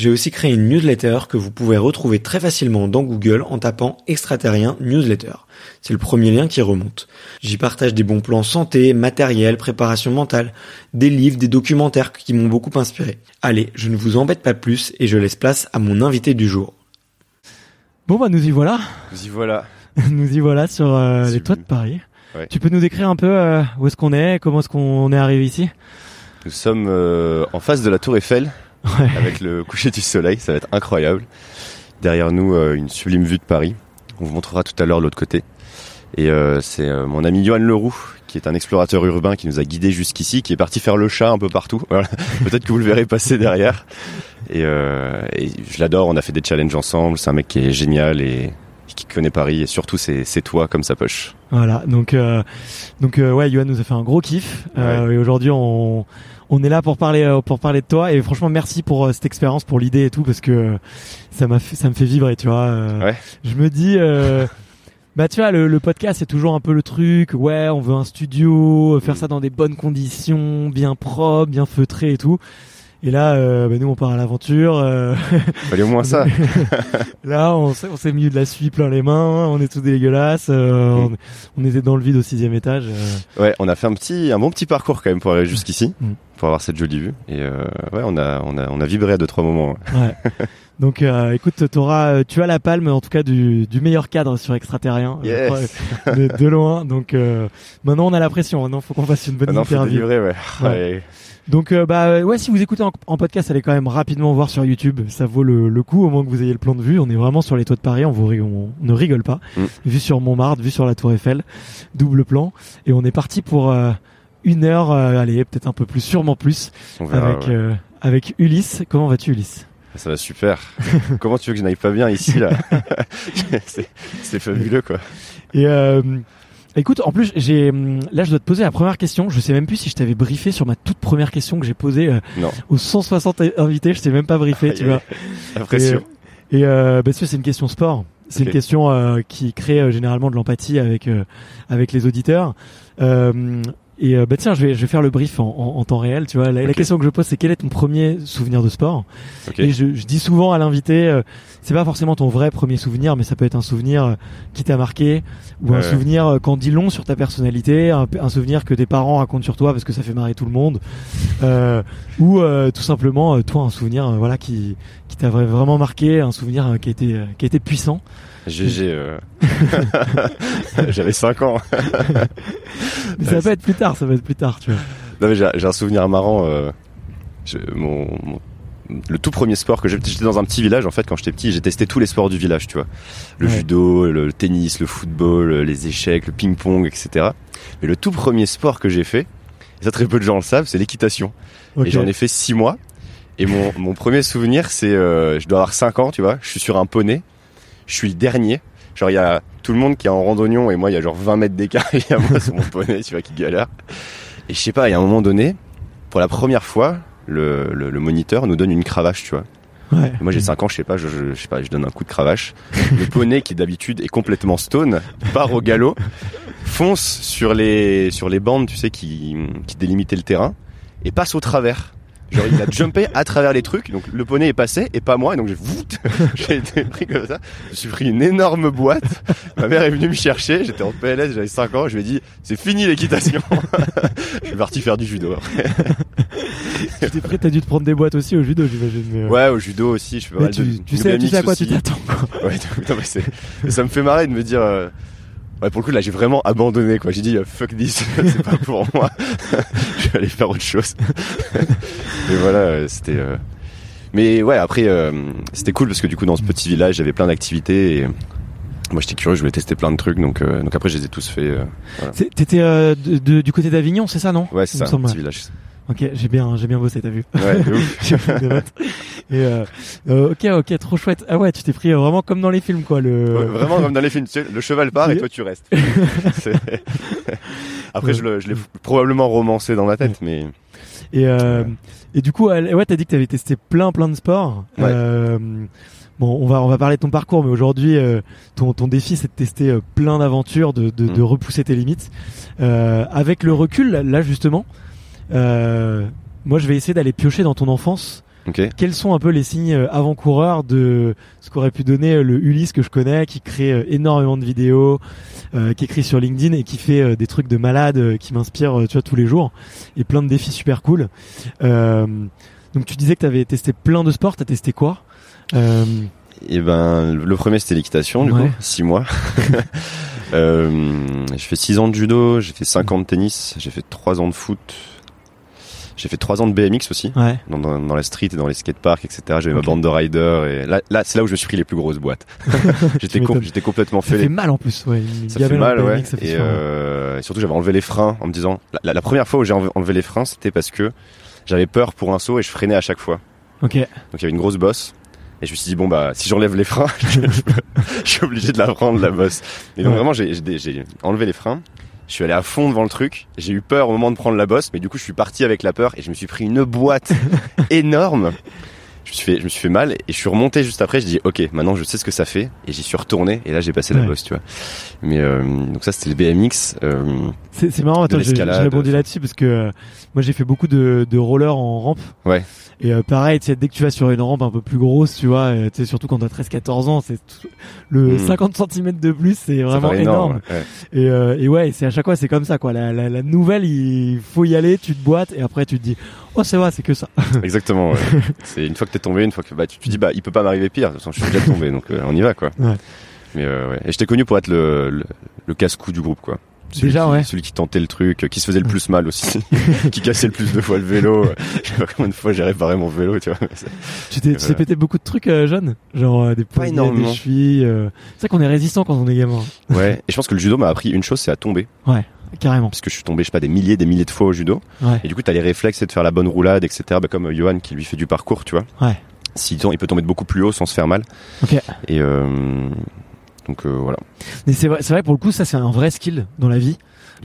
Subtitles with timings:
[0.00, 3.98] j'ai aussi créé une newsletter que vous pouvez retrouver très facilement dans Google en tapant
[4.06, 5.34] extraterrien newsletter.
[5.82, 7.06] C'est le premier lien qui remonte.
[7.42, 10.54] J'y partage des bons plans santé, matériel, préparation mentale,
[10.94, 13.18] des livres, des documentaires qui m'ont beaucoup inspiré.
[13.42, 16.48] Allez, je ne vous embête pas plus et je laisse place à mon invité du
[16.48, 16.72] jour.
[18.08, 18.80] Bon bah nous y voilà.
[19.12, 19.66] Nous y voilà.
[20.10, 22.00] nous y voilà sur euh, les toits de Paris.
[22.34, 22.46] Ouais.
[22.46, 25.18] Tu peux nous décrire un peu euh, où est-ce qu'on est, comment est-ce qu'on est
[25.18, 25.68] arrivé ici?
[26.46, 28.50] Nous sommes euh, en face de la Tour Eiffel
[28.84, 29.08] Ouais.
[29.16, 31.24] avec le coucher du soleil, ça va être incroyable.
[32.02, 33.74] Derrière nous, euh, une sublime vue de Paris.
[34.20, 35.42] On vous montrera tout à l'heure l'autre côté.
[36.16, 37.94] Et euh, c'est euh, mon ami Johan Leroux,
[38.26, 41.08] qui est un explorateur urbain qui nous a guidés jusqu'ici, qui est parti faire le
[41.08, 41.82] chat un peu partout.
[41.88, 42.08] Voilà.
[42.44, 43.86] Peut-être que vous le verrez passer derrière.
[44.48, 47.18] Et, euh, et je l'adore, on a fait des challenges ensemble.
[47.18, 48.52] C'est un mec qui est génial et
[48.96, 49.62] qui connaît Paris.
[49.62, 51.34] Et surtout, c'est c'est toi comme sa poche.
[51.50, 52.14] Voilà, donc
[53.00, 56.04] donc ouais, Johan nous a fait un gros kiff et aujourd'hui on
[56.50, 59.12] on est là pour parler euh, pour parler de toi et franchement merci pour euh,
[59.12, 60.78] cette expérience, pour l'idée et tout parce que euh,
[61.30, 62.66] ça m'a ça me fait vibrer, tu vois.
[62.98, 63.16] Ouais.
[63.44, 64.46] Je me dis euh,
[65.16, 67.94] bah tu vois le, le podcast c'est toujours un peu le truc, ouais, on veut
[67.94, 72.38] un studio, faire ça dans des bonnes conditions, bien propre, bien feutré et tout.
[73.02, 74.76] Et là, euh, bah, nous on part à l'aventure.
[74.76, 75.14] euh,
[75.70, 76.26] Fallait au moins ça.
[77.24, 79.80] Là, on s'est, on s'est mis de la suie plein les mains, on est tout
[79.80, 80.48] dégueulasse.
[80.50, 81.16] euh, Mm.
[81.58, 82.84] on, on était dans le vide au sixième étage.
[82.88, 83.42] euh.
[83.42, 85.94] Ouais, on a fait un petit, un bon petit parcours quand même pour arriver jusqu'ici,
[86.00, 86.12] Mm.
[86.36, 87.14] pour avoir cette jolie vue.
[87.28, 87.62] Et euh,
[87.92, 89.76] ouais, on a, on a, on a vibré à deux trois moments.
[89.94, 90.00] ouais.
[90.00, 90.14] Ouais.
[90.78, 94.08] Donc, euh, écoute, t'auras, euh, tu as la palme en tout cas du, du meilleur
[94.08, 95.74] cadre sur extraterrien, Yes.
[96.06, 96.86] de, de loin.
[96.86, 97.48] Donc, euh,
[97.84, 98.62] maintenant, on a la pression.
[98.62, 99.92] Maintenant, faut qu'on fasse une bonne Maintenant, faut interview.
[100.00, 100.34] délivrer, ouais.
[100.62, 100.68] Ouais.
[100.68, 101.02] Ouais.
[101.50, 104.48] Donc, euh, bah ouais, si vous écoutez en, en podcast, allez quand même rapidement voir
[104.50, 105.00] sur YouTube.
[105.08, 106.98] Ça vaut le, le coup, au moins que vous ayez le plan de vue.
[107.00, 108.04] On est vraiment sur les toits de Paris.
[108.04, 109.40] On, vous, rig- on ne rigole pas.
[109.56, 109.64] Mm.
[109.86, 111.42] Vue sur Montmartre, vue sur la Tour Eiffel,
[111.94, 112.52] double plan.
[112.86, 113.90] Et on est parti pour euh,
[114.44, 114.90] une heure.
[114.92, 117.28] euh, allez, peut-être un peu plus, sûrement plus, On verra.
[117.30, 117.54] avec ouais.
[117.54, 118.82] euh, avec Ulysse.
[118.88, 119.66] Comment vas-tu, Ulysse?
[119.96, 120.60] Ça va super.
[121.20, 122.50] Comment tu veux que je n'aille pas bien ici là?
[123.66, 123.88] C'est
[124.22, 124.98] c'est fabuleux quoi.
[125.52, 126.00] Et euh,
[126.76, 129.28] écoute, en plus, j'ai hum, là, je dois te poser la première question.
[129.28, 131.74] Je sais même plus si je t'avais briefé sur ma toute première question que j'ai
[131.74, 133.92] posée euh, aux 160 invités.
[133.94, 135.02] Je t'ai même pas briefé, tu Aïe, vois.
[135.54, 136.02] La pression.
[136.52, 138.04] Et, euh, bah, tu sais, c'est une question sport.
[138.30, 141.24] C'est une question euh, qui crée euh, généralement de l'empathie avec euh,
[141.68, 142.54] avec les auditeurs.
[144.02, 145.98] Et euh, bah tiens, je vais je vais faire le brief en, en, en temps
[145.98, 146.26] réel.
[146.26, 149.04] Tu vois, la, question que je pose, c'est quel est ton premier souvenir de sport?
[149.58, 151.22] Et je, je dis souvent à l'invité, euh,
[151.60, 154.14] c'est pas forcément ton vrai premier souvenir, mais ça peut être un souvenir euh,
[154.54, 155.22] qui t'a marqué
[155.62, 158.86] ou un souvenir euh, qu'en dit long sur ta personnalité, un, un souvenir que tes
[158.86, 160.80] parents racontent sur toi parce que ça fait marrer tout le monde,
[161.42, 161.82] euh,
[162.18, 164.76] ou euh, tout simplement toi un souvenir voilà qui
[165.08, 168.00] qui t'a vra- vraiment marqué, un souvenir qui a été qui a été puissant.
[168.50, 168.82] GG.
[168.92, 169.18] euh.
[170.88, 171.60] J'avais 5 ans.
[173.18, 174.80] Mais ça va être plus tard, ça va être plus tard, tu vois.
[175.20, 176.46] Non mais j'ai un souvenir marrant.
[176.46, 176.70] euh,
[177.44, 178.40] je- mon, mon-
[179.08, 181.30] le tout premier sport que j'ai, j'étais dans un petit village en fait quand j'étais
[181.30, 182.86] petit, j'ai testé tous les sports du village, tu vois,
[183.38, 183.52] le Ouais.
[183.58, 187.28] judo, le, tennis, le football, les échecs, le ping-pong, etc.
[187.82, 189.26] Mais le tout premier sport que j'ai fait,
[189.80, 191.32] et ça très peu de gens le savent, c'est l'équitation.
[191.84, 192.78] Et j'en ai fait 6 mois.
[193.38, 196.48] Et mon, mon premier souvenir, c'est, euh, je dois avoir 5 ans, tu vois, je
[196.48, 197.22] suis sur un poney,
[197.90, 198.60] je suis le dernier.
[198.94, 200.96] Genre il y a tout le monde qui est en randonnion et moi il y
[200.96, 203.22] a genre 20 mètres d'écart et il y a moi sur mon poney, tu vois,
[203.22, 203.66] qui galère.
[204.48, 205.56] Et je sais pas, il y a un moment donné,
[206.08, 209.44] pour la première fois, le, le, le moniteur nous donne une cravache, tu vois.
[209.92, 210.12] Ouais.
[210.20, 211.90] Moi j'ai 5 ans, je sais pas, je, je, je sais pas, je donne un
[211.90, 212.54] coup de cravache.
[212.96, 215.00] Le poney qui d'habitude est complètement stone,
[215.34, 215.96] part au galop,
[216.64, 220.54] fonce sur les sur les bandes, tu sais, qui, qui délimitaient le terrain,
[221.04, 221.92] et passe au travers.
[222.32, 225.16] Genre il a jumpé à travers les trucs, donc le poney est passé et pas
[225.16, 225.48] moi, et donc
[226.34, 227.38] j'ai été pris comme ça.
[227.70, 229.22] Je suis pris une énorme boîte.
[229.56, 232.04] Ma mère est venue me chercher, j'étais en PLS, j'avais 5 ans, je lui ai
[232.04, 233.40] dit c'est fini l'équitation.
[234.42, 235.32] je suis parti faire du judo.
[235.34, 235.64] après.
[237.00, 239.04] Tu t'es prêt, t'as dû te prendre des boîtes aussi au judo, j'imagine.
[239.12, 241.18] mais, euh, Ouais, au judo aussi, je fais pas mais mal tu, de tu sais,
[241.18, 241.98] tu sais à quoi tu t'attends.
[242.44, 242.54] Ouais,
[242.88, 242.96] non,
[243.64, 244.60] mais ça me fait marrer de me dire.
[244.60, 244.88] euh,
[245.62, 247.10] Ouais, pour le coup, là, j'ai vraiment abandonné, quoi.
[247.10, 249.10] J'ai dit, euh, fuck this, c'est pas pour moi.
[249.98, 250.94] je vais aller faire autre chose.
[252.28, 253.16] Mais voilà, euh, c'était.
[253.16, 253.36] euh,
[254.14, 255.12] Mais ouais, après, euh,
[255.52, 258.06] c'était cool parce que du coup, dans ce petit village, j'avais plein d'activités et
[258.92, 261.04] moi, j'étais curieux, je voulais tester plein de trucs, donc, euh, donc après, je les
[261.04, 261.42] ai tous fait.
[261.42, 261.64] euh,
[262.12, 264.48] C'est- T'étais euh, de- de- du côté d'Avignon, c'est ça, non?
[264.52, 265.42] Ouais, c'est ça, un petit village.
[265.88, 267.24] Ok, j'ai bien, j'ai bien bossé, t'as vu.
[267.34, 268.02] Ouais, ouf.
[269.32, 269.64] Et euh,
[270.08, 271.24] euh, ok, ok, trop chouette.
[271.28, 273.00] Ah ouais, tu t'es pris vraiment comme dans les films, quoi.
[273.00, 273.36] Le.
[273.38, 275.66] Ouais, vraiment comme dans les films, le cheval part et toi tu restes.
[277.94, 280.46] Après, je l'ai probablement romancé dans ma tête, mais
[281.12, 281.64] Et, euh,
[282.14, 284.64] et du coup, ouais, t'as dit que t'avais testé plein, plein de sports.
[284.78, 284.84] Ouais.
[284.88, 285.38] Euh,
[286.18, 288.20] bon, on va, on va parler de ton parcours, mais aujourd'hui, euh,
[288.54, 291.24] ton, ton défi, c'est de tester euh, plein d'aventures, de, de, de Mm.
[291.24, 292.10] repousser tes limites.
[292.60, 294.64] Euh, avec le recul, là, justement,
[295.32, 296.06] euh,
[296.44, 298.22] moi, je vais essayer d'aller piocher dans ton enfance.
[298.76, 302.42] Quels sont un peu les signes euh, avant-coureurs de ce qu'aurait pu donner euh, le
[302.42, 304.98] Ulysse que je connais, qui crée euh, énormément de vidéos,
[305.54, 308.94] euh, qui écrit sur LinkedIn et qui fait des trucs de malade, qui m'inspire, tu
[308.94, 309.52] vois, tous les jours,
[309.96, 311.08] et plein de défis super cool.
[311.62, 312.06] Euh,
[312.74, 315.02] donc tu disais que tu avais testé plein de sports, t'as testé quoi?
[315.54, 315.84] Euh,
[316.48, 318.42] Et ben, le premier c'était l'équitation, du Ouais.
[318.48, 319.04] coup, six mois.
[320.32, 320.96] euh,
[321.32, 324.20] j'ai fait six ans de judo, j'ai fait cinq ans de tennis, j'ai fait trois
[324.20, 324.58] ans de foot,
[326.00, 327.38] j'ai fait trois ans de BMX aussi, Ouais.
[327.48, 329.22] dans, dans, dans la street et dans les skateparks, etc.
[329.40, 331.56] J'avais ma bande de riders et là, là c'est là où je me suis pris
[331.58, 332.26] les plus grosses boîtes.
[333.00, 334.16] j'étais, com- complètement Ça fait.
[334.16, 335.02] fait les- mal en plus, ouais.
[335.28, 335.96] Ça fait mal, ouais.
[335.98, 338.60] BMX, ça fait Et, euh, et surtout, j'avais enlevé les freins en me disant.
[338.72, 340.90] La, la- la première fois où j'ai enlevé, les freins, c'était parce que
[341.46, 343.20] j'avais peur pour un saut et je freinais à chaque fois.
[343.62, 343.74] Ok.
[343.76, 344.94] Donc il y avait une grosse bosse.
[345.42, 346.86] Et je me suis dit, bon, bah, si j'enlève les freins,
[348.04, 349.40] je, suis obligé de la prendre, la bosse.
[349.76, 349.96] Et donc Ouais.
[349.96, 350.32] vraiment, j'ai
[351.02, 351.62] enlevé les freins.
[352.10, 353.28] Je suis allé à fond devant le truc.
[353.38, 355.44] J'ai eu peur au moment de prendre la bosse, mais du coup, je suis parti
[355.44, 357.12] avec la peur et je me suis pris une boîte
[357.70, 358.32] énorme.
[359.10, 361.00] Je me suis fait, je me suis fait mal et je suis remonté juste après.
[361.00, 363.50] Je dis, ok, maintenant je sais ce que ça fait et j'y suis retourné et
[363.50, 364.42] là j'ai passé la bosse, tu vois.
[365.02, 366.76] Mais euh, donc ça, c'était le BMX.
[366.84, 368.64] Euh, C'est c'est marrant, attends, l'escalade.
[368.64, 369.70] rebondis là-dessus parce que euh,
[370.14, 371.98] moi j'ai fait beaucoup de, de rollers en rampe.
[372.24, 372.44] Ouais.
[372.82, 374.78] Et euh, pareil, tu sais, dès que tu vas sur une rampe un peu plus
[374.78, 377.48] grosse, tu vois, euh, tu sais, surtout quand t'as 13-14 ans, c'est tout-
[377.90, 378.18] le Mm.
[378.20, 380.40] 50 cm de plus, c'est vraiment paraît énorme.
[380.50, 380.62] ouais.
[380.92, 382.72] Et, euh, et ouais, c'est à chaque fois c'est comme ça quoi.
[382.72, 385.84] La, la, la nouvelle, il faut y aller, tu te boites et après tu te
[385.84, 385.96] dis,
[386.34, 387.08] oh c'est vrai, c'est que ça.
[387.42, 387.92] Exactement.
[387.92, 387.98] Ouais.
[388.44, 390.22] c'est une fois que t'es tombé, une fois que bah tu, tu dis bah il
[390.22, 390.88] peut pas m'arriver pire.
[390.88, 392.50] De toute façon, je suis déjà tombé, donc euh, on y va quoi.
[392.58, 392.76] Ouais.
[393.34, 393.80] Mais euh, ouais.
[393.84, 395.04] Et j'étais connu pour être le, le,
[395.46, 396.38] le casse-cou du groupe quoi.
[396.72, 397.22] Celui Déjà, qui, ouais.
[397.24, 399.40] Celui qui tentait le truc, qui se faisait le plus mal aussi,
[399.90, 401.24] qui cassait le plus de fois le vélo.
[401.64, 403.38] Je sais pas combien de fois j'ai réparé mon vélo, tu vois.
[404.08, 404.54] Tu t'es Voilà.
[404.54, 407.64] pété beaucoup de trucs euh, jeune, genre euh, des poignets, des chevilles.
[407.64, 407.88] euh.
[408.18, 410.00] C'est vrai qu'on est résistant quand on est gamin, Ouais.
[410.06, 411.66] Et je pense que le judo m'a appris une chose, c'est à tomber.
[412.38, 412.70] Carrément.
[412.70, 414.32] Parce que je suis tombé, je sais pas, des milliers, des milliers de fois au
[414.32, 414.60] judo.
[414.80, 415.00] Ouais.
[415.04, 416.82] Et du coup, t'as les réflexes, c'est de faire la bonne roulade, etc.
[416.90, 418.64] Bah, comme Johan qui lui fait du parcours, tu vois.
[418.80, 418.96] Ouais.
[419.60, 421.02] Tombe, il peut tomber de beaucoup plus haut sans se faire mal.
[421.42, 421.54] Ok.
[421.88, 422.68] Et euh,
[423.46, 423.98] donc euh, voilà.
[424.46, 426.58] Mais c'est vrai, c'est vrai pour le coup, ça c'est un vrai skill dans la
[426.58, 426.78] vie.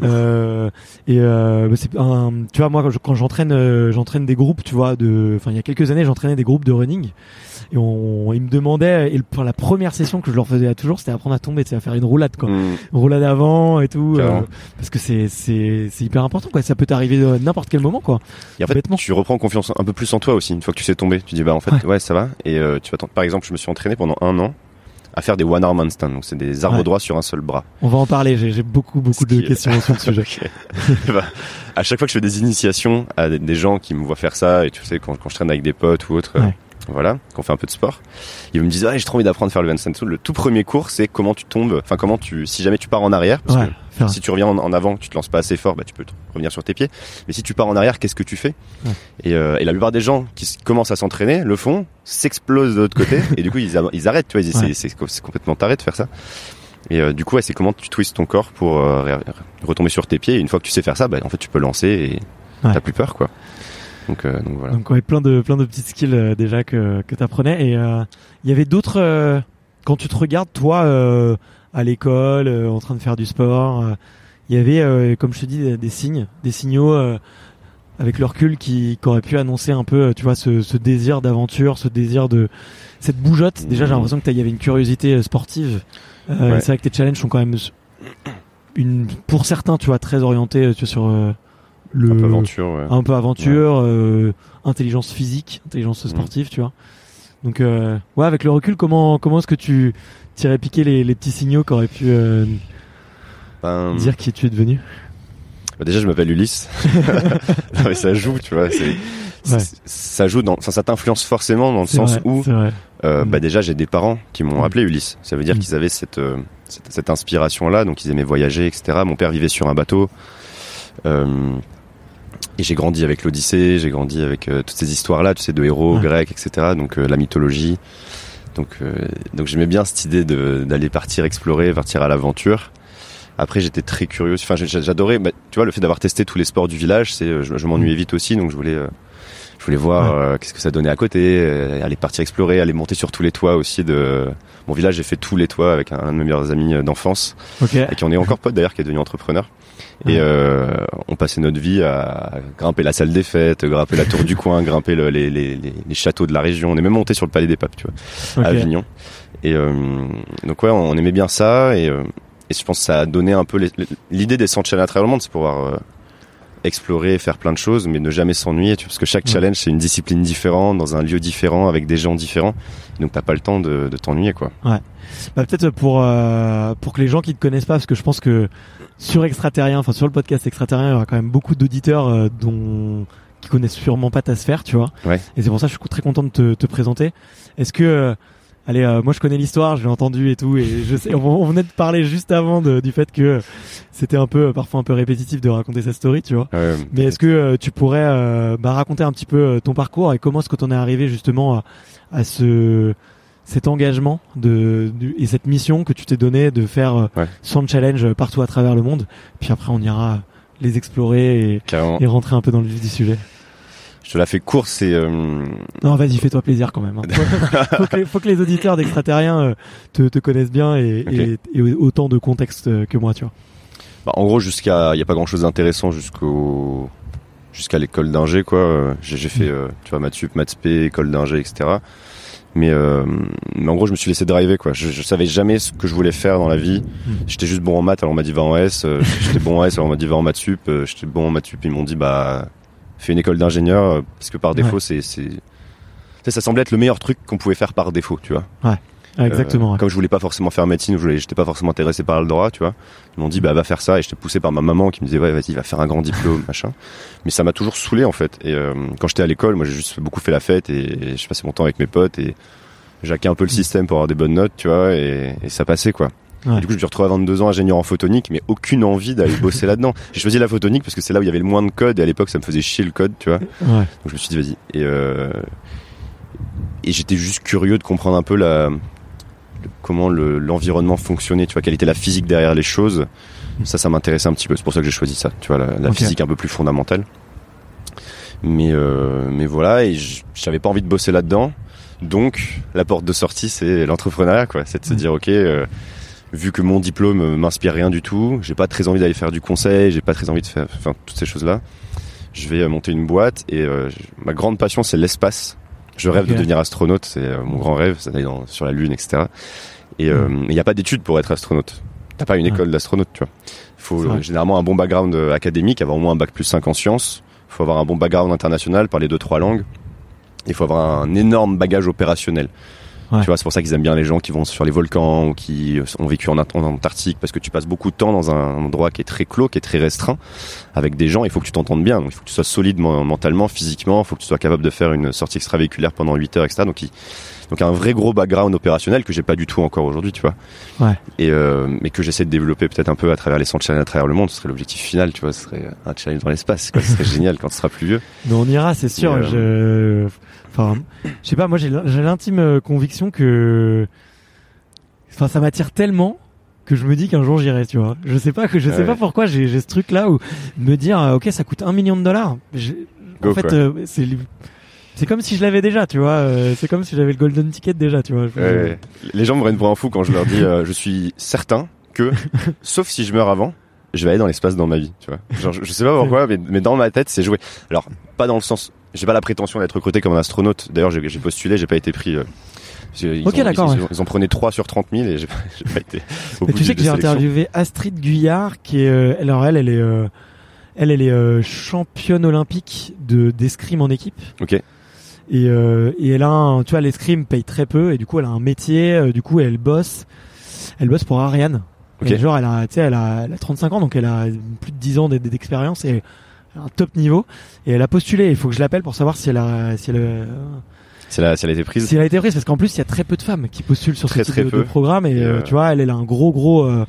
[0.04, 0.70] Euh,
[1.08, 4.36] et euh, bah, c'est un, tu vois moi quand je- quand j'entraîne, euh, j'entraîne des
[4.36, 7.12] groupes, tu vois, de, enfin il y a quelques années j'entraînais des groupes de running
[7.72, 10.76] et on, ils me demandaient et le- la première session que je leur faisais à
[10.76, 12.54] toujours, c'était apprendre à tomber, sais, à faire une roulade quoi, Mm.
[12.94, 14.42] une roulade avant et tout, euh,
[14.78, 18.02] parce que c'est c'est c'est hyper important quoi, ça peut t'arriver à n'importe quel moment
[18.02, 18.20] quoi.
[18.60, 18.98] Et en fait, Bêtement.
[18.98, 21.22] tu reprends confiance un peu plus en toi aussi une fois que tu sais tomber.
[21.22, 22.00] Tu dis bah en fait ouais, Ouais.
[22.00, 22.30] ça va.
[22.44, 24.54] Et euh, tu vas par exemple, je me suis entraîné pendant un an
[25.16, 26.10] à faire des one arm handstand.
[26.10, 26.84] Donc c'est des arbres Ouais.
[26.84, 27.64] droits sur un seul bras.
[27.82, 30.24] On va en parler, j'ai j'ai beaucoup beaucoup de est- questions sur le sujet.
[31.08, 31.24] Et bah,
[31.76, 34.36] à chaque fois que je fais des initiations à des, gens qui me voient faire
[34.36, 36.56] ça et tu sais quand, quand je traîne avec des potes ou autres, Ouais.
[36.88, 38.02] Voilà, qu'on fait un peu de sport.
[38.54, 39.92] Ils me disent, ouais, j'ai trop envie d'apprendre à faire le handstand.
[40.06, 43.02] Le tout premier cours, c'est comment tu tombes, enfin comment tu, si jamais tu pars
[43.02, 45.40] en arrière, parce Ouais, que si tu reviens en, en avant, tu te lances pas
[45.40, 46.90] assez fort, bah tu peux revenir sur tes pieds.
[47.28, 48.54] Mais si tu pars en arrière, qu'est-ce que tu fais
[48.86, 48.92] Ouais.
[49.24, 52.82] et, euh, et la plupart des gens qui commencent à s'entraîner le font, s'explosent de
[52.82, 54.28] l'autre côté, et du coup ils, ils arrêtent.
[54.28, 54.74] Tu vois, Ouais.
[54.74, 56.08] c'est- complètement taré de faire ça.
[56.92, 59.18] Et euh, du coup, ouais, c'est comment tu twists ton corps pour euh,
[59.64, 60.36] retomber sur tes pieds.
[60.36, 62.20] Et une fois que tu sais faire ça, bah, en fait, tu peux lancer et
[62.62, 63.30] t'as plus peur, quoi.
[64.08, 64.74] Donc, euh, donc voilà.
[64.74, 68.04] Donc ouais, plein de plein de petites skills euh, déjà que que t'apprenais et euh,
[68.44, 69.40] il y avait d'autres euh,
[69.84, 71.36] quand tu te regardes toi euh,
[71.74, 73.94] à l'école euh, en train de faire du sport, euh,
[74.50, 77.18] il y avait euh, comme je te dis des, des signes, des signaux euh,
[77.98, 80.76] avec le recul qui, qui auraient pu annoncer un peu, euh, tu vois, ce, ce
[80.78, 82.50] désir d'aventure, ce désir de
[83.00, 83.66] cette bougeotte.
[83.68, 83.96] Déjà, j'ai Mhm.
[83.96, 85.82] l'impression que il y avait une curiosité euh, sportive.
[86.30, 86.60] Euh, Ouais.
[86.60, 87.56] C'est vrai que tes challenges sont quand même
[88.76, 91.32] une, pour certains, tu vois, très orientés euh, tu vois, sur euh,
[91.98, 92.86] le Un peu aventure, ouais.
[92.90, 94.34] un peu aventure, euh,
[94.66, 96.74] intelligence physique, intelligence sportive, tu vois.
[97.44, 99.94] Donc euh, ouais, avec le recul, comment comment est-ce que tu
[100.36, 102.46] t'irais piquer les, les petits signaux qui auraient pu euh,
[103.64, 104.80] Ben, dire qui tu es devenu?
[105.80, 106.68] bah, déjà, je m'appelle Ulysse.
[107.76, 108.70] non, mais ça joue, tu vois.
[108.70, 108.96] c'est-
[109.52, 109.60] Ouais.
[109.60, 112.44] c'est- Ça joue dans, ça t'influence forcément dans le sens vrai, où,
[113.04, 113.30] euh, Mm.
[113.30, 114.66] bah déjà, j'ai des parents qui m'ont Mm.
[114.66, 115.18] appelé Ulysse.
[115.22, 115.60] Ça veut dire Mm.
[115.60, 116.20] qu'ils avaient cette,
[116.68, 119.04] cette, cette inspiration-là, donc ils aimaient voyager, etc.
[119.06, 120.10] Mon père vivait sur un bateau.
[121.06, 121.52] Euh,
[122.58, 125.64] et j'ai grandi avec l'Odyssée, j'ai grandi avec euh, toutes ces histoires-là, tu sais, de
[125.64, 126.02] héros Ouais.
[126.02, 126.74] grecs, etc.
[126.78, 127.78] Donc euh, la mythologie.
[128.56, 128.94] Donc, euh,
[129.34, 132.72] donc j'aimais bien cette idée d'aller partir explorer, partir à l'aventure.
[133.38, 134.36] Après, j'étais très curieux.
[134.36, 135.20] Enfin, j'adorais.
[135.20, 137.68] bah, tu vois, le fait d'avoir testé tous les sports du village, c'est, je, je
[137.68, 138.78] m'ennuyais vite aussi, donc je voulais,
[139.60, 141.46] je voulais voir qu'est-ce que ça donnait à côté,
[141.84, 144.28] aller partir explorer, aller monter sur tous les toits aussi de
[144.70, 144.96] mon village.
[144.96, 147.36] J'ai fait tous les toits avec un, un de mes meilleurs amis d'enfance,
[147.92, 149.50] et qui en est encore pote d'ailleurs, qui est devenu entrepreneur.
[150.08, 150.68] Et euh,
[151.08, 154.62] on passait notre vie à grimper la salle des fêtes, grimper la tour du coin,
[154.64, 156.72] grimper le- les, les, les, les châteaux de la région.
[156.72, 157.88] On est même monté sur le palais des papes, tu
[158.36, 158.84] vois à Avignon.
[159.44, 159.72] Et euh,
[160.46, 162.04] donc ouais, on aimait bien ça et, euh,
[162.50, 163.60] et je pense que ça a donné un peu
[164.12, 165.78] l'idée des 100 challenges à travers le monde, c'est pouvoir euh,
[166.66, 169.32] explorer, faire plein de choses, mais ne jamais s'ennuyer, parce que chaque Ouais.
[169.32, 172.54] challenge c'est une discipline différente, dans un lieu différent, avec des gens différents.
[173.00, 174.52] Donc t'as pas le temps de, de t'ennuyer quoi.
[174.64, 174.80] Bah,
[175.36, 178.20] peut-être pour euh, pour que les gens qui te connaissent pas, parce que je pense
[178.20, 178.50] que
[178.98, 182.30] sur extraterrien, enfin sur le podcast extraterrien, il y aura quand même beaucoup d'auditeurs euh,
[182.42, 183.06] dont
[183.42, 184.92] qui connaissent sûrement pas ta sphère, tu vois.
[185.06, 185.20] Ouais.
[185.38, 187.14] Et c'est pour ça que je suis très content de te, te présenter.
[187.60, 188.16] Est-ce que euh,
[188.68, 191.14] Allez, euh, moi je connais l'histoire, je l'ai entendu et tout, et je sais.
[191.14, 193.40] On, on venait de parler juste avant de- du fait que
[193.92, 196.48] c'était un peu, parfois un peu répétitif de raconter cette story, tu vois.
[196.52, 199.74] Ouais, Mais est-ce que euh, tu pourrais euh, bah, raconter un petit peu euh, ton
[199.76, 201.64] parcours et comment est-ce que tu en es arrivé justement à,
[202.12, 202.94] à ce
[203.48, 207.28] cet engagement de, du- et cette mission que tu t'es donné de faire euh, Ouais.
[207.44, 209.06] 100 challenges partout à travers le monde?
[209.40, 210.24] Puis après on ira
[210.62, 211.62] les explorer et,
[212.02, 213.20] et rentrer un peu dans le vif du sujet.
[214.06, 215.10] Je te la fais courte, c'est euh,
[215.84, 217.00] Non, vas-y, fais-toi plaisir quand même.
[217.00, 217.02] hein.
[217.10, 219.54] Faut, faut que les, faut que les auditeurs d'extraterriens euh,
[219.94, 221.14] te, te connaissent bien et, Ok.
[221.14, 223.34] et, et autant de contexte euh, que moi, tu vois.
[224.06, 226.88] bah, en gros jusqu'à il y a pas grand chose d'intéressant jusqu'au
[227.52, 228.94] jusqu'à l'école d'ingé quoi.
[229.02, 231.78] J'ai fait euh, tu vois maths sup, maths école d'ingé, etc.
[232.58, 233.04] Mais, euh,
[233.56, 234.72] mais en gros, je me suis laissé driver, quoi.
[234.72, 236.82] Je, je savais jamais ce que je voulais faire dans la vie.
[237.06, 237.12] Mm.
[237.28, 238.86] J'étais juste bon en maths, alors on m'a dit va en S.
[239.22, 240.70] J'étais bon en S, alors on m'a dit va en maths sup.
[240.86, 242.48] J'étais bon en maths sup, ils m'ont dit bah
[243.14, 245.30] une école d'ingénieur euh, parce que par défaut, c'est c'est
[246.32, 248.46] ça semblait être le meilleur truc qu'on pouvait faire par défaut, tu vois.
[249.18, 249.70] Ah, exactement.
[249.70, 249.78] Euh, ouais.
[249.78, 252.20] Comme je voulais pas forcément faire médecine, ou je voulais- j'étais pas forcément intéressé par
[252.20, 252.74] le droit, tu vois.
[253.16, 255.06] Ils m'ont dit bah va faire ça et j'étais poussé par ma maman qui me
[255.08, 256.74] disait ouais vas-y va faire un grand diplôme machin.
[257.26, 258.38] Mais ça m'a toujours saoulé en fait.
[258.44, 261.18] Et euh, quand j'étais à l'école, moi j'ai juste beaucoup fait la fête et, et
[261.18, 262.36] je passais mon temps avec mes potes et
[263.04, 265.64] j'hackais un peu le système pour avoir des bonnes notes, tu vois, et, et ça
[265.64, 266.10] passait quoi.
[266.46, 266.58] Ouais.
[266.58, 268.84] Et du coup, je me suis retrouvé à 22 ans ingénieur en photonique, mais aucune
[268.84, 269.94] envie d'aller bosser là-dedans.
[270.14, 271.72] J'ai choisi la photonique parce que c'est là où il y avait le moins de
[271.72, 273.40] code et à l'époque ça me faisait chier le code, tu vois.
[273.62, 273.80] Ouais.
[273.80, 274.52] Donc je me suis dit vas-y.
[274.74, 275.32] Et, euh,
[276.84, 278.70] et j'étais juste curieux de comprendre un peu la,
[279.82, 283.08] comment le- l'environnement fonctionnait, tu vois, quelle était la physique derrière les choses.
[283.64, 284.56] Ça, ça m'intéressait un petit peu.
[284.56, 287.06] C'est pour ça que j'ai choisi ça, tu vois, la, physique un peu plus fondamentale.
[288.44, 289.98] Mais, euh, mais voilà, et
[290.36, 291.54] j'avais pas envie de bosser là-dedans.
[292.02, 294.64] Donc, la porte de sortie, c'est l'entrepreneuriat, quoi.
[294.66, 295.66] C'est de se dire, ok, euh,
[296.36, 299.32] vu que mon diplôme euh, m'inspire rien du tout, j'ai pas très envie d'aller faire
[299.32, 301.62] du conseil, j'ai pas très envie de faire, enfin, toutes ces choses-là.
[302.34, 303.90] Je vais euh, monter une boîte et euh,
[304.24, 305.58] ma grande passion, c'est l'espace.
[305.98, 308.92] Je rêve de devenir astronaute, c'est euh, mon grand rêve, c'est d'aller sur la Lune,
[308.92, 309.24] etc.
[309.98, 311.82] Et il n'y a pas d'études pour être astronaute.
[312.18, 312.50] T'as pas une Ouais.
[312.52, 313.30] école d'astronaute, tu vois.
[313.48, 316.74] Il faut généralement un bon background académique, avoir au moins un bac plus 5 en
[316.74, 317.24] sciences.
[317.50, 319.64] Il faut avoir un bon background international, parler deux trois langues.
[320.48, 322.50] Il faut avoir un énorme bagage opérationnel.
[323.12, 323.20] Ouais.
[323.22, 325.28] Tu vois, c'est pour ça qu'ils aiment bien les gens qui vont sur les volcans
[325.28, 328.12] ou qui ont vécu en, Ant- en Antarctique parce que tu passes beaucoup de temps
[328.12, 330.18] dans un endroit qui est très clos, qui est très restreint
[330.74, 331.24] avec des gens.
[331.26, 332.00] Il faut que tu t'entendes bien.
[332.02, 334.02] Donc, il faut que tu sois solide men- mentalement, physiquement.
[334.02, 336.64] Il faut que tu sois capable de faire une sortie extravéhiculaire pendant 8 heures, etc.
[336.66, 336.90] Donc, il,
[337.50, 340.34] donc un vrai gros background opérationnel que j'ai pas du tout encore aujourd'hui, tu vois.
[340.80, 340.96] Ouais.
[341.20, 343.82] Et euh, mais que j'essaie de développer peut-être un peu à travers les centres challenges
[343.84, 344.32] à travers le monde.
[344.32, 345.32] Ce serait l'objectif final, tu vois.
[345.32, 346.72] Ce serait un challenge dans l'espace.
[346.74, 348.02] Ce serait génial quand tu seras plus vieux.
[348.26, 349.16] Mais on ira, c'est sûr.
[349.16, 350.08] Mais, Je,
[350.56, 350.76] enfin,
[351.24, 351.48] je sais pas.
[351.48, 353.88] Moi, j'ai l'intime euh, conviction que,
[355.12, 356.18] enfin, ça m'attire tellement
[356.66, 357.66] que je me dis qu'un jour j'irai.
[357.66, 357.96] Tu vois.
[358.06, 358.86] Je sais pas que je sais Ouais.
[358.86, 360.20] pas pourquoi j'ai ce truc là où
[360.58, 362.38] me dire, euh, ok, ça coûte un million de dollars.
[362.54, 362.74] Je-
[363.24, 364.08] en fait, euh, c'est
[364.96, 365.88] c'est comme si je l'avais déjà.
[365.88, 366.12] Tu vois.
[366.12, 368.02] euh, c'est comme si j'avais le golden ticket déjà.
[368.04, 368.26] Tu vois.
[368.36, 368.80] Ouais,
[369.14, 371.68] Les gens me prennent pour un fou quand je leur dis euh, je suis certain
[371.94, 372.12] que,
[372.62, 373.54] sauf si je meurs avant,
[373.94, 374.92] je vais aller dans l'espace dans ma vie.
[375.00, 375.20] Tu vois.
[375.40, 377.38] Genre, je, je sais pas pourquoi, mais, mais dans ma tête, c'est joué.
[377.70, 377.86] Alors,
[378.18, 378.72] pas dans le sens.
[378.96, 380.70] J'ai pas la prétention d'être recruté comme un astronaute.
[380.72, 382.16] D'ailleurs, j'ai postulé, j'ai pas été pris.
[382.16, 382.24] euh,
[383.02, 383.88] ils Ok, ont- d'accord, Ils, ouais.
[383.92, 385.34] ils en prenaient 3 sur 30 000 et j'ai pas,
[385.74, 386.02] pas été.
[386.42, 389.68] Au bout tu sais que j'ai interviewé Astrid Guyard, qui est, euh, alors elle, elle
[389.70, 390.08] est, euh,
[390.78, 394.20] elle, elle est euh, championne olympique de d'escrime en équipe.
[394.42, 394.54] Ok.
[394.54, 394.64] Et,
[395.34, 398.26] euh, et elle a, un, tu vois, l'escrime paye très peu et du coup elle
[398.26, 398.94] a un métier.
[398.94, 400.06] euh, du coup elle bosse,
[400.80, 401.64] elle bosse pour Ariane.
[402.02, 402.12] Ok.
[402.12, 404.26] Et genre elle a, tu sais, elle a, elle a 35 ans donc elle a
[404.62, 406.02] plus de 10 ans d'expérience et
[406.58, 407.26] un top niveau.
[407.68, 408.30] Et elle a postulé.
[408.30, 410.26] Il faut que je l'appelle pour savoir si elle a, si elle, euh,
[411.10, 411.88] Si elle a, si elle a été prise.
[411.88, 413.48] si elle a été prise parce qu'en plus il y a très peu de femmes
[413.52, 414.58] qui postulent sur Très, ce type très de, peu.
[414.60, 416.86] de programme et, Et, euh, euh, tu vois elle, elle a un gros gros euh,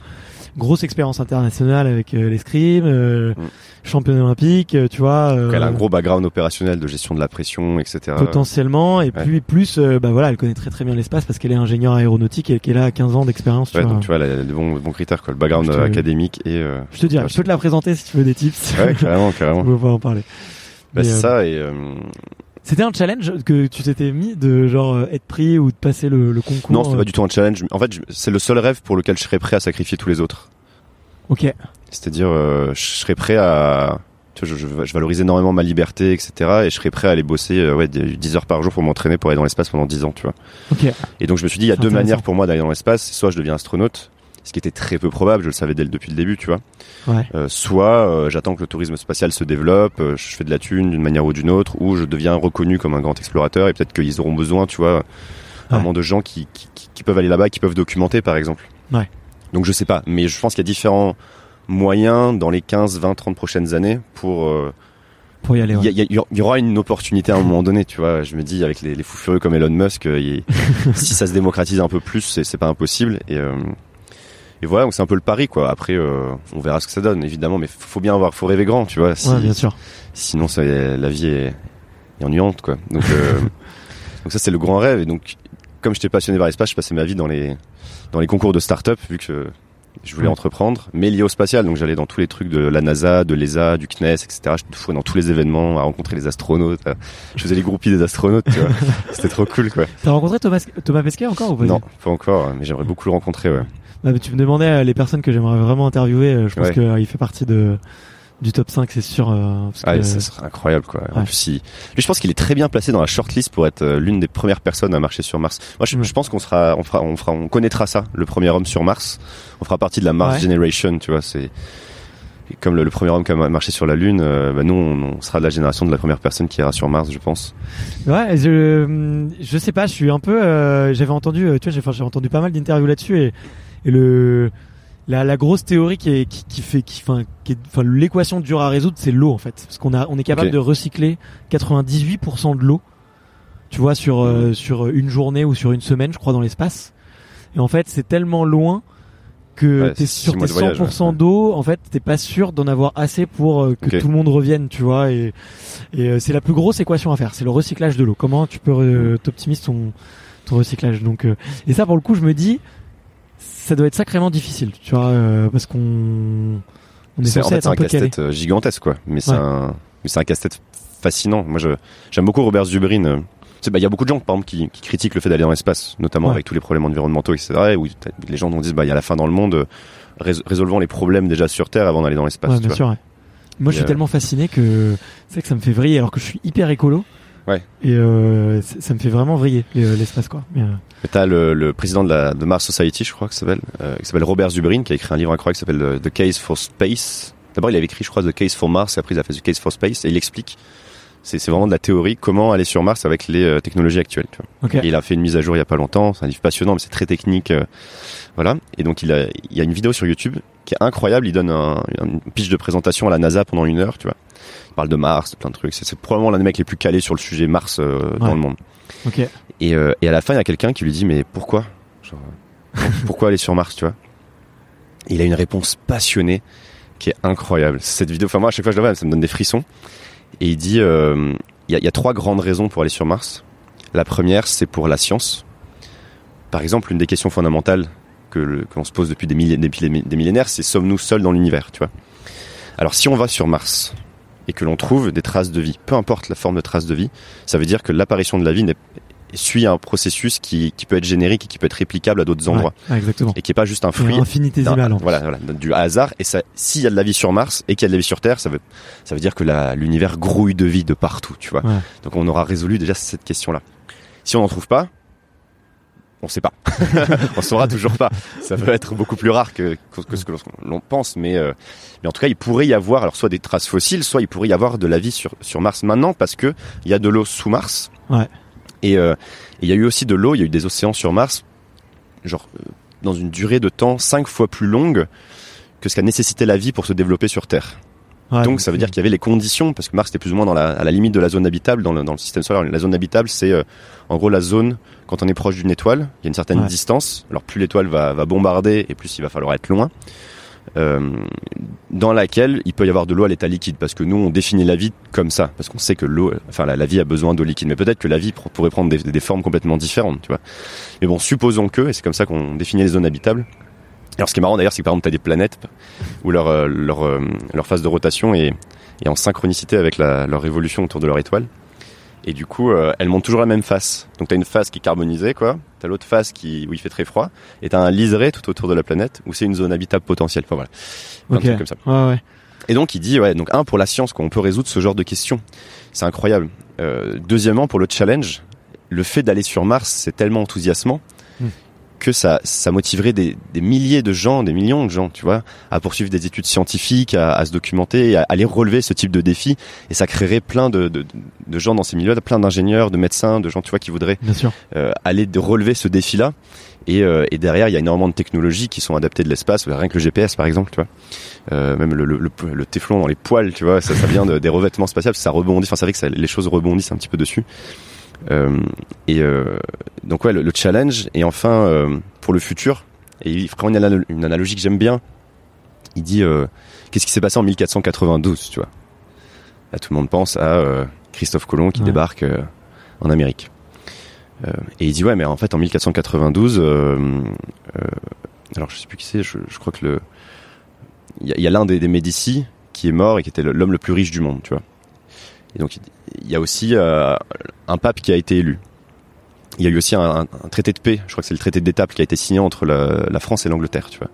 [0.57, 3.43] grosse expérience internationale avec euh, l'escrime euh, Mm.
[3.85, 7.29] championne olympique euh, tu vois Elle a un gros background opérationnel de gestion de la
[7.29, 8.17] pression, etc.
[8.19, 9.23] potentiellement et Ouais.
[9.25, 12.51] puis plus bah voilà elle connaît très très bien l'espace parce qu'elle est ingénieure aéronautique
[12.51, 14.93] et qu'elle a 15 ans d'expérience Ouais, donc tu vois, elle a des bons, bons
[14.93, 15.33] critères, quoi.
[15.35, 16.57] Le background te- académique et.
[16.57, 18.95] euh, je te dirais je peux te la présenter si tu veux des tips Ouais,
[18.95, 19.61] carrément, carrément.
[19.67, 20.23] on va en parler
[20.95, 21.55] Bah, euh, ça et.
[21.59, 21.73] euh,
[22.67, 26.09] c'était un challenge que tu t'étais mis de genre euh, être pris ou de passer
[26.09, 27.65] le, le concours Non, c'était euh, pas du tout un challenge.
[27.71, 30.21] En fait, c'est le seul rêve pour lequel je serais prêt à sacrifier tous les
[30.21, 30.51] autres.
[31.29, 31.53] ok
[31.91, 33.99] C'est-à-dire, euh, je serais prêt à.
[34.35, 36.33] Tu vois, je, je- je valorise énormément ma liberté, etc.
[36.65, 39.17] Et je serais prêt à aller bosser ouais, des- 10 heures par jour pour m'entraîner
[39.17, 40.35] pour aller dans l'espace pendant 10 ans, tu vois.
[40.73, 42.59] ok Et donc je me suis dit, il y a deux manières pour moi d'aller
[42.61, 43.11] dans l'espace.
[43.13, 44.11] Soit je deviens astronaute,
[44.47, 46.47] ce qui était très peu probable, je le savais dès le, depuis le début, tu
[46.47, 46.61] vois.
[47.09, 50.51] ouais Euh, soit euh, j'attends que le tourisme spatial se développe, euh, je fais de
[50.51, 53.67] la thune d'une manière ou d'une autre, ou je deviens reconnu comme un grand explorateur
[53.69, 55.03] et peut-être qu'ils auront besoin, tu vois,
[55.69, 58.69] vraiment de gens qui, qui, qui- qui peuvent aller là-bas, qui peuvent documenter par exemple.
[58.93, 59.11] Ouais.
[59.53, 61.17] Donc je sais pas, mais je pense qu'il y a différents
[61.67, 64.49] moyens dans les 15, 20, 30 prochaines années pour...
[65.43, 68.23] pour y aller il y, aura une opportunité à un moment donné, tu vois.
[68.23, 70.09] Je me dis avec les, les fous furieux comme Elon Musk,
[70.95, 73.19] si ça se démocratise un peu plus, c'est pas impossible.
[73.29, 73.39] Et,
[74.63, 75.71] et voilà, donc c'est un peu le pari, quoi.
[75.71, 78.65] Après, euh, on verra ce que ça donne, évidemment, mais faut bien avoir, faut rêver
[78.65, 79.15] grand, tu vois.
[79.15, 79.77] Si- ouais bien sûr
[80.15, 81.55] sinon, ça, la vie est,
[82.21, 82.77] est ennuyante, quoi.
[82.91, 83.41] Donc, euh,
[84.25, 85.01] donc ça, c'est le grand rêve.
[85.01, 85.37] Et donc,
[85.83, 87.57] comme j'étais passionné par l'espace, je passais ma vie dans les
[88.13, 89.49] dans les concours de start-up, vu que
[90.05, 91.65] je voulais entreprendre, mais lié au spatial.
[91.67, 94.55] Donc, j'allais dans tous les trucs de la NASA, de l'ESA, du CNES, etc.
[94.73, 96.81] Je fourais dans tous les événements, à rencontrer les astronautes.
[97.35, 98.71] Je faisais les groupies des astronautes, tu vois.
[99.13, 99.85] C'était trop cool, quoi.
[100.03, 103.13] t'as rencontré Thomas Thomas Pesquet encore ou pas Non, pas encore, mais j'aimerais beaucoup le
[103.13, 103.63] rencontrer, ouais.
[104.05, 106.33] Ah, mais tu me demandais euh, les personnes que j'aimerais vraiment interviewer.
[106.35, 106.75] euh, Je pense Ouais.
[106.75, 107.79] qu'il fait partie de
[108.43, 109.31] du top 5, c'est sûr.
[109.31, 111.01] euh, parce Ah, que- ça serait incroyable, quoi.
[111.15, 111.25] En Ouais.
[111.25, 111.53] plus, il...
[111.55, 111.61] lui,
[111.97, 114.29] je pense qu'il est très bien placé dans la shortlist pour être euh, l'une des
[114.29, 115.59] premières personnes à marcher sur Mars.
[115.81, 118.67] Moi, je, pense qu'on sera, on fera, on fera, on connaîtra ça, le premier homme
[118.67, 119.19] sur Mars.
[119.63, 120.41] On fera partie de la Mars Ouais.
[120.41, 121.23] Generation, tu vois.
[121.23, 121.51] C'est
[122.61, 124.21] comme le, le premier homme qui a ma- marché sur la Lune.
[124.23, 126.73] euh, bah, nous, on, on sera de la génération de la première personne qui ira
[126.73, 127.55] sur Mars, je pense.
[128.07, 130.43] Ouais, je je sais pas, je suis un peu.
[130.43, 133.33] euh, J'avais entendu, tu vois, j'ai entendu pas mal d'interviews là-dessus et
[133.87, 134.51] et le
[135.09, 138.61] la, la grosse théorie qui, est, qui, qui fait qui enfin qui enfin l'équation dure
[138.61, 139.65] à résoudre c'est l'eau en fait.
[139.67, 141.17] Parce qu'on a on est capable de recycler
[141.51, 142.81] 98% de l'eau
[143.71, 146.93] tu vois sur euh, sur une journée ou sur une semaine je crois dans l'espace.
[147.55, 148.83] Et en fait c'est tellement loin
[149.55, 151.13] que Ouais, t'es sur tes mois de voyage, 100% ouais.
[151.15, 154.29] d'eau en fait t'es pas sûr d'en avoir assez pour euh, que tout le monde
[154.29, 155.13] revienne tu vois.
[155.13, 155.33] Et
[155.93, 158.17] et euh, c'est la plus grosse équation à faire c'est le recyclage de l'eau.
[158.19, 159.93] Comment tu peux euh, t'optimiser ton
[160.47, 161.03] ton recyclage.
[161.03, 162.61] Donc euh, et ça pour le coup je me dis
[163.67, 165.79] ça doit être sacrément difficile tu vois euh, parce qu'on
[167.19, 168.97] on est C'est en censé fait être c'est un casse-tête euh, gigantesque, quoi.
[169.07, 169.37] Mais c'est Ouais.
[169.39, 169.75] un,
[170.17, 170.61] un casse-tête
[171.01, 171.45] fascinant.
[171.45, 171.59] Moi,
[172.11, 173.05] j'aime beaucoup Robert Zubrin.
[173.05, 173.17] euh,
[173.71, 175.43] bah, il y a beaucoup de gens, par exemple, qui, qui critiquent le fait d'aller
[175.43, 176.35] dans l'espace, notamment Ouais.
[176.35, 177.75] avec tous les problèmes environnementaux, etc.
[177.79, 177.87] Où
[178.29, 179.67] les gens dire, bah, il y a la fin dans le monde,
[180.21, 182.51] rés- résolvons les problèmes déjà sur Terre avant d'aller dans l'espace.
[182.51, 182.77] Ouais, tu bien vois.
[182.77, 182.97] sûr ouais.
[183.61, 184.95] moi je suis euh, tellement fasciné que
[185.29, 187.03] c'est que ça me fait vriller alors que je suis hyper écolo
[187.47, 187.63] Ouais.
[187.83, 190.67] et euh, ça me fait vraiment vriller euh, l'espace quoi Mais, euh,
[191.03, 193.95] Mais t'as le, le président de la de Mars Society, je crois que s'appelle, euh,
[193.97, 196.39] qui s'appelle Robert Zubrin, qui a écrit un livre incroyable qui s'appelle euh, The Case
[196.39, 197.35] for Space.
[197.55, 199.33] D'abord, il avait écrit, je crois, The Case for Mars, et après il a fait
[199.33, 200.59] The Case for Space, et il explique
[201.23, 204.27] C'est vraiment de la théorie, comment aller sur Mars avec les euh, technologies actuelles.
[204.33, 204.47] Tu vois.
[204.69, 204.85] Ok.
[204.85, 206.15] Et il a fait une mise à jour il y a pas longtemps.
[206.15, 207.51] C'est un livre passionnant, mais c'est très technique.
[207.53, 207.65] euh,
[208.35, 208.57] voilà.
[208.79, 211.27] Et donc il, a, il y a une vidéo sur YouTube qui est incroyable.
[211.29, 213.99] Il donne un, une pitch de présentation à la NASA pendant une heure.
[213.99, 214.17] Tu vois.
[214.71, 215.75] Il parle de Mars, plein de trucs.
[215.75, 218.35] C'est probablement l'un des mecs les plus calés sur le sujet Mars euh, dans Ouais.
[218.35, 218.57] le monde.
[219.07, 219.21] Ok.
[219.61, 221.65] Et, euh, et à la fin, il y a quelqu'un qui lui dit mais pourquoi?
[222.03, 222.21] Genre,
[223.07, 223.95] Pourquoi aller sur Mars, tu vois?
[225.09, 226.43] Et Il a une réponse passionnée
[226.99, 227.79] qui est incroyable.
[227.81, 229.29] Cette vidéo, enfin moi à chaque fois que je la vois, ça me donne des
[229.29, 229.65] frissons.
[230.41, 231.33] Et il dit euh,
[231.69, 233.45] il y, a, il y a trois grandes raisons pour aller sur Mars.
[233.95, 235.45] La première, c'est pour la science.
[236.51, 237.87] Par exemple, une des questions fondamentales
[238.31, 241.91] que l'on se pose depuis des millénaires, c'est sommes-nous seuls dans l'univers, tu vois?
[242.79, 243.95] Alors si on va sur Mars
[244.49, 246.95] et que l'on trouve des traces de vie, peu importe la forme de traces de
[246.95, 247.11] vie,
[247.47, 248.65] ça veut dire que l'apparition de la vie
[249.35, 252.49] suit un processus qui, qui peut être générique et qui peut être réplicable à d'autres
[252.49, 253.33] endroits Ouais, exactement.
[253.37, 254.97] et qui est pas juste un fruit infinitésimal.
[255.01, 256.15] voilà, voilà, du hasard.
[256.19, 257.93] Et ça, s'il y a de la vie sur Mars et qu'il y a de
[257.93, 258.61] la vie sur Terre, ça veut,
[259.05, 261.65] ça veut dire que l'univers grouille de vie de partout, tu vois.
[261.65, 261.75] Ouais.
[262.03, 263.63] Donc on aura résolu déjà cette question-là.
[264.25, 264.89] Si on n'en trouve pas,
[266.23, 266.53] on sait pas.
[267.37, 268.11] on saura toujours pas.
[268.41, 269.77] Ça peut être beaucoup plus rare que,
[270.09, 270.33] que, ce que
[270.65, 271.53] l'on- pense, mais, euh,
[272.03, 274.29] mais en tout cas, il pourrait y avoir alors soit des traces fossiles, soit il
[274.29, 276.99] pourrait y avoir de la vie sur, sur Mars maintenant parce que il y a
[276.99, 277.91] de l'eau sous Mars.
[278.11, 278.29] Ouais.
[278.83, 279.15] Et euh,
[279.63, 281.45] il y a eu aussi de l'eau, il y a eu des océans sur Mars,
[282.25, 282.65] genre euh,
[283.03, 285.07] dans une durée de temps cinq fois plus longue
[285.81, 287.79] que ce qu'a nécessité la vie pour se développer sur Terre.
[288.33, 290.33] Ouais, Donc ça veut dire qu'il y avait les conditions, parce que Mars était plus
[290.33, 292.19] ou moins dans la, à la limite de la zone habitable dans le, dans le
[292.19, 292.65] système solaire.
[292.65, 293.63] La zone habitable, c'est euh,
[294.09, 296.59] en gros la zone quand on est proche d'une étoile, il y a une certaine
[296.61, 296.67] Ouais.
[296.67, 297.25] distance.
[297.31, 299.91] Alors plus l'étoile va, va bombarder et plus il va falloir être loin.
[300.77, 301.13] Euh,
[301.93, 304.31] dans laquelle il peut y avoir de l'eau à l'état liquide, parce que nous on
[304.31, 307.05] définit la vie comme ça, parce qu'on sait que l'eau, enfin la, la vie a
[307.05, 309.77] besoin d'eau liquide, mais peut-être que la vie pr- pourrait prendre des, des formes complètement
[309.77, 310.41] différentes, tu vois.
[311.01, 313.47] Mais bon, supposons que, et c'est comme ça qu'on définit les zones habitables.
[314.19, 315.59] Alors ce qui est marrant d'ailleurs, c'est que par exemple, tu as des planètes
[316.25, 317.21] où leur, euh, leur, euh,
[317.53, 318.55] leur phase de rotation est,
[319.05, 321.47] est en synchronicité avec la, leur révolution autour de leur étoile.
[322.25, 324.09] Et du coup, euh, elles montent toujours la même face.
[324.19, 325.59] Donc tu as une face qui est carbonisée, quoi.
[325.79, 327.31] Tu as l'autre face qui, où il fait très froid.
[327.63, 330.05] Et tu as un liseré tout autour de la planète où c'est une zone habitable
[330.05, 330.45] potentielle.
[330.51, 330.67] Enfin
[331.29, 331.57] voilà.
[331.57, 331.77] Comme ça.
[331.87, 332.23] Ouais, ouais.
[332.69, 334.97] Et donc il dit, ouais, donc un, pour la science, qu'on peut résoudre ce genre
[334.97, 335.41] de questions.
[335.93, 336.49] C'est incroyable.
[336.81, 338.43] Euh, deuxièmement, pour le challenge,
[338.89, 341.01] le fait d'aller sur Mars, c'est tellement enthousiasmant.
[341.99, 345.43] Que ça, ça motiverait des, des milliers de gens, des millions de gens, tu vois,
[345.71, 349.21] à poursuivre des études scientifiques, à, à se documenter, à aller relever ce type de
[349.21, 349.57] défi.
[349.91, 351.05] Et ça créerait plein de, de,
[351.47, 354.19] de gens dans ces milieux, plein d'ingénieurs, de médecins, de gens, tu vois, qui voudraient
[354.23, 354.53] Bien sûr.
[354.77, 356.33] euh, aller de relever ce défi-là.
[356.89, 359.67] Et, euh, et derrière, il y a énormément de technologies qui sont adaptées de l'espace.
[359.67, 360.87] Rien que le GPS, par exemple, tu vois.
[361.53, 364.25] Euh, même le, le, le, le téflon dans les poils, tu vois, ça, ça vient
[364.25, 365.67] de, des revêtements spatiaux, ça rebondit.
[365.67, 367.43] Enfin, c'est vrai que ça, les choses rebondissent un petit peu dessus.
[368.31, 368.59] Euh,
[369.09, 369.59] et euh,
[370.05, 371.09] donc ouais, le, le challenge.
[371.15, 372.85] Et enfin, euh, pour le futur,
[373.23, 375.01] et il prend une, analo- une analogie que j'aime bien.
[375.95, 376.47] Il dit, euh,
[376.91, 378.69] qu'est-ce qui s'est passé en 1492, tu vois?
[379.73, 380.63] Là, tout le monde pense à
[381.13, 381.87] Christophe Colomb qui Ouais.
[381.87, 382.25] débarque
[383.01, 383.51] en Amérique.
[384.47, 384.51] Euh,
[384.81, 387.81] et il dit ouais, mais en fait en 1492, euh, euh,
[388.55, 390.01] alors je sais plus qui c'est, je, je crois que le,
[391.23, 393.79] il y a, l'un des, des Médicis qui est mort et qui était l'homme le
[393.79, 394.63] plus riche du monde, tu vois.
[395.55, 395.83] Et donc il-
[396.23, 397.17] il y a aussi euh,
[397.69, 398.59] un pape qui a été élu.
[399.59, 401.35] Il y a eu aussi un, un- un traité de paix, je crois que c'est
[401.35, 404.09] le traité d'Étape qui a été signé entre la, la France et l'Angleterre, tu vois.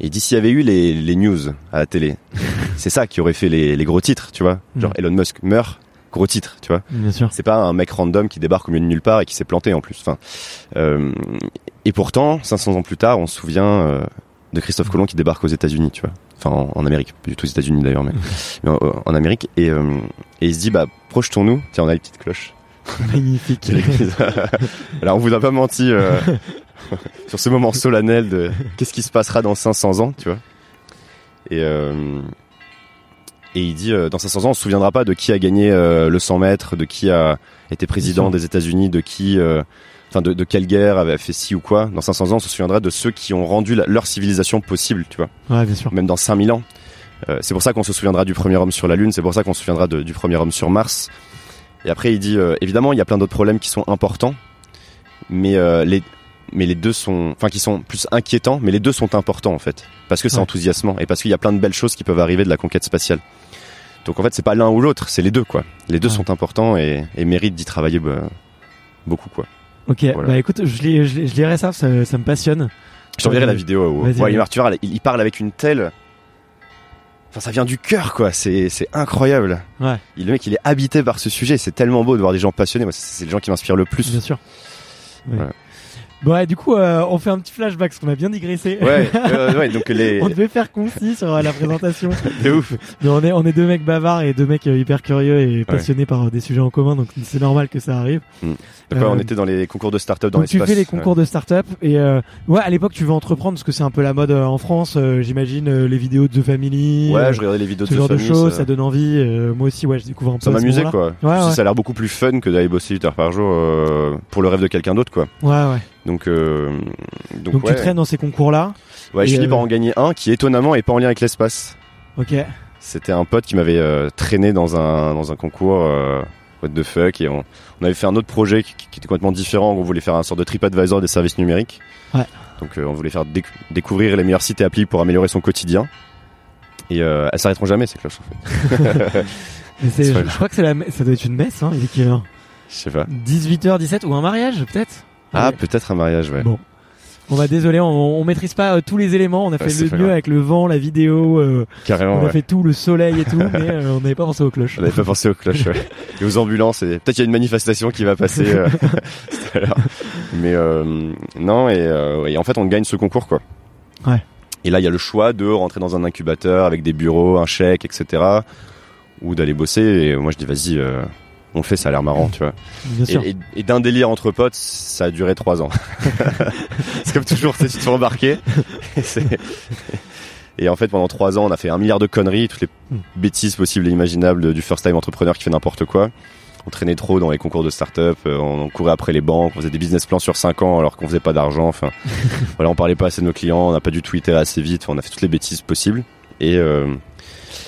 [0.00, 2.16] Et d'ici il y avait eu les, les news à la télé,
[2.76, 4.60] c'est ça qui aurait fait les, les gros titres, tu vois.
[4.76, 4.98] Genre Mm.
[4.98, 5.80] Elon Musk meurt,
[6.12, 6.82] gros titre, tu vois.
[6.90, 7.28] Bien sûr.
[7.32, 9.44] C'est pas un mec random qui débarque au milieu de nulle part et qui s'est
[9.44, 9.96] planté en plus.
[10.00, 10.16] Enfin,
[10.76, 11.12] euh,
[11.84, 14.04] et pourtant, 500 ans plus tard, on se souvient euh,
[14.52, 16.12] de Christophe Colomb qui débarque aux États-Unis, tu vois.
[16.36, 18.12] Enfin, en, en Amérique, pas du tout aux États-Unis d'ailleurs, mais,
[18.62, 19.50] mais en, en Amérique.
[19.56, 19.82] Et, euh,
[20.40, 21.60] et il se dit, bah, projetons-nous.
[21.72, 22.54] Tiens, on a les petites cloches.
[23.12, 23.70] Magnifique.
[25.02, 26.12] Alors, on vous a pas menti euh,
[27.28, 30.38] sur ce moment solennel de qu'est-ce qui se passera dans 500 ans, tu vois.
[31.50, 32.20] Et euh,
[33.54, 35.70] et il dit, euh, dans 500 ans, on se souviendra pas de qui a gagné
[35.70, 37.38] le 100 mètres, de qui a
[37.70, 39.38] été président des États-Unis, de qui,
[40.10, 41.86] enfin, de, de quelle guerre avait fait ci ou quoi.
[41.86, 45.06] Dans 500 ans, on se souviendra de ceux qui ont rendu la- leur civilisation possible,
[45.08, 45.28] tu vois.
[45.50, 45.92] Ouais, bien sûr.
[45.92, 46.62] Même dans 5000 ans.
[47.40, 49.42] C'est pour ça qu'on se souviendra du premier homme sur la Lune, c'est pour ça
[49.42, 51.08] qu'on se souviendra de- du premier homme sur Mars.
[51.88, 54.34] Et après, il dit, euh, évidemment, il y a plein d'autres problèmes qui sont importants,
[55.30, 56.02] mais euh, les
[56.52, 59.58] mais les deux sont, enfin, qui sont plus inquiétants, mais les deux sont importants en
[59.58, 60.42] fait, parce que c'est Ouais.
[60.42, 62.56] enthousiasmant et parce qu'il y a plein de belles choses qui peuvent arriver de la
[62.58, 63.18] conquête spatiale.
[64.06, 65.64] Donc en fait, c'est pas l'un ou l'autre, c'est les deux quoi.
[65.88, 66.14] Les deux Ouais.
[66.14, 68.22] sont importants et, et méritent d'y travailler bah,
[69.06, 69.46] beaucoup quoi.
[69.88, 70.28] Ok, Voilà.
[70.28, 72.68] bah écoute, je, lis, je, lis- je lirai ça, ça, ça me passionne.
[73.18, 73.88] Je t'enverrai la vidéo.
[73.90, 74.32] Où, ouais,
[74.82, 75.90] il parle avec une telle,
[77.38, 78.32] enfin, ça vient du cœur quoi.
[78.32, 79.62] C'est c'est incroyable.
[79.80, 79.96] Ouais.
[80.16, 81.56] Il, le mec, il est habité par ce sujet.
[81.58, 82.84] C'est tellement beau de voir des gens passionnés.
[82.84, 84.10] Moi, c'est c'est les gens qui m'inspirent le plus.
[84.10, 84.38] Bien sûr.
[85.26, 85.52] Voilà.
[86.22, 88.76] Bon, ouais, du coup, euh, on fait un petit flashback parce qu'on a bien digressé.
[88.82, 90.20] Ouais, euh, ouais, donc les.
[90.20, 92.10] on devait faire concis sur euh, la présentation.
[92.44, 92.72] de ouf.
[93.02, 95.64] Mais on est, on est deux mecs bavards et deux mecs euh, hyper curieux et
[95.64, 98.20] passionnés par euh, des sujets en commun, donc c'est normal que ça arrive.
[98.42, 98.52] Mm.
[98.94, 100.70] Euh, on était dans les concours de start-up dans donc tu l'espace.
[100.70, 103.70] fais les concours de start-up et euh, ouais, à l'époque tu veux entreprendre parce que
[103.70, 107.12] c'est un peu la mode en France, euh, j'imagine euh, les vidéos de The Family,
[107.12, 109.18] Ouais, je regardais les vidéos ce de genre de choses, ça- ça donne envie.
[109.18, 110.44] euh, moi aussi, ouais, je découvre un peu.
[110.44, 111.12] Ça ce m'amusait quoi.
[111.22, 111.52] Ouais.
[111.52, 114.40] Ça a l'air beaucoup plus fun que d'aller bosser 8 heures par jour euh, pour
[114.40, 115.28] le rêve de quelqu'un d'autre quoi.
[115.42, 115.80] Ouais, ouais.
[116.06, 116.78] Donc euh,
[117.34, 117.74] donc, Donc ouais.
[117.74, 118.72] tu traînes dans ces concours-là.
[119.14, 121.20] Ouais, je finis euh, par en gagner un qui étonnamment est pas en lien avec
[121.20, 121.76] l'espace.
[122.16, 122.34] Ok.
[122.80, 126.22] C'était un pote qui m'avait euh, traîné dans un dans un concours euh,
[126.62, 127.44] what the fuck et on,
[127.80, 129.72] on avait fait un autre projet qui, qui était complètement différent.
[129.72, 131.80] On voulait faire un sort de TripAdvisor des services numériques.
[132.14, 132.26] Ouais.
[132.60, 135.40] Donc euh, on voulait faire déc- découvrir les meilleurs sites et applis pour améliorer son
[135.40, 135.88] quotidien.
[136.90, 139.24] Et euh, elles s'arrêteront jamais ces cloches en fait.
[139.80, 141.70] Je, je crois que la, ça doit être une messe, hein.
[141.72, 142.24] Il est quelle heure
[142.68, 143.04] Je sais pas.
[143.04, 145.04] 18h17 ou un mariage peut-être?
[145.34, 145.56] Ah Ouais.
[145.56, 146.42] peut-être un mariage ouais.
[146.42, 146.58] Bon.
[147.30, 149.44] Bon bah désolé, on, on maîtrise pas euh, tous les éléments.
[149.44, 150.10] On a fait le mieux grave.
[150.12, 151.38] avec le vent, la vidéo.
[151.40, 152.14] euh, Carrément.
[152.16, 152.30] on a ouais.
[152.32, 154.78] fait tout, le soleil et tout, mais euh, on n'avait pas pensé aux cloches.
[154.78, 155.74] On n'avait pas pensé aux cloches ouais.
[156.22, 156.82] et aux ambulances.
[156.82, 158.44] Et peut-être il y a une manifestation qui va passer
[159.30, 159.76] tout à l'heure.
[160.40, 160.54] Mais
[161.38, 163.40] non et, et en fait on gagne ce concours quoi.
[164.06, 164.22] Ouais.
[164.64, 167.36] Et là il y a le choix de rentrer dans un incubateur avec des bureaux,
[167.36, 168.22] un chèque, etc.
[169.20, 169.82] Ou d'aller bosser.
[169.82, 170.80] Et moi je dis vas-y,
[171.54, 172.52] on le fait, ça a l'air marrant, tu vois.
[173.08, 175.70] Et, et- et d'un délire entre potes, ça a duré trois ans.
[177.04, 178.38] c'est comme toujours, tu te fais embarquer.
[180.60, 182.68] Et, en fait, pendant trois ans, on a fait un milliard de conneries, toutes les
[182.90, 182.98] Hmm.
[183.16, 186.10] bêtises possibles et imaginables du first time entrepreneur qui fait n'importe quoi.
[186.66, 189.58] On traînait trop dans les concours de start-up, euh, on, courait après les banques, on
[189.60, 191.68] faisait des business plans sur cinq ans alors qu'on faisait pas d'argent.
[191.68, 191.90] Enfin,
[192.56, 194.86] voilà, on parlait pas assez de nos clients, on n'a pas tout itéré assez vite,
[194.88, 196.02] on a fait toutes les bêtises possibles.
[196.40, 196.94] Et, euh,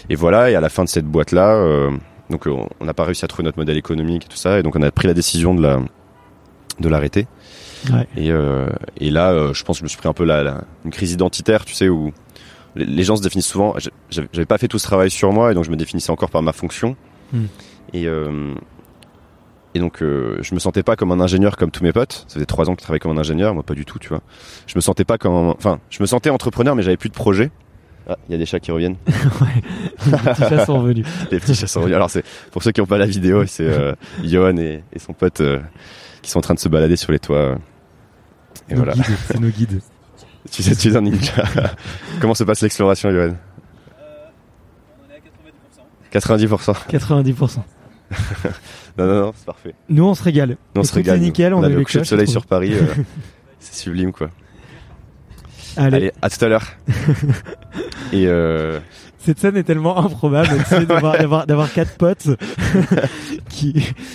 [0.08, 1.90] et voilà, et à la fin de cette boîte-là, euh,
[2.30, 4.62] donc euh, on n'a pas réussi à trouver notre modèle économique et tout ça, et
[4.62, 5.80] donc on a pris la décision de la
[6.78, 7.26] de l'arrêter.
[7.92, 8.06] Ouais.
[8.16, 10.42] Et, euh, et là, euh, je pense que je me suis pris un peu la,
[10.42, 12.12] la- une crise identitaire, tu sais, où
[12.76, 13.74] les, les gens se définissent souvent.
[14.10, 16.42] J'avais pas fait tout ce travail sur moi, et donc je me définissais encore par
[16.42, 16.96] ma fonction.
[17.32, 17.44] Hmm.
[17.92, 18.54] Et euh,
[19.74, 22.24] et donc je me sentais pas comme un ingénieur comme tous mes potes.
[22.28, 24.08] Ça faisait trois ans que je travaillais comme un ingénieur, moi pas du tout, tu
[24.08, 24.20] vois.
[24.66, 27.50] Je me sentais pas comme, enfin, je me sentais entrepreneur, mais j'avais plus de projet.
[28.12, 28.96] Ah, il y a des chats qui reviennent.
[29.06, 31.06] Les petits chats sont revenus.
[31.30, 31.94] Les petits chats sont revenus.
[31.94, 33.94] Alors c'est pour ceux qui n'ont pas la vidéo, c'est euh,
[34.24, 35.60] Johan et, et son pote euh,
[36.20, 37.56] qui sont en train de se balader sur les toits.
[38.68, 38.94] Et Nos voilà.
[39.26, 39.80] c'est nos guides.
[40.50, 41.44] Tu sais, tu es un ninja.
[42.20, 43.34] Comment se passe l'exploration, Johan?
[46.12, 46.74] 90%.
[46.90, 47.58] 90%.
[48.98, 49.74] Non, non, non, c'est parfait.
[49.88, 50.56] Nous, on se régale.
[50.74, 51.18] Non, on se régale.
[51.18, 52.72] c'est nickel, on a a le coucher de soleil sur Paris.
[52.74, 52.86] euh,
[53.60, 54.30] c'est sublime, quoi.
[55.76, 55.96] Allez.
[55.96, 56.66] Allez, à tout à l'heure.
[58.12, 58.80] Et euh,
[59.18, 60.48] Cette scène est tellement improbable
[60.88, 62.28] d'avoir, d'avoir, quatre potes
[63.48, 63.74] qui,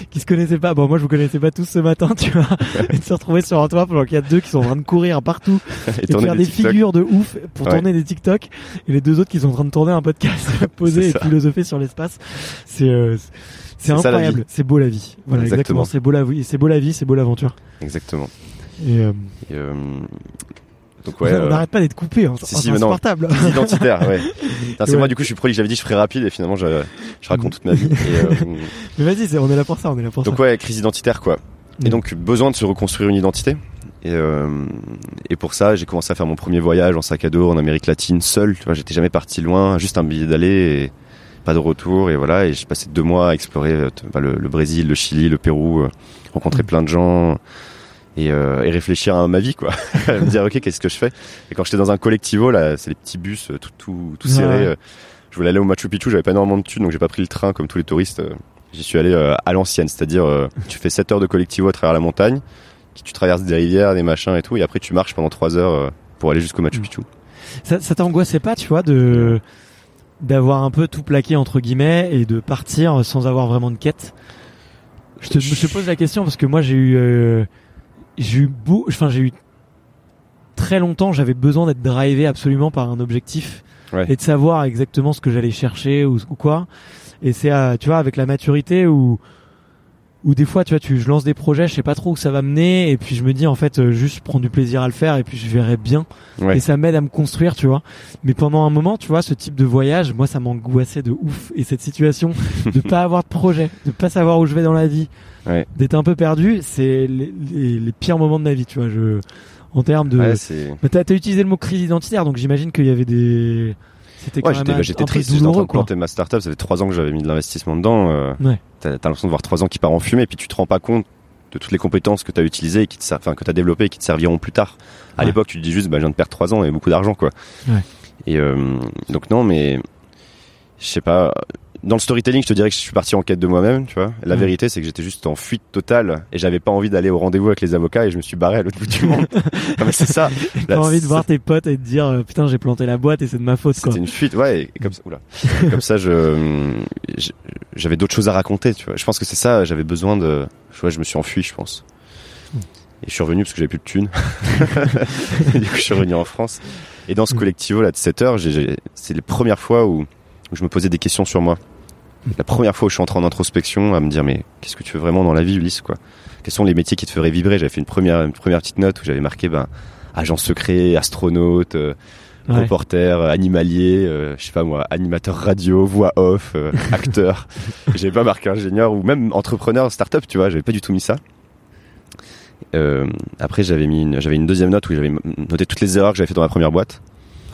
[0.09, 0.73] qui se connaissaient pas.
[0.73, 2.47] Bon, moi, je vous connaissais pas tous ce matin, tu vois.
[2.89, 4.63] Et de se retrouver sur un toit pendant qu'il y a deux qui sont en
[4.63, 7.73] train de courir partout et et de faire des figures de ouf pour Ouais.
[7.73, 8.49] tourner des TikTok.
[8.87, 11.19] Et les deux autres qui sont en train de tourner un podcast posé et ça.
[11.19, 12.17] philosopher sur l'espace.
[12.65, 13.15] C'est, euh,
[13.77, 14.43] c'est incroyable.
[14.47, 15.15] C'est beau la vie.
[15.27, 15.85] Voilà, exactement.
[15.85, 16.43] C'est beau la vie.
[16.43, 16.91] C'est beau la vie.
[16.93, 17.55] C'est beau l'aventure.
[17.81, 18.29] Exactement.
[18.85, 19.13] Et, euh,
[19.49, 19.73] Et, euh,
[21.05, 21.31] donc ouais.
[21.31, 22.25] on euh, n'arrête pas d'être coupé.
[22.25, 22.33] Hein.
[22.43, 23.27] si, C'est si, insupportable.
[23.47, 24.19] identitaire, ouais.
[24.79, 24.97] C'est Ouais.
[24.97, 25.57] moi, du coup, je suis prolixe.
[25.57, 26.81] J'avais dit je ferais rapide et finalement, je,
[27.21, 27.85] je raconte toute ma vie.
[27.87, 28.33] Et, euh,
[28.97, 29.91] Mais vas-y, on est là pour ça.
[29.91, 30.41] On est là pour donc ça.
[30.43, 31.37] ouais, crise identitaire, quoi.
[31.85, 33.57] Et donc, besoin de se reconstruire une identité.
[34.03, 34.65] Et, euh,
[35.29, 37.57] et pour ça, j'ai commencé à faire mon premier voyage en sac à dos en
[37.57, 38.55] Amérique latine, seul.
[38.57, 40.91] Tu vois, j'étais jamais parti loin, juste un billet d'aller et
[41.43, 42.09] pas de retour.
[42.11, 45.27] Et voilà, et j'ai passé deux mois à explorer bah, le, le Brésil, le Chili,
[45.27, 45.83] le Pérou,
[46.33, 46.65] rencontrer Mm.
[46.65, 47.37] plein de gens
[48.17, 49.71] et, euh, et réfléchir à ma vie, quoi.
[50.07, 51.11] me dire, ok, qu'est-ce que je fais?
[51.51, 54.27] Et quand j'étais dans un collectivo, là, c'est les petits bus euh, tout, tout, tout
[54.27, 54.65] serrés.
[54.67, 54.75] euh,
[55.31, 57.21] Je voulais aller au Machu Picchu, j'avais pas énormément de thunes, donc j'ai pas pris
[57.21, 58.19] le train comme tous les touristes.
[58.19, 58.29] euh,
[58.73, 59.13] J'y suis allé
[59.45, 62.41] à l'ancienne, c'est-à-dire tu fais 7 heures de collectivo à travers la montagne,
[63.05, 65.93] tu traverses des rivières, des machins et tout, et après tu marches pendant 3 heures
[66.19, 66.81] pour aller jusqu'au Machu.
[66.81, 66.99] Picchu.
[67.63, 69.39] Ça, ça t'angoissait pas, tu vois, de
[70.19, 74.13] d'avoir un peu tout plaqué entre guillemets et de partir sans avoir vraiment de quête?
[75.21, 77.45] Je te, je te pose la question parce que moi j'ai eu euh,
[78.17, 79.31] j'ai eu beau, enfin j'ai eu
[80.55, 84.05] très longtemps, j'avais besoin d'être drivé absolument par un objectif Ouais.
[84.09, 86.67] et de savoir exactement ce que j'allais chercher ou, ou quoi.
[87.21, 89.19] Et c'est tu vois avec la maturité où
[90.25, 92.15] ou des fois tu vois tu je lance des projets, je sais pas trop où
[92.17, 94.49] ça va mener et puis je me dis en fait euh, juste je prends du
[94.49, 96.05] plaisir à le faire et puis je verrai bien
[96.41, 96.57] Ouais.
[96.57, 97.81] et ça m'aide à me construire, tu vois.
[98.25, 101.53] Mais pendant un moment, tu vois, ce type de voyage, moi, ça m'angoissait de ouf.
[101.55, 102.31] Et cette situation
[102.73, 105.07] de pas avoir de projet, de pas savoir où je vais dans la vie,
[105.47, 105.65] Ouais.
[105.77, 108.89] d'être un peu perdu, c'est les, les- les pires moments de ma vie, tu vois.
[108.89, 109.21] Je,
[109.73, 110.33] en termes de, Ouais,
[110.89, 113.75] t'as, t'as utilisé le mot crise identitaire, donc j'imagine qu'il y avait des,
[114.25, 116.07] c'était quand Ouais, même j'étais, un, bah, un triste, j'étais en train de planter ma
[116.07, 118.09] startup, ça fait 3 ans que j'avais mis de l'investissement dedans.
[118.11, 118.59] euh, Ouais.
[118.81, 120.67] T'as, l'impression de voir 3 ans qui part en fumée, et puis tu te rends
[120.67, 121.05] pas compte
[121.51, 123.53] de toutes les compétences que tu as utilisées et qui te enfin que tu as
[123.53, 124.77] développées et qui te serviront plus tard.
[125.17, 125.27] À Ouais.
[125.27, 127.13] l'époque, tu te dis juste bah je viens de perdre 3 ans et beaucoup d'argent
[127.15, 127.29] quoi.
[128.27, 128.77] Et euh,
[129.09, 129.79] donc non mais
[130.79, 131.33] je sais pas
[131.83, 133.95] dans le storytelling, je te dirais que je suis parti en quête de moi-même, tu
[133.95, 134.13] vois.
[134.23, 134.39] La Ouais.
[134.41, 137.47] vérité, c'est que j'étais juste en fuite totale et j'avais pas envie d'aller au rendez-vous
[137.47, 139.27] avec les avocats et je me suis barré à l'autre bout du monde.
[139.33, 139.41] non,
[139.85, 140.29] mais c'est ça.
[140.67, 143.21] T'as envie de voir tes potes et de dire euh, putain j'ai planté la boîte
[143.21, 143.75] et c'est de ma faute.
[143.75, 144.69] C'était une fuite, ouais.
[144.75, 145.19] Et comme ça, oula.
[145.69, 146.73] comme ça, je,
[147.17, 147.31] je-
[147.75, 148.95] j'avais d'autres choses à raconter, tu vois.
[148.95, 149.63] Je pense que c'est ça.
[149.65, 151.85] J'avais besoin de, je vois, je me suis enfui, je pense.
[153.03, 154.09] Et je suis revenu parce que j'avais plus de thunes.
[155.53, 156.61] Du coup, je suis revenu en France.
[157.07, 157.37] Et dans ce Mm.
[157.39, 158.37] collectivo là de 7 heures,
[158.95, 160.05] c'est les premières fois où,
[160.51, 161.57] où je me posais des questions sur moi.
[162.37, 164.83] La première fois où je suis entré en introspection, à me dire mais qu'est-ce que
[164.83, 165.95] tu veux vraiment dans la vie, Ulysse, quoi?
[166.43, 167.57] Quels sont les métiers qui te feraient vibrer?
[167.59, 169.67] J'avais fait une première, une première petite note où j'avais marqué ben
[170.15, 171.75] agent secret, astronaute.
[171.75, 171.93] euh,
[172.47, 172.59] Ouais.
[172.59, 177.47] reporter, euh, animalier, euh, je sais pas moi, animateur radio, voix off, euh, acteur.
[177.95, 180.99] J'avais pas marqué ingénieur ou même entrepreneur, start-up, tu vois, j'avais pas du tout mis
[180.99, 181.15] ça.
[183.39, 185.09] Après, j'avais mis, une, j'avais une deuxième note où j'avais
[185.49, 187.01] noté toutes les erreurs que j'avais fait dans ma première boîte.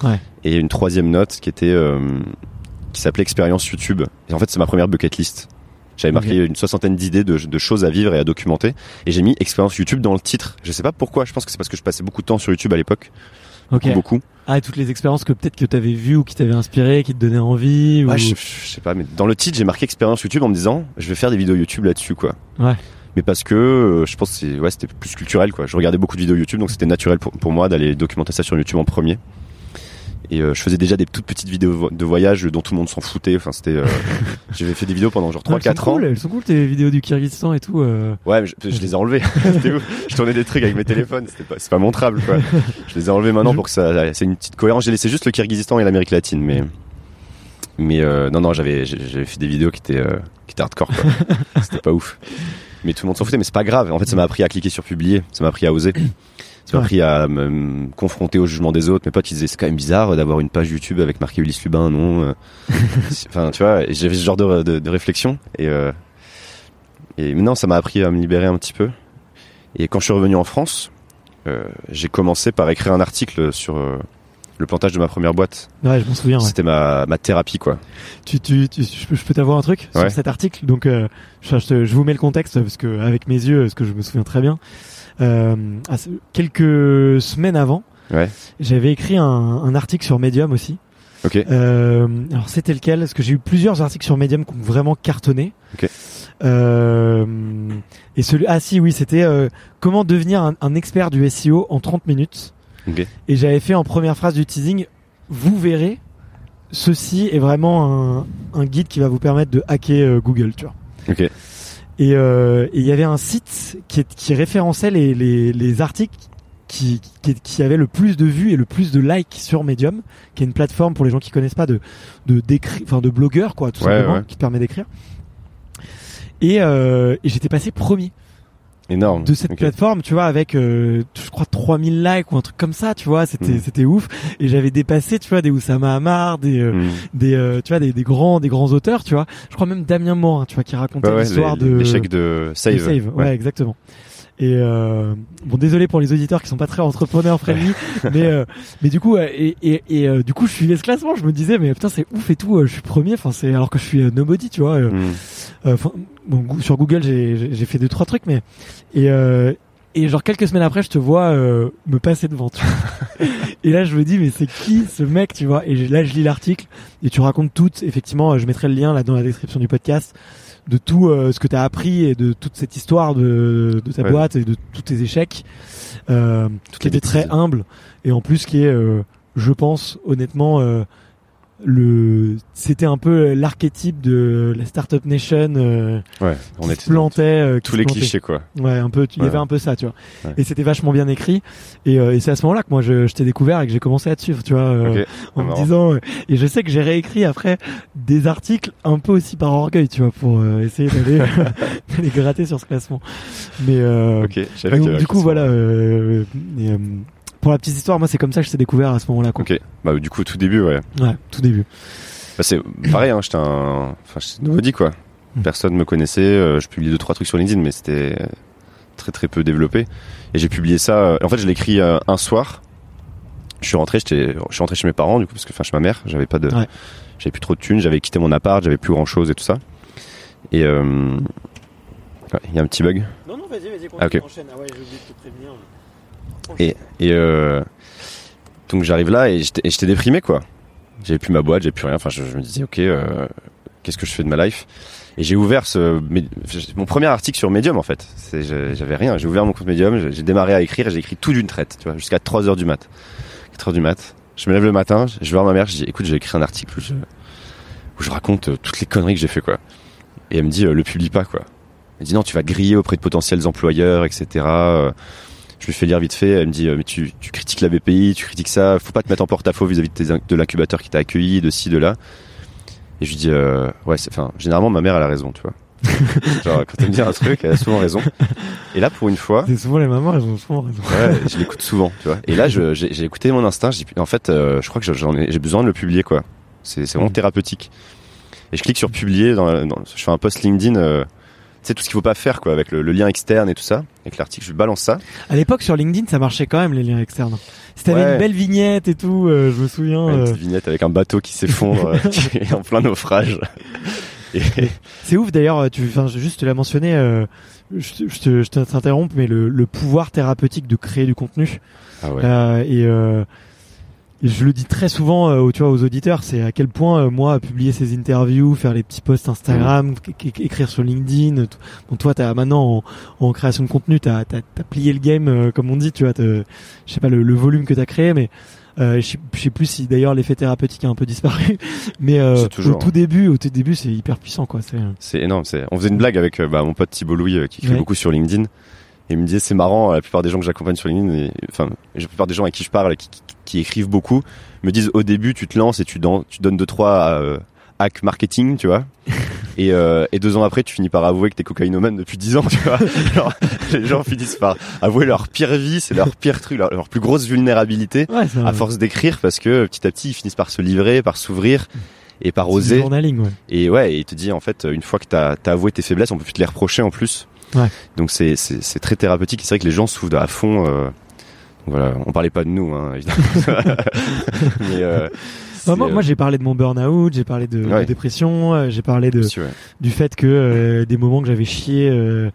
[0.04, 0.20] Ouais.
[0.44, 2.00] Et une troisième note qui était, euh,
[2.92, 4.04] qui s'appelait expérience YouTube.
[4.30, 5.48] Et en fait, c'est ma première bucket list.
[5.98, 8.74] J'avais marqué une soixantaine d'idées de, de choses à vivre et à documenter.
[9.06, 10.56] Et j'ai mis expérience YouTube dans le titre.
[10.64, 11.26] Je sais pas pourquoi.
[11.26, 13.12] Je pense que c'est parce que je passais beaucoup de temps sur YouTube à l'époque.
[13.72, 13.94] Ok.
[13.94, 14.20] Beaucoup.
[14.48, 17.14] Ah et toutes les expériences que peut-être que t'avais vues ou qui t'avaient inspiré, qui
[17.14, 18.04] te donnaient envie.
[18.04, 18.18] Ouais, ou...
[18.18, 20.86] je, je sais pas, mais dans le titre, j'ai marqué expérience YouTube en me disant,
[20.98, 22.36] je vais faire des vidéos YouTube là-dessus, quoi.
[22.60, 22.74] Ouais.
[23.16, 25.68] Mais parce que euh, je pense que c'est- ouais, c'était plus culturel, quoi.
[25.68, 28.42] Je regardais beaucoup de vidéos YouTube, donc c'était naturel pour, pour moi d'aller documenter ça
[28.44, 29.20] sur YouTube en premier.
[30.30, 32.88] Et euh, je faisais déjà des toutes petites vidéos de voyage dont tout le monde
[32.90, 33.36] s'en foutait.
[33.36, 33.72] Enfin, c'était.
[33.72, 33.86] euh,
[34.56, 35.94] J'avais fait des vidéos pendant genre Ouais, elles 3-4 sont ans.
[35.94, 37.82] cool, elles sont cool tes vidéos du Kyrgyzstan et tout.
[37.82, 38.16] euh.
[38.26, 38.96] Ouais, mais je, je les ai
[39.74, 40.06] ouf.
[40.10, 41.26] Je tournais des trucs avec mes téléphones.
[41.28, 42.38] C'était pas, c'est pas montrable, quoi.
[42.88, 44.86] Je les ai enlevés maintenant pour que ça, c'est une petite cohérence.
[44.86, 46.64] J'ai laissé juste le Kyrgyzstan et l'Amérique latine, mais,
[47.78, 50.90] mais euh, non, non, j'avais, j'avais fait des vidéos qui étaient, euh, qui étaient hardcore.
[51.62, 52.18] C'était pas ouf.
[52.84, 53.92] Mais tout le monde s'en foutait, mais c'est pas grave.
[53.92, 55.22] En fait, ça m'a appris à cliquer sur publier.
[55.34, 55.94] Ça m'a appris à oser.
[56.72, 56.86] Ça m'a Ouais.
[56.86, 59.06] appris à me, me confronter au jugement des autres.
[59.06, 61.64] Mes potes, ils disaient, c'est quand même bizarre d'avoir une page YouTube avec marqué Ulysse
[61.64, 62.24] Lubin, non?
[62.24, 62.34] euh.
[63.30, 65.38] enfin, tu vois, j'avais ce genre de, de, de réflexion.
[65.58, 65.92] Et, euh,
[67.18, 68.90] et maintenant, ça m'a appris à me libérer un petit peu.
[69.76, 70.92] Et quand je suis revenu en France,
[71.48, 73.98] euh, j'ai commencé par écrire un article sur euh,
[74.58, 75.70] le plantage de ma première boîte.
[75.84, 76.40] Ouais, je m'en souviens.
[76.40, 76.46] Ouais.
[76.46, 77.80] C'était ma, ma thérapie, quoi.
[78.26, 80.02] Tu, tu, tu- je peux, t'avoir un truc Ouais.
[80.02, 80.66] sur cet article?
[80.66, 81.08] Donc, euh,
[81.42, 83.86] je, je, te- je vous mets le contexte parce que avec mes yeux, parce que
[83.86, 84.60] je me souviens très bien.
[85.19, 85.56] Euh,
[85.97, 88.30] ce- quelques semaines avant, Ouais.
[88.60, 90.78] j'avais écrit un, un article sur Medium aussi.
[91.24, 91.36] Ok.
[91.36, 93.00] Euh, alors c'était lequel?
[93.00, 95.54] Parce que j'ai eu plusieurs articles sur Medium qui ont vraiment cartonné.
[95.76, 95.88] Ok.
[96.43, 97.26] Euh,
[98.17, 101.80] et celui, ah si, oui, c'était euh, comment devenir un, un expert du SEO en
[101.80, 102.54] 30 minutes?
[102.88, 103.06] Ok.
[103.28, 104.86] Et j'avais fait en première phrase du teasing,
[105.30, 106.00] vous verrez,
[106.71, 110.65] ceci est vraiment un, un guide qui va vous permettre de hacker euh, Google, tu
[110.65, 110.74] vois.
[111.10, 111.30] Ok.
[112.02, 116.18] Et euh, et il y avait un site qui, qui référençait les, les, les articles
[116.68, 120.02] qui, qui, qui avaient le plus de vues et le plus de likes sur Medium,
[120.34, 121.80] qui est une plateforme pour les gens qui connaissent pas de
[122.26, 124.24] de d'écrit, enfin de blogueurs quoi, tout Ouais, simplement, ouais.
[124.28, 124.86] qui te permet d'écrire.
[126.42, 128.12] Et, euh, et j'étais passé premier
[128.89, 129.24] Énorme.
[129.24, 132.74] de cette plateforme, tu vois, avec euh, je crois 3000 likes ou un truc comme
[132.74, 133.62] ça, tu vois, c'était Mhm.
[133.63, 134.08] c'était ouf.
[134.39, 136.89] Et j'avais dépassé, tu vois, des Oussama Hamar, des euh, Mm.
[137.13, 139.26] des euh, tu vois des, des grands des grands auteurs, tu vois.
[139.50, 142.74] Je crois même Damien Morin, tu vois, qui racontait ouais, l'histoire de l'échec de Save.
[142.74, 143.12] de Save.
[143.15, 143.34] Ouais.
[143.34, 143.76] exactement.
[144.39, 145.13] Et euh,
[145.46, 147.74] bon, désolé pour les auditeurs qui sont pas très entrepreneurs friendly,
[148.12, 148.46] mais euh,
[148.82, 151.15] mais du coup, euh, et et, et euh, du coup, je suivais ce classement.
[151.15, 152.58] Je me disais, mais putain, c'est ouf et tout.
[152.58, 153.13] euh, je suis premier.
[153.13, 154.78] Enfin, c'est alors que je suis nobody, tu vois.
[154.78, 155.12] euh, Mm.
[155.67, 155.91] euh, 'fin,
[156.28, 158.42] bon, sur Google, j'ai fait deux trois trucs, mais
[158.94, 159.54] et euh,
[159.94, 162.50] et genre quelques semaines après, je te vois euh, me passer devant.
[162.50, 163.28] Tu vois.
[163.64, 165.66] et là, je me dis, mais c'est qui ce mec, tu vois?
[165.66, 166.68] Et là, je lis l'article
[167.04, 167.70] et tu racontes tout.
[167.82, 170.16] Effectivement, euh, je mettrai le lien là dans la description du podcast
[170.70, 173.92] de tout euh, ce que tu as appris et de toute cette histoire de, de
[173.92, 174.12] ta Ouais.
[174.12, 175.44] boîte et de tous tes échecs,
[176.10, 176.48] euh,
[176.80, 177.66] qui était très humble
[178.06, 179.02] et en plus qui est, euh,
[179.36, 180.84] je pense honnêtement, euh,
[181.63, 186.36] le c'était un peu l'archétype de la startup nation euh, Ouais.
[186.60, 188.00] On qui était se plantait euh, qui tous se les plantait.
[188.00, 188.41] clichés, quoi.
[188.60, 189.93] ouais un peu il y avait un peu ça tu vois
[190.26, 190.34] Ouais.
[190.38, 191.41] et c'était vachement bien écrit
[191.86, 193.74] et, euh, et c'est à ce moment-là que moi je, je t'ai découvert et que
[193.74, 195.08] j'ai commencé à te suivre tu vois euh, Ok.
[195.36, 197.58] en me disant euh, et je sais que j'ai réécrit après
[197.95, 201.19] des articles un peu aussi par orgueil tu vois pour euh, essayer d'aller
[201.95, 203.02] d'aller gratter sur ce classement
[203.67, 204.39] mais euh, Ok.
[204.71, 206.24] Donc, du coup voilà euh,
[206.60, 206.78] et, euh,
[207.42, 209.32] pour la petite histoire moi c'est comme ça que je t'ai découvert à ce moment-là
[209.32, 209.60] quoi Ok.
[209.84, 210.80] Bah, du coup, au tout début, ouais.
[211.02, 211.66] ouais tout début
[212.38, 212.60] Bah, c'est
[212.92, 214.92] pareil, hein, j'étais un, enfin, j'étais nobody, quoi.
[215.36, 215.42] Mm.
[215.42, 218.18] Personne me connaissait, euh, je publiais deux, trois trucs sur LinkedIn, mais c'était
[218.98, 219.86] très, très peu développé.
[220.34, 222.62] Et j'ai publié ça, euh, en fait, je l'ai écrit euh, un soir.
[223.62, 225.64] Je suis rentré, j'étais, je suis rentré chez mes parents, du coup, parce que, enfin,
[225.64, 226.68] chez ma mère, j'avais pas de, Ouais.
[227.20, 229.44] j'avais plus trop de thunes, j'avais quitté mon appart, j'avais plus grand chose et tout
[229.44, 229.58] ça.
[230.52, 230.84] Et, euh,
[232.34, 233.04] ouais, il y a un petit bug.
[233.28, 234.22] non non vas-y, vas-y, Ah, ok.
[234.24, 234.48] enchaîne.
[234.54, 235.52] Ah ouais, j'ai oublié de te prévenir.
[236.60, 237.62] Et, et euh,
[238.70, 240.41] donc j'arrive là et j'étais déprimé quoi.
[241.04, 241.95] J'avais plus ma boîte, j'avais plus rien.
[241.95, 243.28] Enfin, je, je me disais ok, euh,
[243.84, 244.68] qu'est-ce que je fais de ma life?
[245.18, 245.99] Et j'ai ouvert ce
[246.76, 248.08] mon premier article sur Medium en fait.
[248.32, 249.18] J'avais rien.
[249.18, 251.78] J'ai ouvert mon compte Medium, j'ai- démarré à écrire et j'ai écrit tout d'une traite,
[251.80, 252.88] tu vois, jusqu'à 3 heures du mat.
[253.52, 254.16] 4 heures du mat.
[254.38, 256.38] Je me lève le matin, je vais voir ma mère, je dis écoute, j'ai écrit
[256.38, 259.58] un article où je, où je raconte euh, toutes les conneries que j'ai fait quoi.
[260.32, 261.41] Et elle me dit euh, le publie pas quoi.
[261.99, 264.45] Elle me dit non, tu vas te griller auprès de potentiels employeurs, etc.
[265.62, 266.30] Je lui fais lire vite fait.
[266.32, 268.78] Elle me dit euh, mais tu, tu critiques la BPI, tu critiques ça.
[268.80, 269.89] Faut pas te mettre en porte-à-faux vis-à-vis
[270.28, 271.95] de, l'incubateur qui t'a accueilli, de ci, de là.
[272.99, 275.41] Et je lui dis euh, ouais, c'est- enfin généralement ma mère elle a raison, tu
[275.43, 275.53] vois.
[276.43, 278.01] Genre quand elle me dit un truc, elle a souvent raison.
[278.76, 280.82] Et là pour une fois, C'est souvent les mamans, elles ont souvent raison.
[280.84, 282.18] ouais, je l'écoute souvent, tu vois.
[282.28, 283.72] Et là je- j'ai j'ai écouté mon instinct.
[283.72, 286.24] J'ai en fait, euh, je crois que j'en ai, j'ai besoin de le publier quoi.
[286.64, 287.14] C'est c'est vraiment Mm.
[287.14, 287.72] thérapeutique.
[288.53, 289.34] Et je clique sur publier.
[289.36, 290.76] Dans, la- dans- je fais un post LinkedIn.
[290.76, 291.05] Euh,
[291.68, 293.62] sais tout ce qu'il faut pas faire quoi avec le, le lien externe et tout
[293.64, 293.84] ça.
[294.05, 294.97] Avec l'article, je balance ça.
[295.30, 297.38] À l'époque, sur LinkedIn, ça marchait quand même, les liens externes.
[297.76, 298.12] Si t'avais Ouais.
[298.14, 300.05] une belle vignette et tout, euh, je me souviens.
[300.05, 302.82] Ouais, Une euh, petite vignette avec un bateau qui s'effondre euh, qui est en plein
[302.82, 303.39] naufrage.
[304.34, 304.41] Et,
[305.03, 307.26] C'est ouf d'ailleurs, tu, enfin, juste te l'as mentionné, euh,
[307.76, 311.59] je, te- je te, je t'interromps, mais le, le pouvoir thérapeutique de créer du contenu.
[312.03, 312.22] ah ouais.
[312.24, 313.24] Euh, et, euh,
[314.24, 316.67] et je le dis très souvent euh, aux- tu vois, aux auditeurs, c'est à quel
[316.67, 321.38] point euh, moi publier ces interviews, faire les petits posts Instagram, é- écrire sur LinkedIn.
[321.38, 321.45] euh,
[321.89, 322.84] Bon, toi, t'as maintenant
[323.19, 325.91] en, en création de contenu, t'as as, plié le game, euh, comme on dit.
[325.91, 326.43] Tu vois, je
[326.86, 328.30] sais pas le, le volume que t'as créé, mais
[328.80, 331.57] euh, je sais- plus si d'ailleurs l'effet thérapeutique a un peu disparu.
[331.99, 334.61] Mais euh, toujours, au tout début, au tout début, c'est hyper puissant, quoi.
[334.61, 335.43] C'est C'est énorme.
[335.45, 335.65] C'est...
[335.72, 337.78] On faisait une blague avec euh, bah, mon pote Thibault Louis euh, qui écrit Ouais.
[337.80, 338.43] beaucoup sur LinkedIn.
[339.12, 341.32] Et il me disait c'est marrant, la plupart des gens que j'accompagne sur LinkedIn, et,
[341.51, 344.22] enfin la plupart des gens avec qui je parle, qui, qui, qui écrivent beaucoup,
[344.64, 347.38] me disent au début tu te lances et tu, dan- tu donnes deux trois euh,
[347.80, 348.86] hacks marketing, tu vois.
[349.57, 352.38] Et, euh, et deux ans après, tu finis par avouer que t'es cocaïnomane depuis dix
[352.38, 352.80] ans, tu vois.
[353.74, 357.01] Les gens finissent par avouer leur pire vie, c'est leur pire truc, leur, leur plus
[357.01, 360.62] grosse vulnérabilité, ouais, à force d'écrire, parce que petit à petit, ils finissent par se
[360.62, 361.68] livrer, par s'ouvrir
[362.22, 362.80] et par c'est du oser.
[362.80, 363.30] journaling, ouais.
[363.49, 365.82] Et ouais, et il te dit en fait, une fois que t'as as avoué tes
[365.82, 367.28] faiblesses, on peut plus te les reprocher en plus.
[367.55, 367.67] Ouais.
[367.97, 368.36] Donc c'est
[368.82, 369.41] très thérapeutique.
[369.43, 370.65] C'est vrai que les gens s'ouvrent à fond.
[370.67, 370.89] Euh,
[371.67, 373.24] voilà, on parlait pas de nous, hein, évidemment.
[374.61, 375.09] Mais euh,
[375.67, 377.86] Bah, moi, moi, j'ai parlé de mon burn-out, j'ai parlé de, Ouais.
[377.86, 379.49] dépression, euh, j'ai parlé de, euh, ouais.
[379.80, 382.32] du fait que euh, des moments que j'avais chié euh,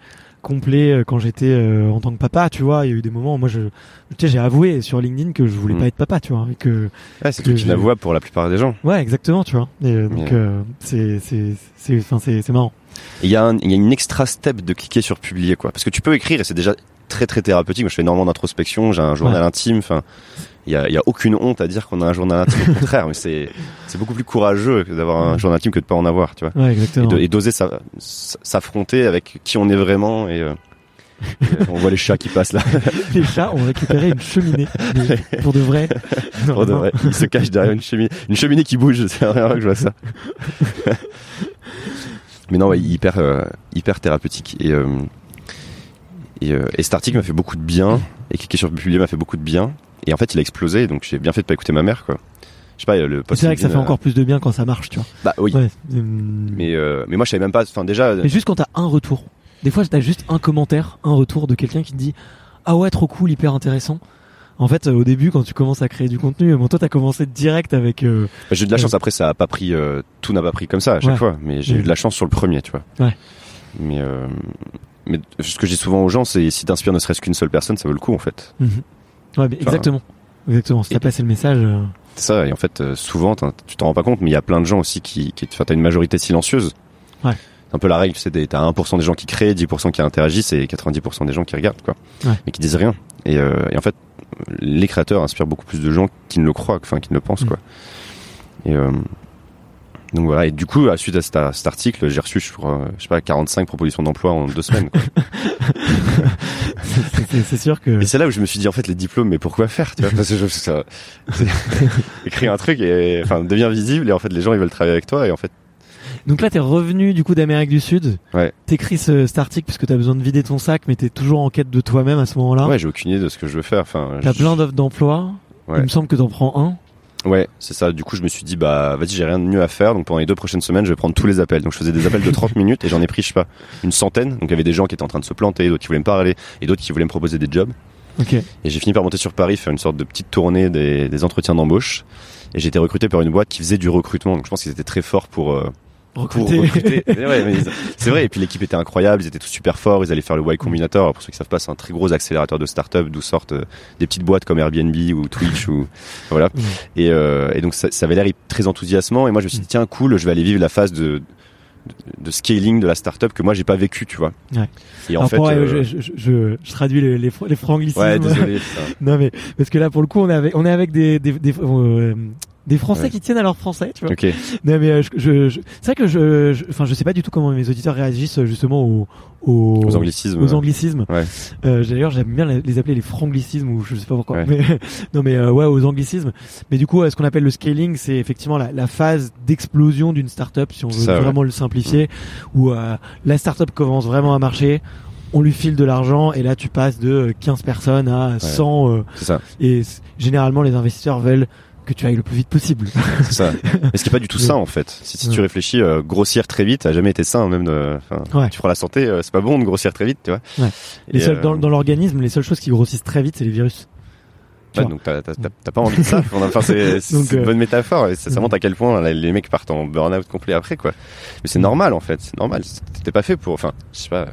[0.46, 3.02] complet euh, quand j'étais euh, en tant que papa, tu vois, il y a eu
[3.02, 3.60] des moments où moi je
[4.16, 5.78] tu sais j'ai avoué sur LinkedIn que je voulais Mm.
[5.80, 6.88] pas être papa, tu vois, et que
[7.24, 8.74] Ouais, c'est que inavouable pour la plupart des gens.
[8.84, 9.68] ouais, exactement, tu vois.
[9.82, 12.72] Et euh, donc euh, c'est c'est c'est enfin c'est c'est marrant.
[13.22, 15.72] Il y a un- il y a une extra step de cliquer sur publier quoi,
[15.72, 16.74] parce que tu peux écrire et c'est déjà
[17.08, 17.84] très très thérapeutique.
[17.84, 19.78] Moi, je fais énormément d'introspection, j'ai un journal intime.
[19.78, 20.02] Enfin,
[20.66, 22.72] il y a, y a aucune honte à dire qu'on a un journal intime.
[22.74, 23.48] Au contraire, mais c'est
[23.86, 26.60] c'est beaucoup plus courageux d'avoir un journal intime que de pas en avoir, tu vois.
[26.62, 27.06] Ouais, et exactement.
[27.08, 30.54] de- et d'oser s'a- s'affronter avec qui on est vraiment et, euh,
[31.42, 32.60] euh, on voit les chats qui passent là
[33.14, 34.66] Les chats ont récupéré une cheminée
[35.42, 35.88] pour de vrai.
[36.46, 36.92] pour de vrai.
[37.04, 39.62] ils se cachent derrière une cheminée une cheminée qui bouge c'est la première fois que
[39.62, 39.92] je vois ça
[42.50, 43.44] mais non ouais, hyper euh,
[43.74, 44.86] hyper thérapeutique et euh,
[46.40, 48.00] et, euh, et cet article m'a fait beaucoup de bien
[48.30, 49.72] et cliquer sur publier m'a fait beaucoup de bien
[50.06, 52.04] et en fait il a explosé donc j'ai bien fait de pas écouter ma mère
[52.04, 52.16] quoi
[52.76, 54.64] je sais pas le C'est vrai que ça fait encore plus de bien quand ça
[54.66, 55.06] marche, tu vois.
[55.06, 55.70] euh, bah oui Ouais.
[55.94, 58.66] hum, mais euh, mais moi je savais même pas enfin déjà Mais juste quand t'as
[58.74, 59.24] un retour.
[59.62, 62.12] Des fois, t'as juste un commentaire, un retour de quelqu'un qui te dit
[62.66, 63.98] Ah ouais, trop cool, hyper intéressant.
[64.58, 66.90] En fait, euh, au début, quand tu commences à créer du contenu, bon, toi, t'as
[66.90, 68.02] commencé direct avec.
[68.02, 70.42] euh, Bah, j'ai eu de la chance après ça a pas pris euh, tout n'a
[70.42, 71.16] pas pris comme ça à chaque Ouais.
[71.16, 73.16] fois mais j'ai eu de la chance sur le premier tu vois Ouais.
[73.80, 74.26] mais euh,
[75.06, 77.50] mais ce que je dis souvent aux gens c'est si t'inspires ne serait-ce qu'une seule
[77.50, 78.54] personne ça vaut le coup en fait
[79.36, 80.00] Ouais, mais exactement.
[80.48, 80.82] Exactement.
[80.82, 81.58] Si t'as passé le message.
[81.60, 81.82] euh,
[82.14, 83.34] c'est ça et en fait euh, souvent
[83.66, 85.46] tu t'en rends pas compte mais il y a plein de gens aussi qui qui
[85.52, 86.72] enfin, t'as une majorité silencieuse
[87.24, 87.32] Ouais.
[87.68, 90.00] c'est un peu la règle c'est des- t'as 1% des gens qui créent 10% qui
[90.00, 92.32] interagissent et 90% des gens qui regardent quoi Ouais.
[92.46, 92.94] mais qui disent rien
[93.26, 93.94] et, euh, et en fait
[94.60, 97.20] les créateurs inspirent beaucoup plus de gens qui ne le croient enfin qui ne le
[97.20, 97.48] pensent Mm.
[97.48, 97.58] quoi
[98.64, 98.90] et euh,
[100.12, 102.46] donc voilà et du coup à suite à cet, à cet article j'ai reçu je
[102.48, 104.88] sais pas 45 propositions d'emploi en deux semaines
[107.44, 108.00] c'est- sûr que.
[108.02, 109.94] et c'est là où je me suis dit en fait les diplômes mais pourquoi faire
[109.94, 110.84] tu vois parce que je, ça
[112.24, 114.92] écrire un truc et enfin devient visible et en fait les gens ils veulent travailler
[114.92, 115.50] avec toi et en fait
[116.26, 118.18] Donc là, t'es revenu du coup d'Amérique du Sud.
[118.34, 118.52] Ouais.
[118.66, 121.40] T'écris ce, cet article parce que t'as besoin de vider ton sac, mais t'es toujours
[121.40, 122.66] en quête de toi-même à ce moment-là.
[122.66, 124.72] ouais j'ai aucune idée de ce que je veux faire enfin T'as je- plein d'offres
[124.72, 125.32] d'emploi.
[125.68, 125.78] Ouais.
[125.78, 126.76] Il me semble que t'en prends un.
[127.26, 127.92] Ouais, c'est ça.
[127.92, 129.94] Du coup, je me suis dit, bah, vas-y, j'ai rien de mieux à faire.
[129.94, 131.62] Donc, pendant les deux prochaines semaines, je vais prendre tous les appels.
[131.62, 133.46] Donc, je faisais des appels de 30 minutes et j'en ai pris, je sais pas,
[133.82, 134.30] une centaine.
[134.30, 135.88] Donc, il y avait des gens qui étaient en train de se planter, d'autres qui
[135.88, 137.70] voulaient me parler et d'autres qui voulaient me proposer des jobs.
[138.18, 138.32] Ok.
[138.32, 141.24] Et j'ai fini par monter sur Paris, faire une sorte de petite tournée des, des
[141.24, 142.04] entretiens d'embauche.
[142.54, 144.36] Et j'ai été recruté par une boîte qui faisait du recrutement.
[144.36, 145.70] Donc, je pense qu'ils étaient très forts pour, euh,
[146.22, 146.58] recruter.
[146.60, 147.02] ouais,
[147.96, 148.24] c'est vrai.
[148.24, 149.22] Et puis l'équipe était incroyable.
[149.22, 150.04] Ils étaient tous super forts.
[150.04, 151.02] Ils allaient faire le Y Combinator.
[151.02, 153.52] Alors, pour ceux qui savent pas, c'est un très gros accélérateur de start-up d'où sortent
[153.52, 153.64] euh,
[154.00, 155.86] des petites boîtes comme Airbnb ou Twitch ou
[156.30, 156.48] voilà.
[156.96, 159.28] Et, euh, et donc ça, ça avait l'air très enthousiasmant.
[159.28, 161.22] Et moi, je me suis dit tiens cool, je vais aller vivre la phase de
[162.18, 164.32] de, scaling de la startup que moi j'ai pas vécu, tu vois.
[164.56, 164.68] Ouais.
[165.08, 168.00] Et en Alors, fait, euh, je, je, je, je- je traduis les, les, les franglicismes.
[168.00, 168.58] ouais, désolé.
[169.00, 171.20] non mais parce que là pour le coup on est avec on est avec des
[171.20, 172.14] des des, euh,
[172.66, 173.10] des Français Ouais.
[173.10, 174.12] qui tiennent à leur français, tu vois.
[174.12, 174.24] Ok.
[174.64, 177.12] Non mais euh, je, je, je- c'est vrai que je, je- enfin je, sais pas
[177.12, 179.06] du tout comment mes auditeurs réagissent euh, justement aux
[179.42, 180.42] aux, Aux anglicismes.
[180.42, 181.04] aux anglicismes.
[181.08, 181.24] Ouais.
[181.64, 184.38] Euh, D'ailleurs j'aime bien les appeler les franglicismes ou je sais pas pourquoi.
[184.38, 184.46] Ouais.
[184.48, 184.78] Mais
[185.14, 186.32] non mais euh, ouais aux anglicismes.
[186.72, 190.12] Mais du coup euh, ce qu'on appelle le scaling c'est effectivement la, la phase d'explosion
[190.12, 192.08] d'une startup si on veut Ça, vraiment le simplifier
[192.54, 194.82] où euh, la startup commence vraiment à marcher.
[195.32, 198.88] On lui file de l'argent et là tu passes de euh, 15 personnes à 100
[198.90, 199.40] euh, ça.
[199.60, 199.82] et
[200.18, 201.46] généralement les investisseurs veulent
[201.86, 202.88] que tu ailles le plus vite possible.
[203.22, 203.52] C'est ça.
[203.82, 204.90] Mais ce qui est pas du tout sain en fait.
[205.02, 205.42] Si, si tu Ouais.
[205.44, 207.64] réfléchis, euh, grossir très vite, ça a jamais été sain même.
[207.64, 208.50] De, enfin, Ouais.
[208.50, 210.40] Tu feras la santé, euh, c'est pas bon de grossir très vite, tu vois.
[211.08, 213.44] Les Et, seuls, euh, dans, dans l'organisme, les seules choses qui grossissent très vite, c'est
[213.44, 213.88] les virus.
[214.72, 214.92] Tu Ouais, vois.
[214.92, 216.22] donc t'as pas envie de ça.
[216.34, 218.08] Enfin, c'est une euh, bonne métaphore.
[218.08, 220.76] Et ça, ça montre à quel point là, les mecs partent en burn-out complet après,
[220.76, 220.92] quoi.
[221.42, 222.20] Mais c'est normal en fait.
[222.20, 222.62] C'est normal.
[223.02, 223.54] T'es pas fait pour.
[223.54, 224.26] Enfin, je sais pas.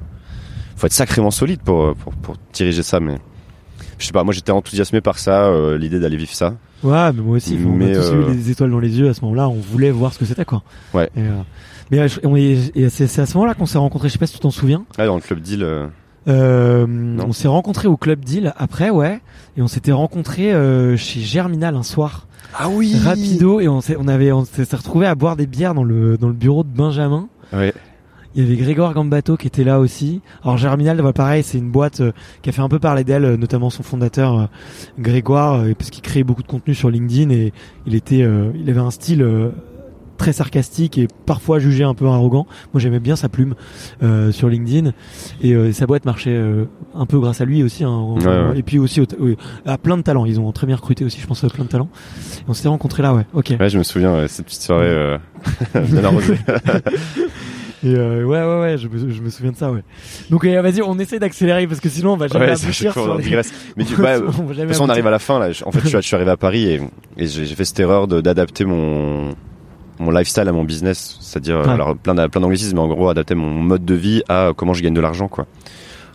[0.75, 3.15] Faut être sacrément solide pour pour, pour diriger ça, mais.
[3.97, 6.55] Je sais pas, moi j'étais enthousiasmé par ça, euh, l'idée d'aller vivre ça.
[6.83, 9.13] Ouais, mais moi aussi, on a tous euh, eu les étoiles dans les yeux à
[9.13, 9.47] ce moment-là.
[9.47, 10.63] On voulait voir ce que c'était, quoi.
[10.93, 11.09] Ouais.
[11.15, 11.31] Et, euh,
[11.91, 14.09] mais euh, c'est à ce moment-là qu'on s'est rencontrés.
[14.09, 14.83] Je sais pas si tu t'en souviens.
[14.97, 15.63] Ah, dans le club deal.
[15.63, 15.87] euh,
[16.27, 16.85] Euh,
[17.25, 19.19] on s'est rencontrés au club Deal après, ouais.
[19.57, 22.27] Et on s'était rencontrés euh, chez Germinal un soir,
[22.57, 22.95] Ah oui.
[23.03, 26.17] rapido, et on s'est, on avait, on s'est retrouvés à boire des bières dans le
[26.17, 27.27] dans le bureau de Benjamin.
[27.51, 27.73] Ouais.
[28.35, 30.21] Il y avait Grégoire Gambato qui était là aussi.
[30.43, 32.11] Alors Germinal, voilà, pareil, c'est une boîte euh,
[32.41, 34.45] qui a fait un peu parler d'elle, euh, notamment son fondateur euh,
[34.99, 37.53] Grégoire, parce qu'il créait beaucoup de contenu sur LinkedIn et
[37.85, 38.19] il était,
[38.55, 39.25] il avait un style
[40.17, 42.45] très sarcastique et parfois jugé un peu arrogant.
[42.73, 43.55] Moi, j'aimais bien sa plume
[44.03, 44.91] euh, sur LinkedIn
[45.41, 46.65] et euh, sa boîte marchait euh,
[46.95, 47.83] un peu grâce à lui aussi.
[47.83, 48.59] hein, Ouais, ouais.
[48.59, 50.25] Et puis aussi au- oui, à plein de talents.
[50.25, 51.89] Ils ont très bien recruté aussi, je pense, à plein de talents.
[52.39, 53.25] Et on s'était rencontrés là, ouais.
[53.33, 53.53] Ok.
[53.59, 55.17] Ouais, je me souviens, ouais, cette petite soirée euh,
[55.75, 56.37] bien arrosée.
[57.83, 59.83] Et euh, ouais, ouais, ouais, je me, je me souviens de ça, ouais.
[60.29, 63.17] Donc euh, vas-y, on essaie d'accélérer parce que sinon on va jamais Ouais, aboutir sur
[63.17, 63.41] les...
[63.75, 65.49] Mais du, bah, de On va jamais toute façon, on arrive à la fin là.
[65.65, 66.81] En fait, je je suis arrivé à Paris et,
[67.17, 69.35] et j'ai fait cette erreur de- d'adapter mon
[69.99, 71.69] mon lifestyle à mon business, c'est-à-dire Ouais.
[71.69, 74.81] alors plein plein d'anglicismes, mais en gros adapter mon mode de vie à comment je
[74.81, 75.45] gagne de l'argent, quoi.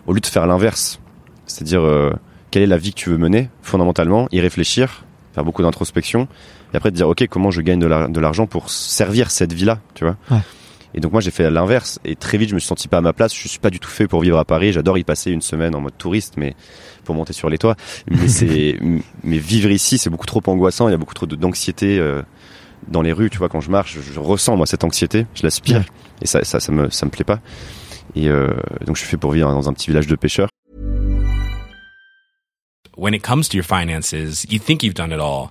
[0.07, 1.01] Au lieu de faire l'inverse,
[1.47, 2.11] c'est-à-dire euh,
[2.51, 5.05] quelle est la vie que tu veux mener, fondamentalement, y réfléchir,
[5.35, 6.29] faire beaucoup d'introspection,
[6.73, 9.79] et après te dire ok comment je gagne de de l'argent pour servir cette vie-là,
[9.95, 10.16] tu vois.
[10.31, 10.39] Ouais.
[10.95, 13.01] Et donc moi j'ai fait l'inverse et très vite je me suis senti pas à
[13.01, 13.34] ma place.
[13.34, 14.72] Je suis pas du tout fait pour vivre à Paris.
[14.72, 16.55] J'adore y passer une semaine en mode touriste, mais
[17.05, 17.76] pour monter sur les toits.
[18.11, 18.78] Mais c'est
[19.24, 20.89] mais vivre ici c'est beaucoup trop angoissant.
[20.89, 22.22] Il y a beaucoup trop de- d'anxiété euh,
[22.89, 23.28] dans les rues.
[23.30, 25.26] Tu vois quand je marche, je, je ressens moi cette anxiété.
[25.34, 25.84] Je l'aspire Ouais.
[26.22, 27.41] et ça ça ça me ça me plaît pas.
[28.16, 28.49] Et euh,
[28.86, 30.49] donc je suis fait pour vivre dans un petit village de pêcheurs.
[32.97, 34.12] when it comes to your finances,
[34.51, 35.51] you think you've done it all.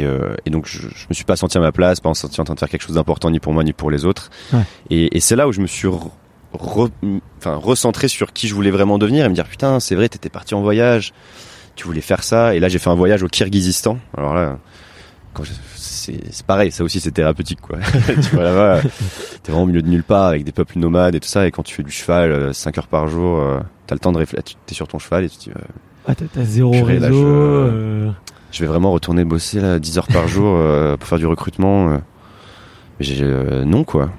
[0.00, 2.40] Et, euh, et donc je, je me suis pas senti à ma place, pas senti
[2.40, 4.30] en train de faire quelque chose d'important ni pour moi ni pour les autres.
[4.52, 4.60] Ouais.
[4.90, 6.10] Et, et c'est là où je me suis re-
[6.54, 6.90] re-
[7.38, 10.28] enfin, recentré sur qui je voulais vraiment devenir et me dire putain c'est vrai t'étais
[10.30, 11.12] parti en voyage,
[11.76, 13.98] tu voulais faire ça et là j'ai fait un voyage au Kirghizistan.
[14.16, 14.58] Alors là
[15.76, 17.78] c'est c'est pareil, ça aussi c'est thérapeutique quoi.
[18.06, 18.80] tu vois là-bas,
[19.42, 21.50] t'es vraiment au milieu de nulle part avec des peuples nomades et tout ça et
[21.50, 24.44] quand tu fais du cheval 5 heures par jour, euh, t'as le temps de réfléchir,
[24.66, 25.60] t'es sur ton cheval et tu te dis euh,
[26.06, 27.06] Ah, t'as, zéro là, réseau.
[27.08, 28.10] je- euh,
[28.54, 31.90] je vais vraiment retourner bosser là 10 heures par jour euh, pour faire du recrutement.
[31.90, 31.98] euh.
[33.00, 34.10] J'ai euh, non quoi.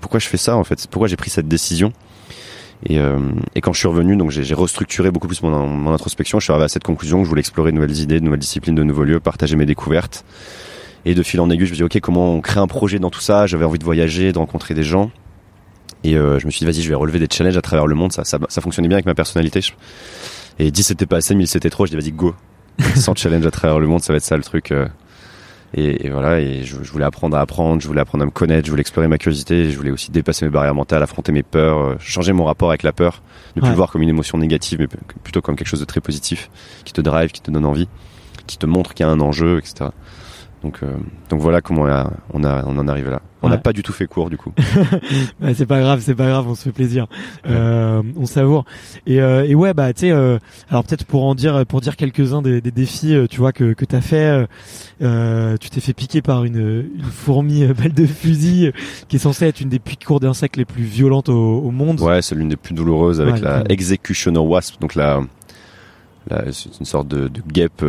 [0.00, 0.86] Pourquoi je fais ça en fait?
[0.88, 1.92] Pourquoi j'ai pris cette décision?
[2.86, 3.00] Et,
[3.56, 6.38] et quand je suis revenu, donc j'ai j'ai restructuré beaucoup plus mon, mon introspection.
[6.38, 8.38] Je suis arrivé à cette conclusion que je voulais explorer de nouvelles idées, de nouvelles
[8.38, 10.24] disciplines, de nouveaux lieux, partager mes découvertes.
[11.04, 13.10] Et de fil en aiguille, je me dis ok, comment on crée un projet dans
[13.10, 13.48] tout ça?
[13.48, 15.10] J'avais envie de voyager, de rencontrer des gens.
[16.04, 17.96] Et euh, je me suis dit vas-y, je vais relever des challenges à travers le
[17.96, 18.12] monde.
[18.12, 19.60] Ça, ça, ça fonctionnait bien avec ma personnalité.
[20.60, 21.84] Et 10 c'était pas assez, 1000 c'était trop.
[21.86, 22.32] Je dis vas-y go,
[22.96, 24.72] sans challenge à travers le monde, ça va être ça le truc.
[24.72, 24.86] euh.
[25.74, 28.30] Et, et voilà, et je, je voulais apprendre à apprendre, je voulais apprendre à me
[28.30, 31.42] connaître, je voulais explorer ma curiosité, je voulais aussi dépasser mes barrières mentales, affronter mes
[31.42, 33.20] peurs, euh, changer mon rapport avec la peur,
[33.54, 33.70] ne plus Ouais.
[33.72, 34.88] le voir comme une émotion négative, mais
[35.22, 36.48] plutôt comme quelque chose de très positif,
[36.86, 37.86] qui te drive, qui te donne envie,
[38.46, 39.90] qui te montre qu'il y a un enjeu, etc.
[40.62, 40.96] Donc Donc, euh,
[41.28, 43.20] donc voilà comment on, a, on, a, on en est arrivé là.
[43.42, 43.60] On n'a Ouais.
[43.60, 44.52] pas du tout fait court du coup.
[45.40, 47.06] Bah, c'est pas grave, c'est pas grave, on se fait plaisir,
[47.48, 48.64] euh, on savoure.
[49.06, 51.96] Et, euh, et ouais, bah tu sais, euh, alors peut-être pour en dire, pour dire
[51.96, 54.46] quelques-uns des, des défis, tu vois que que t'as fait,
[55.00, 58.72] tu t'es fait piquer par une, une fourmi balle de fusil,
[59.08, 62.00] qui est censée être une des piqûres d'insectes les plus violentes au, au monde.
[62.00, 65.20] Ouais, c'est l'une des plus douloureuses avec Ouais, la executioner wasp, donc la,
[66.28, 67.84] la c'est une sorte de, de guêpe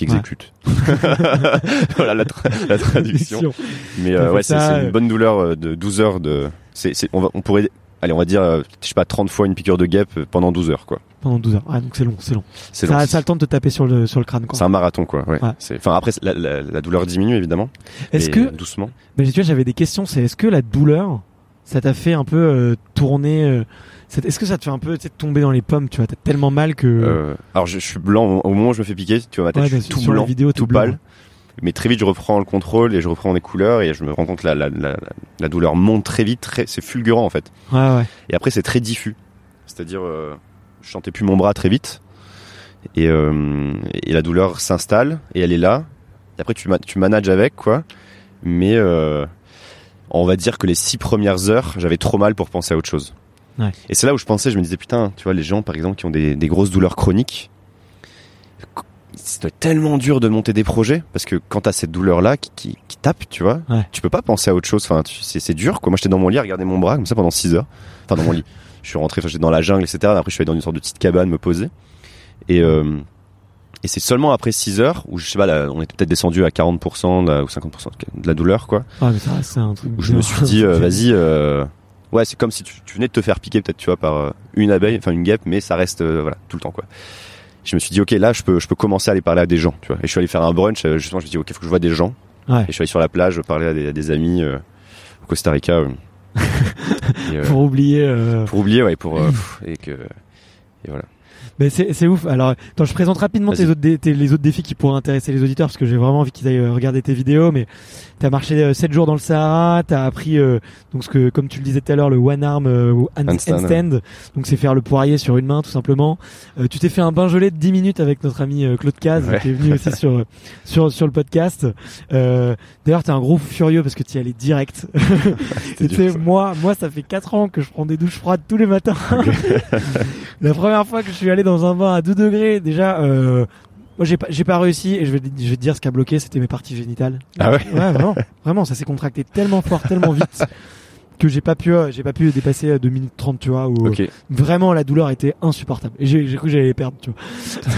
[0.00, 0.06] Ouais.
[0.12, 0.52] exécute.
[1.96, 3.52] voilà la, tra- la traduction.
[3.98, 6.48] Mais euh, ouais, c'est euh, une bonne douleur euh, de 12 heures de.
[6.74, 7.68] C'est, on, va, on pourrait,
[8.02, 10.70] allez, on va dire, je sais pas, 30 fois une piqûre de guêpe pendant 12
[10.70, 11.00] heures, quoi.
[11.20, 11.64] Pendant 12 heures.
[11.68, 12.44] Ah donc c'est long, c'est long.
[12.72, 13.06] C'est Ça, long.
[13.06, 14.46] ça a le temps de te taper sur le sur le crâne.
[14.46, 14.56] Quoi.
[14.56, 15.28] C'est un marathon, quoi.
[15.28, 15.40] Ouais.
[15.42, 17.68] Enfin, après, la, la, la douleur diminue évidemment.
[18.12, 18.90] Est-ce que, doucement.
[19.16, 20.06] bah, tu vois, j'avais des questions.
[20.06, 21.20] C'est est-ce que la douleur,
[21.64, 23.64] ça t'a fait un peu euh, tourner euh,
[24.24, 26.50] Est-ce que ça te fait un peu tomber dans les pommes Tu vois, t'as tellement
[26.50, 26.86] mal que.
[26.86, 29.20] Euh, alors, je, je suis blanc au, moment où je me fais piquer.
[29.30, 30.90] Tu vois, ma tête, Ouais, je suis tout blanc, vidéo, tout blanc, pâle.
[30.90, 30.96] ouais.
[31.60, 34.12] Mais très vite, je reprends le contrôle et je reprends des couleurs et je me
[34.12, 34.96] rends compte que la, la, la,
[35.40, 37.50] la douleur monte très vite, très, c'est fulgurant en fait.
[37.72, 38.06] Ouais, ouais.
[38.30, 39.16] Et après, c'est très diffus.
[39.66, 40.34] C'est-à-dire, euh,
[40.82, 42.00] je sentais plus mon bras très vite.
[42.94, 45.84] Et, euh, et la douleur s'installe et elle est là.
[46.38, 47.82] Et après, tu, ma- tu manages avec, quoi.
[48.44, 49.26] Mais euh,
[50.10, 52.88] on va dire que les six premières heures, j'avais trop mal pour penser à autre
[52.88, 53.14] chose.
[53.58, 53.72] Ouais.
[53.88, 55.74] Et c'est là où je pensais, je me disais, putain, tu vois, les gens, par
[55.74, 57.50] exemple, qui ont des, des grosses douleurs chroniques,
[59.14, 62.50] c'est tellement dur de monter des projets parce que quand t'as cette douleur là qui,
[62.56, 63.86] qui, qui tape tu vois Ouais.
[63.92, 64.84] tu peux pas penser à autre chose.
[64.84, 65.90] Enfin c'est dur quoi.
[65.90, 67.66] Moi j'étais dans mon lit à regarder mon bras comme ça pendant 6 heures.
[68.04, 68.44] Enfin dans mon lit.
[68.82, 70.76] Je suis rentré j'étais dans la jungle etc après je suis allé dans une sorte
[70.76, 71.68] de petite cabane me poser.
[72.48, 72.98] Et euh,
[73.82, 76.44] et c'est seulement après 6 heures où je sais pas là, on était peut-être descendu
[76.44, 77.88] à 40% de la- ou 50%
[78.22, 78.84] de la douleur quoi.
[79.02, 79.92] Ah, mais ça c'est un truc.
[79.98, 81.64] où je me suis dit euh, vas-y euh,
[82.12, 84.16] ouais c'est comme si tu, tu venais de te faire piquer peut-être tu vois par
[84.16, 86.84] euh, une abeille enfin une guêpe mais ça reste euh, voilà tout le temps quoi
[87.64, 89.46] je me suis dit ok là je peux je peux commencer à aller parler à
[89.46, 91.28] des gens tu vois et je suis allé faire un brunch euh, justement je me
[91.28, 92.14] suis dit ok faut que je vois des gens
[92.48, 92.62] Ouais.
[92.62, 94.56] et je suis allé sur la plage parler à des, à des amis euh,
[95.22, 95.88] au Costa Rica euh.
[97.32, 98.02] Et, euh, Pour oublier.
[98.02, 99.30] euh, pour oublier ouais pour euh,
[99.66, 101.04] et que et voilà
[101.58, 102.26] Mais c'est c'est ouf.
[102.26, 105.42] Alors, attends, je présente rapidement tes autres tes- les autres défis qui pourraient intéresser les
[105.42, 107.50] auditeurs parce que j'ai vraiment envie qu'ils aillent euh, regarder tes vidéos.
[107.52, 107.66] Mais
[108.20, 110.60] t'as marché 7 jours dans le Sahara, t'as appris euh,
[110.92, 114.00] donc ce que, comme tu le disais tout à l'heure, le one arm euh, Handstand.
[114.36, 116.18] Donc c'est faire le poirier sur une main tout simplement.
[116.60, 118.98] Euh, tu t'es fait un bain gelé de 10 minutes avec notre ami euh, Claude
[118.98, 119.40] Caz Ouais.
[119.40, 120.24] qui est venu aussi sur
[120.64, 121.66] sur sur le podcast.
[122.12, 122.54] Euh,
[122.86, 124.86] D'ailleurs, t'es un gros furieux parce que tu y allais direct.
[125.76, 128.56] Tu sais, moi, moi, ça fait 4 ans que je prends des douches froides tous
[128.56, 128.96] les matins.
[130.40, 133.46] La première fois que je suis allé dans un bain à 2 degrés, déjà, euh,
[133.98, 135.88] moi j'ai pas, j'ai pas réussi et je vais, je vais te dire ce qui
[135.88, 137.18] a bloqué, c'était mes parties génitales.
[137.38, 137.58] Ah ouais?
[137.72, 140.44] Ouais, vraiment, vraiment, ça s'est contracté tellement fort, tellement vite
[141.18, 143.68] que j'ai pas pu, euh, j'ai pas pu dépasser euh, 2 minutes 30, tu vois,
[143.68, 143.74] où
[144.30, 145.94] vraiment la douleur était insupportable.
[145.98, 147.20] Et j'ai, cru que j'allais les perdre, tu vois.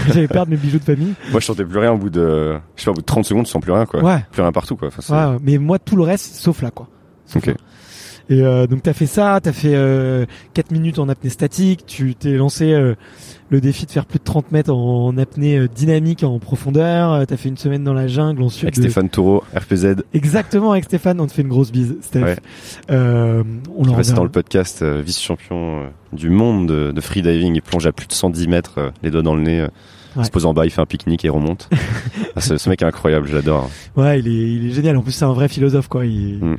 [0.13, 1.13] j'allais perdre mes bijoux de famille.
[1.31, 3.25] moi je sentais plus rien au bout de je sais pas au bout de 30
[3.25, 4.23] secondes tu sens plus rien quoi Ouais.
[4.31, 6.87] plus rien partout quoi Enfin, Ouais, mais moi tout le reste, sauf là, quoi.
[7.25, 7.53] Sauf là.
[8.29, 12.15] Et euh, donc t'as fait ça, t'as fait euh, 4 minutes en apnée statique, tu
[12.15, 12.95] t'es lancé euh,
[13.49, 17.25] le défi de faire plus de 30 mètres en apnée euh, dynamique en profondeur, euh,
[17.25, 18.63] t'as fait une semaine dans la jungle ensuite.
[18.65, 22.21] avec de- Stéphane Taureau RPZ Exactement avec Stéphane, on te fait une grosse bise, Steph.
[22.23, 22.35] Ouais.
[22.91, 23.43] Euh,
[23.75, 27.55] on qui leur passait dans le podcast euh, vice-champion du monde de, de freediving.
[27.55, 29.67] Il plonge à plus de 110 mètres, euh, les doigts dans le nez.
[30.15, 30.23] Ouais.
[30.23, 31.69] Il se pose en bas, il fait un pique-nique et remonte.
[32.35, 33.69] Ah, ce, ce mec est incroyable, je l'adore.
[33.97, 34.95] Ouais, il est, il est génial.
[34.95, 36.05] En plus, c'est un vrai philosophe, quoi.
[36.05, 36.55] Il, Mm.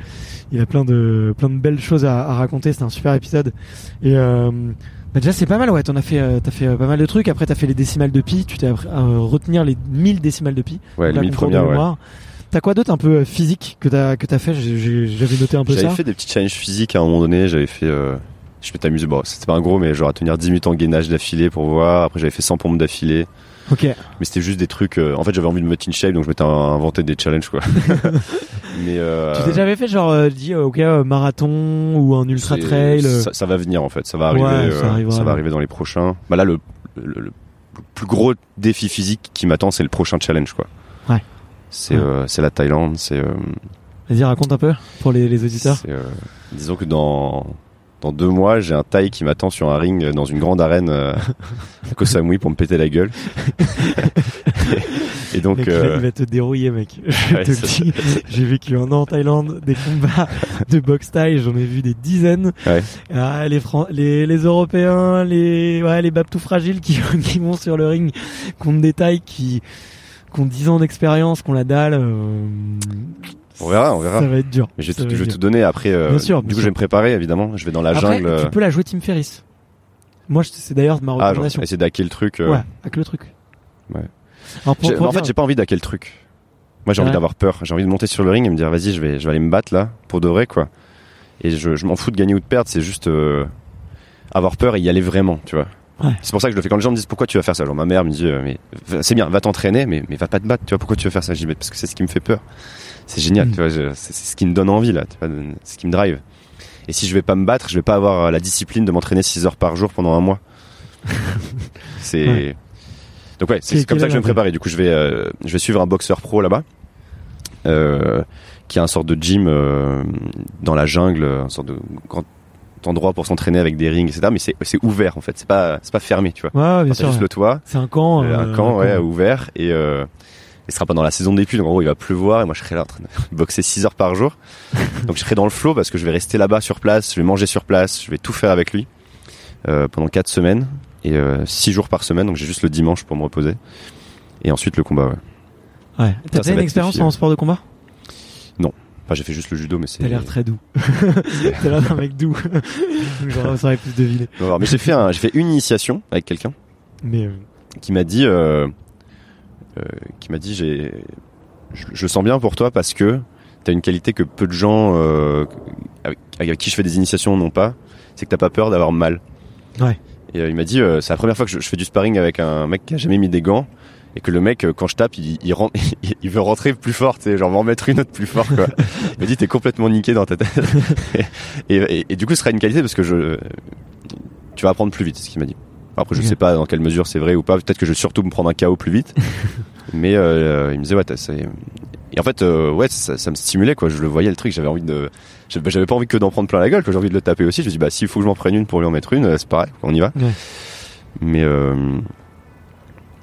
[0.53, 2.73] il a plein de, plein de belles choses à, à raconter.
[2.73, 3.53] C'était un super épisode.
[4.03, 4.51] Et euh,
[5.15, 5.71] bah déjà, c'est pas mal.
[5.71, 7.29] Ouais, t'en as fait, euh, t'as fait euh, pas mal de trucs.
[7.29, 8.45] Après, t'as fait les décimales de pi.
[8.45, 10.79] Tu t'es appris à retenir les 1000 décimales de pi.
[10.99, 11.95] Ouais, les la 1000 concours de premières, ouais.
[12.51, 14.53] T'as quoi d'autre un peu physique que t'as que t'as fait?
[14.53, 15.95] J'avais noté un peu J'avais ça.
[15.95, 17.49] fait des petits challenges physiques à un moment donné.
[17.49, 19.07] J'avais fait, je peux t'amuser.
[19.07, 21.65] Bon, c'était pas un gros, mais genre à tenir 10 minutes en gainage d'affilée pour
[21.65, 22.05] voir.
[22.05, 23.27] Après, j'avais fait 100 pompes d'affilée.
[23.71, 23.85] Ok.
[23.85, 23.95] Mais
[24.25, 24.99] c'était juste des trucs.
[24.99, 27.15] euh, en fait, j'avais envie de me mettre in shape, donc je m'étais inventé des
[27.19, 27.61] challenges, quoi.
[28.85, 32.27] mais euh, Tu t'es jamais fait genre euh, dit euh, ok euh, marathon ou un
[32.29, 35.25] ultra trail Ça, ça va venir en fait, ça va arriver, Ouais, ça arrivera, ça
[35.25, 36.17] va arriver dans les prochains.
[36.29, 36.59] Bah là, le,
[36.97, 37.33] le, le
[37.95, 40.67] plus gros défi physique qui m'attend, c'est le prochain challenge quoi.
[41.09, 41.23] Ouais.
[41.71, 42.25] C'est Ouais.
[42.27, 43.23] c'est la Thaïlande, c'est
[44.11, 45.79] Vas-y, raconte un peu pour les, les auditeurs.
[45.89, 46.03] euh,
[46.53, 47.47] disons que dans
[48.03, 50.91] dans deux mois, j'ai un Thaï qui m'attend sur un ring dans une grande arène
[50.91, 51.13] euh,
[51.91, 53.11] à Koh Samui pour me péter la gueule.
[55.35, 57.01] Et donc Mec, euh, il va te dérouiller, mec.
[57.07, 57.93] Je ouais, te le dis.
[58.29, 60.29] J'ai vécu un an en Thaïlande, des combats
[60.69, 62.53] de boxe thaï, j'en ai vu des dizaines.
[62.67, 62.83] Ouais.
[63.15, 67.57] Ah, les, Fran- les, les Européens, les, ouais, les babes tout fragiles qui, qui vont
[67.57, 68.13] sur le ring
[68.59, 69.63] contre des Thaïs qui,
[70.35, 71.95] qui ont 10 ans d'expérience, qui ont la dalle.
[71.95, 72.47] euh,
[73.61, 74.21] on verra, on verra.
[74.21, 74.69] Ça va être dur.
[74.77, 75.91] Mais je vais, tout, je vais donner après.
[75.93, 77.57] euh, Bien sûr, du coup, je vais me préparer évidemment.
[77.57, 78.27] Je vais dans la Après, jungle.
[78.27, 79.45] euh, tu peux la jouer Tim Ferriss.
[80.29, 81.63] Moi, c'est d'ailleurs ma ah, genre, recommandation.
[81.63, 82.41] essayer d'hacker le truc.
[82.41, 83.21] euh, ouais, avec le truc.
[83.95, 84.01] Ouais.
[84.65, 86.27] Alors, pour, J'ai- pour en fait, j'ai pas envie d'hacker le truc.
[86.87, 87.59] Moi, j'ai envie d'avoir peur.
[87.63, 89.31] J'ai envie de monter sur le ring et me dire, vas-y, je vais, je vais
[89.31, 90.69] aller me battre là, pour de vrai, quoi.
[91.43, 93.45] Et je, je m'en fous de gagner ou de perdre, c'est juste euh,
[94.33, 95.67] avoir peur et y aller vraiment, tu vois.
[96.03, 96.13] Ouais.
[96.23, 96.69] C'est pour ça que je le fais.
[96.69, 98.27] Quand les gens me disent pourquoi tu vas faire ça, genre ma mère me dit,
[98.27, 98.59] euh, mais
[99.03, 100.79] c'est bien, va t'entraîner, mais, mais va pas te battre, tu vois.
[100.79, 101.33] Pourquoi tu veux faire ça?
[101.47, 102.41] Mais parce que c'est ce qui me fait peur.
[103.07, 103.51] C'est génial, Mm.
[103.53, 103.95] tu vois.
[103.95, 105.05] C'est ce qui me donne envie là,
[105.63, 106.21] c'est ce qui me drive.
[106.89, 109.23] Et si je vais pas me battre, je vais pas avoir la discipline de m'entraîner
[109.23, 110.41] 6 heures par jour pendant un mois.
[112.01, 112.57] c'est Ouais.
[113.39, 114.53] donc ouais, c'est comme ça que je vais me préparer.
[114.53, 116.63] Du coup, je vais euh, je vais suivre un boxeur pro là-bas,
[117.67, 118.23] euh,
[118.69, 120.03] qui a un sorte de gym euh,
[120.63, 121.77] dans la jungle, un sorte de
[122.09, 122.25] grand
[122.89, 124.29] endroit pour s'entraîner avec des rings, etc.
[124.33, 126.51] Mais c'est ouvert en fait, c'est pas c'est pas fermé, tu vois.
[126.79, 127.09] Ouais, bien C'est sûr.
[127.11, 128.23] juste le toit, C'est un camp.
[128.23, 130.05] euh, euh, un camp ouais, ouvert et euh,
[130.69, 132.45] il sera pas dans la saison des pluies, donc en gros il va pleuvoir et
[132.45, 134.37] moi je serai là en train de boxer 6 heures par jour.
[135.07, 137.21] donc je serai dans le flow parce que je vais rester là-bas sur place, je
[137.21, 138.87] vais manger sur place, je vais tout faire avec lui
[139.69, 140.67] euh, pendant 4 semaines
[141.05, 141.15] et
[141.47, 143.55] 6 jours par semaine, donc j'ai juste le dimanche pour me reposer.
[144.45, 145.15] Et ensuite le combat, ouais.
[145.99, 146.17] Ouais.
[146.31, 147.59] T'as fait une expérience en sport de combat?
[149.13, 149.99] Enfin j'ai fait juste le judo mais c'est...
[149.99, 150.59] T'as l'air très doux.
[150.75, 152.35] T'as l'air d'un mec doux.
[153.29, 154.27] J'aurais ça aurait plus deviné.
[154.41, 156.55] Mais j'ai fait, un- j'ai fait une initiation avec quelqu'un
[157.05, 157.33] Mais euh,
[157.83, 158.67] qui m'a dit, euh,
[159.79, 159.83] euh,
[160.19, 160.93] qui m'a dit, j'ai,
[161.75, 163.21] je, je sens bien pour toi parce que
[163.65, 164.95] t'as une qualité que peu de gens
[166.05, 167.75] avec, avec qui je fais des initiations n'ont pas,
[168.17, 169.21] c'est que t'as pas peur d'avoir mal.
[169.79, 169.99] Ouais.
[170.33, 172.41] Et il m'a dit, c'est la première fois que je, je fais du sparring avec
[172.41, 173.67] un mec qui a jamais mis des gants.
[174.15, 175.73] Et que le mec, euh, quand je tape, il, il, rentre,
[176.23, 178.67] il veut rentrer plus fort, tu sais, genre m'en mettre une autre plus fort, quoi.
[179.15, 180.49] il m'a dit, t'es complètement niqué dans ta tête.
[181.69, 183.37] et, et- et du coup, ce sera une qualité parce que je,
[184.55, 185.57] tu vas apprendre plus vite, ce qu'il m'a dit.
[185.97, 187.57] Après, je sais pas dans quelle mesure c'est vrai ou pas.
[187.57, 189.15] Peut-être que je vais surtout me prendre un KO plus vite.
[189.93, 191.47] Mais euh, il me disait, ouais, c'est...
[192.15, 193.89] Et en fait, euh, ouais, ça, ça me stimulait, quoi.
[193.91, 194.53] Je le voyais, le truc.
[194.53, 195.11] J'avais envie de...
[195.49, 197.45] J'avais pas envie que d'en prendre plein la gueule, que j'ai envie de le taper
[197.45, 197.63] aussi.
[197.63, 199.13] Je me dis, bah, s'il faut que je m'en prenne une pour lui en mettre
[199.13, 200.13] une, euh, c'est pareil, on y va.
[200.17, 200.31] Ouais.
[201.21, 201.43] Mais...
[201.43, 201.75] Euh...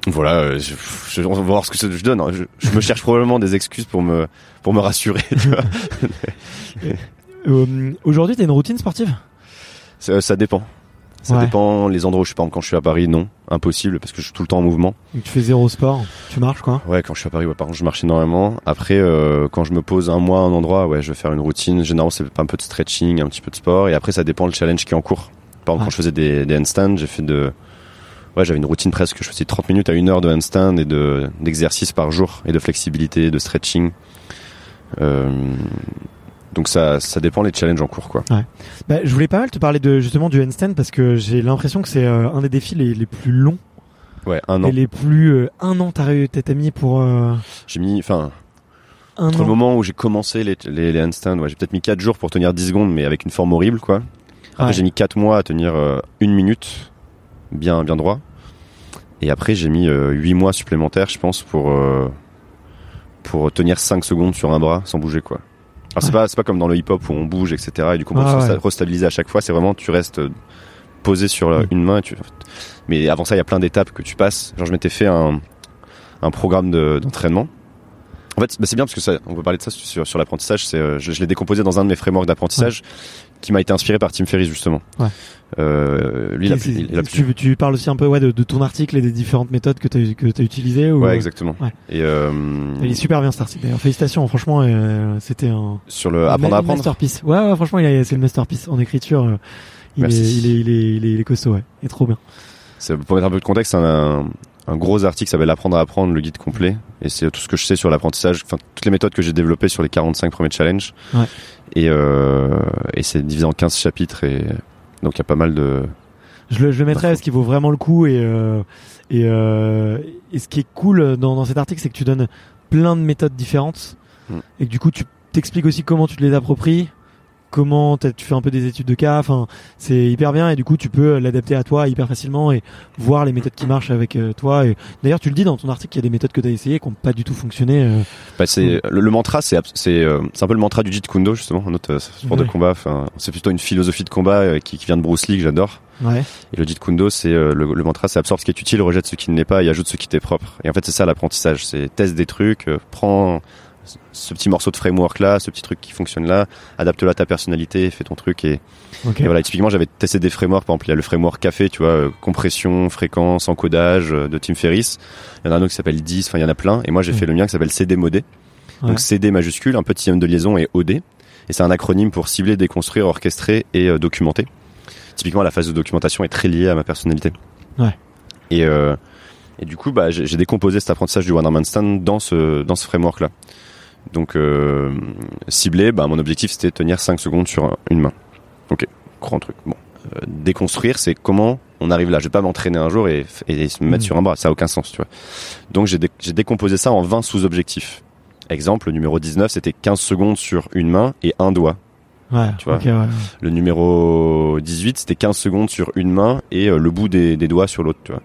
[0.07, 0.73] Voilà, euh, je,
[1.09, 2.21] je- on va voir ce que je donne.
[2.21, 2.29] hein.
[2.31, 4.27] Je, je me cherche probablement des excuses pour me
[4.63, 5.21] pour me rassurer.
[5.29, 5.49] Tu
[7.47, 9.13] euh, aujourd'hui, t'as une routine sportive?
[9.99, 10.63] Ça, ça dépend.
[11.21, 11.43] Ça Ouais.
[11.45, 12.35] dépend les endroits où je suis.
[12.35, 14.47] Par exemple, quand je suis à Paris, non, impossible parce que je suis tout le
[14.47, 14.95] temps en mouvement.
[15.13, 17.55] Donc tu fais zéro sport, tu marches quoi Ouais, quand je suis à Paris, ouais,
[17.55, 18.55] par contre, je marche énormément.
[18.65, 21.33] Après, euh, quand je me pose un mois à un endroit, ouais, je vais faire
[21.33, 21.83] une routine.
[21.83, 23.89] Généralement, c'est un peu de stretching, un petit peu de sport.
[23.89, 25.29] Et après, ça dépend le challenge qui est en cours.
[25.65, 25.85] Par exemple, Ouais.
[25.87, 27.51] quand je faisais des, des handstands, j'ai fait de,
[28.39, 29.17] ouais, j'avais une routine presque.
[29.21, 32.51] Je faisais 30 minutes à une heure de handstand et de, d'exercice par jour et
[32.51, 33.91] de flexibilité, de stretching.
[35.01, 35.53] Euh,
[36.53, 38.23] donc ça, ça dépend les challenges en cours, quoi.
[38.87, 41.81] bah, Je voulais pas mal te parler de justement du handstand parce que j'ai l'impression
[41.81, 43.57] que c'est euh, un des défis les, les plus longs
[44.25, 44.67] Ouais, un an.
[44.67, 47.35] et les plus euh, un an t'as t'as mis pour euh,
[47.67, 48.31] J'ai mis, enfin,
[49.15, 49.43] entre an.
[49.43, 52.17] le moment où j'ai commencé les, les, les handstands, ouais, j'ai peut-être mis 4 jours
[52.17, 54.01] pour tenir 10 secondes, mais avec une forme horrible, quoi.
[54.53, 54.73] Après, Ouais.
[54.73, 55.73] j'ai mis 4 mois à tenir
[56.19, 56.91] une minute,
[57.53, 58.19] bien, bien droit.
[59.21, 62.09] Et après, j'ai mis euh, 8 mois supplémentaires, je pense, pour, euh,
[63.23, 65.39] pour tenir 5 secondes sur un bras sans bouger, quoi.
[65.93, 66.11] Alors, c'est Ouais.
[66.13, 67.89] pas, c'est pas comme dans le hip-hop où on bouge, etc.
[67.95, 68.57] Et du coup, on Ah, ouais.
[68.63, 69.41] restabiliser à chaque fois.
[69.41, 70.29] C'est vraiment, tu restes euh,
[71.03, 71.67] posé sur la- Mm.
[71.71, 71.97] une main.
[71.97, 72.15] Et tu...
[72.87, 74.53] Mais avant ça, il y a plein d'étapes que tu passes.
[74.57, 75.41] Genre, je m'étais fait un,
[76.21, 77.47] un programme de- d'entraînement.
[78.37, 80.17] En fait, bah, c'est bien parce que ça, on peut parler de ça sur, sur
[80.19, 80.65] l'apprentissage.
[80.65, 82.83] C'est, euh, je, je l'ai décomposé dans un de mes frameworks d'apprentissage
[83.41, 84.81] qui m'a été inspiré par Tim Ferriss justement.
[84.99, 85.07] Ouais.
[85.57, 88.43] Euh, lui, il a, il a tu, tu parles aussi un peu ouais, de, de
[88.43, 91.55] ton article et des différentes méthodes que tu as, que t'as utilisées ou, Ouais, exactement.
[91.59, 91.73] Ouais.
[91.89, 92.31] Et euh,
[92.83, 93.79] Il est super bien cet article d'ailleurs.
[93.79, 96.77] Félicitations, franchement, euh, c'était un sur le apprendre à apprendre.
[96.77, 97.23] masterpiece.
[97.23, 99.39] Ouais, ouais, franchement, c'est le masterpiece en écriture.
[99.97, 100.39] il, est, Merci.
[100.39, 101.63] il, est, il, est, il, est, il est costaud, ouais.
[101.81, 102.17] Il est trop bien.
[103.07, 104.29] Pour mettre un peu de contexte, un,
[104.67, 106.75] un gros article s'appelle Apprendre à apprendre, le guide complet.
[107.01, 109.33] Et c'est tout ce que je sais sur l'apprentissage, enfin toutes les méthodes que j'ai
[109.33, 110.93] développées sur les 45 premiers challenges.
[111.13, 111.25] Ouais.
[111.75, 112.59] Et, euh,
[112.93, 114.43] et c'est divisé en 15 chapitres et
[115.03, 115.83] donc il y a pas mal de.
[116.49, 118.63] Je le, je le mettrai parce qu'il vaut vraiment le coup et euh,
[119.11, 119.99] et, euh,
[120.33, 122.27] et ce qui est cool dans, dans cet article, c'est que tu donnes
[122.69, 123.97] plein de méthodes différentes
[124.29, 124.39] Mm.
[124.59, 126.89] et que du coup tu t'expliques aussi comment tu te les appropries,
[127.49, 129.19] comment tu fais un peu des études de cas.
[129.19, 129.47] Enfin,
[129.77, 132.61] c'est hyper bien et du coup tu peux l'adapter à toi hyper facilement et
[132.97, 134.65] voir les méthodes qui marchent avec euh, toi.
[134.65, 136.47] Et d'ailleurs, tu le dis dans ton article, qu'il y a des méthodes que tu
[136.47, 137.83] as essayées qui n'ont pas du tout fonctionné.
[137.83, 138.01] euh.
[138.37, 141.23] Bah, c'est le, le mantra, c'est euh, c'est un peu le mantra du Jeet Kune
[141.23, 142.71] Do justement, un autre sport de combat.
[142.71, 145.81] Enfin, c'est plutôt une philosophie de combat qui, qui vient de Bruce Lee que j'adore.
[146.01, 146.23] Ouais.
[146.53, 148.81] Et le Jeet Kune Do, c'est le, le mantra, c'est absorbe ce qui est utile,
[148.81, 150.57] rejette ce qui ne l'est pas et ajoute ce qui t'est propre.
[150.63, 151.65] Et en fait, c'est ça l'apprentissage.
[151.65, 153.41] C'est teste des trucs, prends
[154.11, 156.45] ce petit morceau de framework là, ce petit truc qui fonctionne là,
[156.77, 158.59] adapte-le à ta personnalité, fais ton truc et,
[159.25, 159.39] voilà.
[159.39, 160.65] Et typiquement, j'avais testé des frameworks.
[160.65, 164.27] Par exemple, il y a le framework café, tu vois, euh, compression, fréquence, encodage euh,
[164.27, 164.97] de Tim Ferriss.
[165.43, 166.81] Il y en a un autre qui s'appelle 10, enfin il y en a plein.
[166.85, 167.15] Et moi, j'ai Mm.
[167.15, 168.23] fait le mien qui s'appelle CD modé.
[168.81, 168.89] Ouais.
[168.89, 170.91] Donc CD majuscule, un petit M de liaison et OD.
[170.91, 171.01] Et
[171.49, 174.45] c'est un acronyme pour cibler, déconstruire, orchestrer et euh, documenter.
[175.15, 177.31] Typiquement, la phase de documentation est très liée à ma personnalité.
[177.77, 177.97] Ouais.
[178.51, 178.65] Et,
[179.61, 182.75] Et du coup, bah, j'ai décomposé cet apprentissage du one arm handstand dans ce dans
[182.77, 183.29] ce framework là.
[184.13, 184.91] Donc euh,
[185.47, 188.13] ciblé, bah, mon objectif c'était de tenir 5 secondes sur une main.
[188.71, 188.85] Ok,
[189.21, 189.55] grand truc.
[189.65, 189.75] Bon,
[190.15, 192.19] Euh, déconstruire, c'est comment on arrive là.
[192.19, 194.01] Je vais pas m'entraîner un jour et, et se mettre Mhm.
[194.01, 195.07] sur un bras, ça a aucun sens, tu vois.
[195.71, 198.01] Donc j'ai dé- j'ai décomposé ça en 20 sous-objectifs.
[198.49, 201.75] Exemple, le numéro 19, c'était 15 secondes sur une main et un doigt.
[202.31, 202.77] Ouais, Tu vois.
[202.77, 203.07] ouais.
[203.41, 207.47] Le numéro 18, c'était 15 secondes sur une main et euh, le bout des, des
[207.47, 208.21] doigts sur l'autre, tu vois.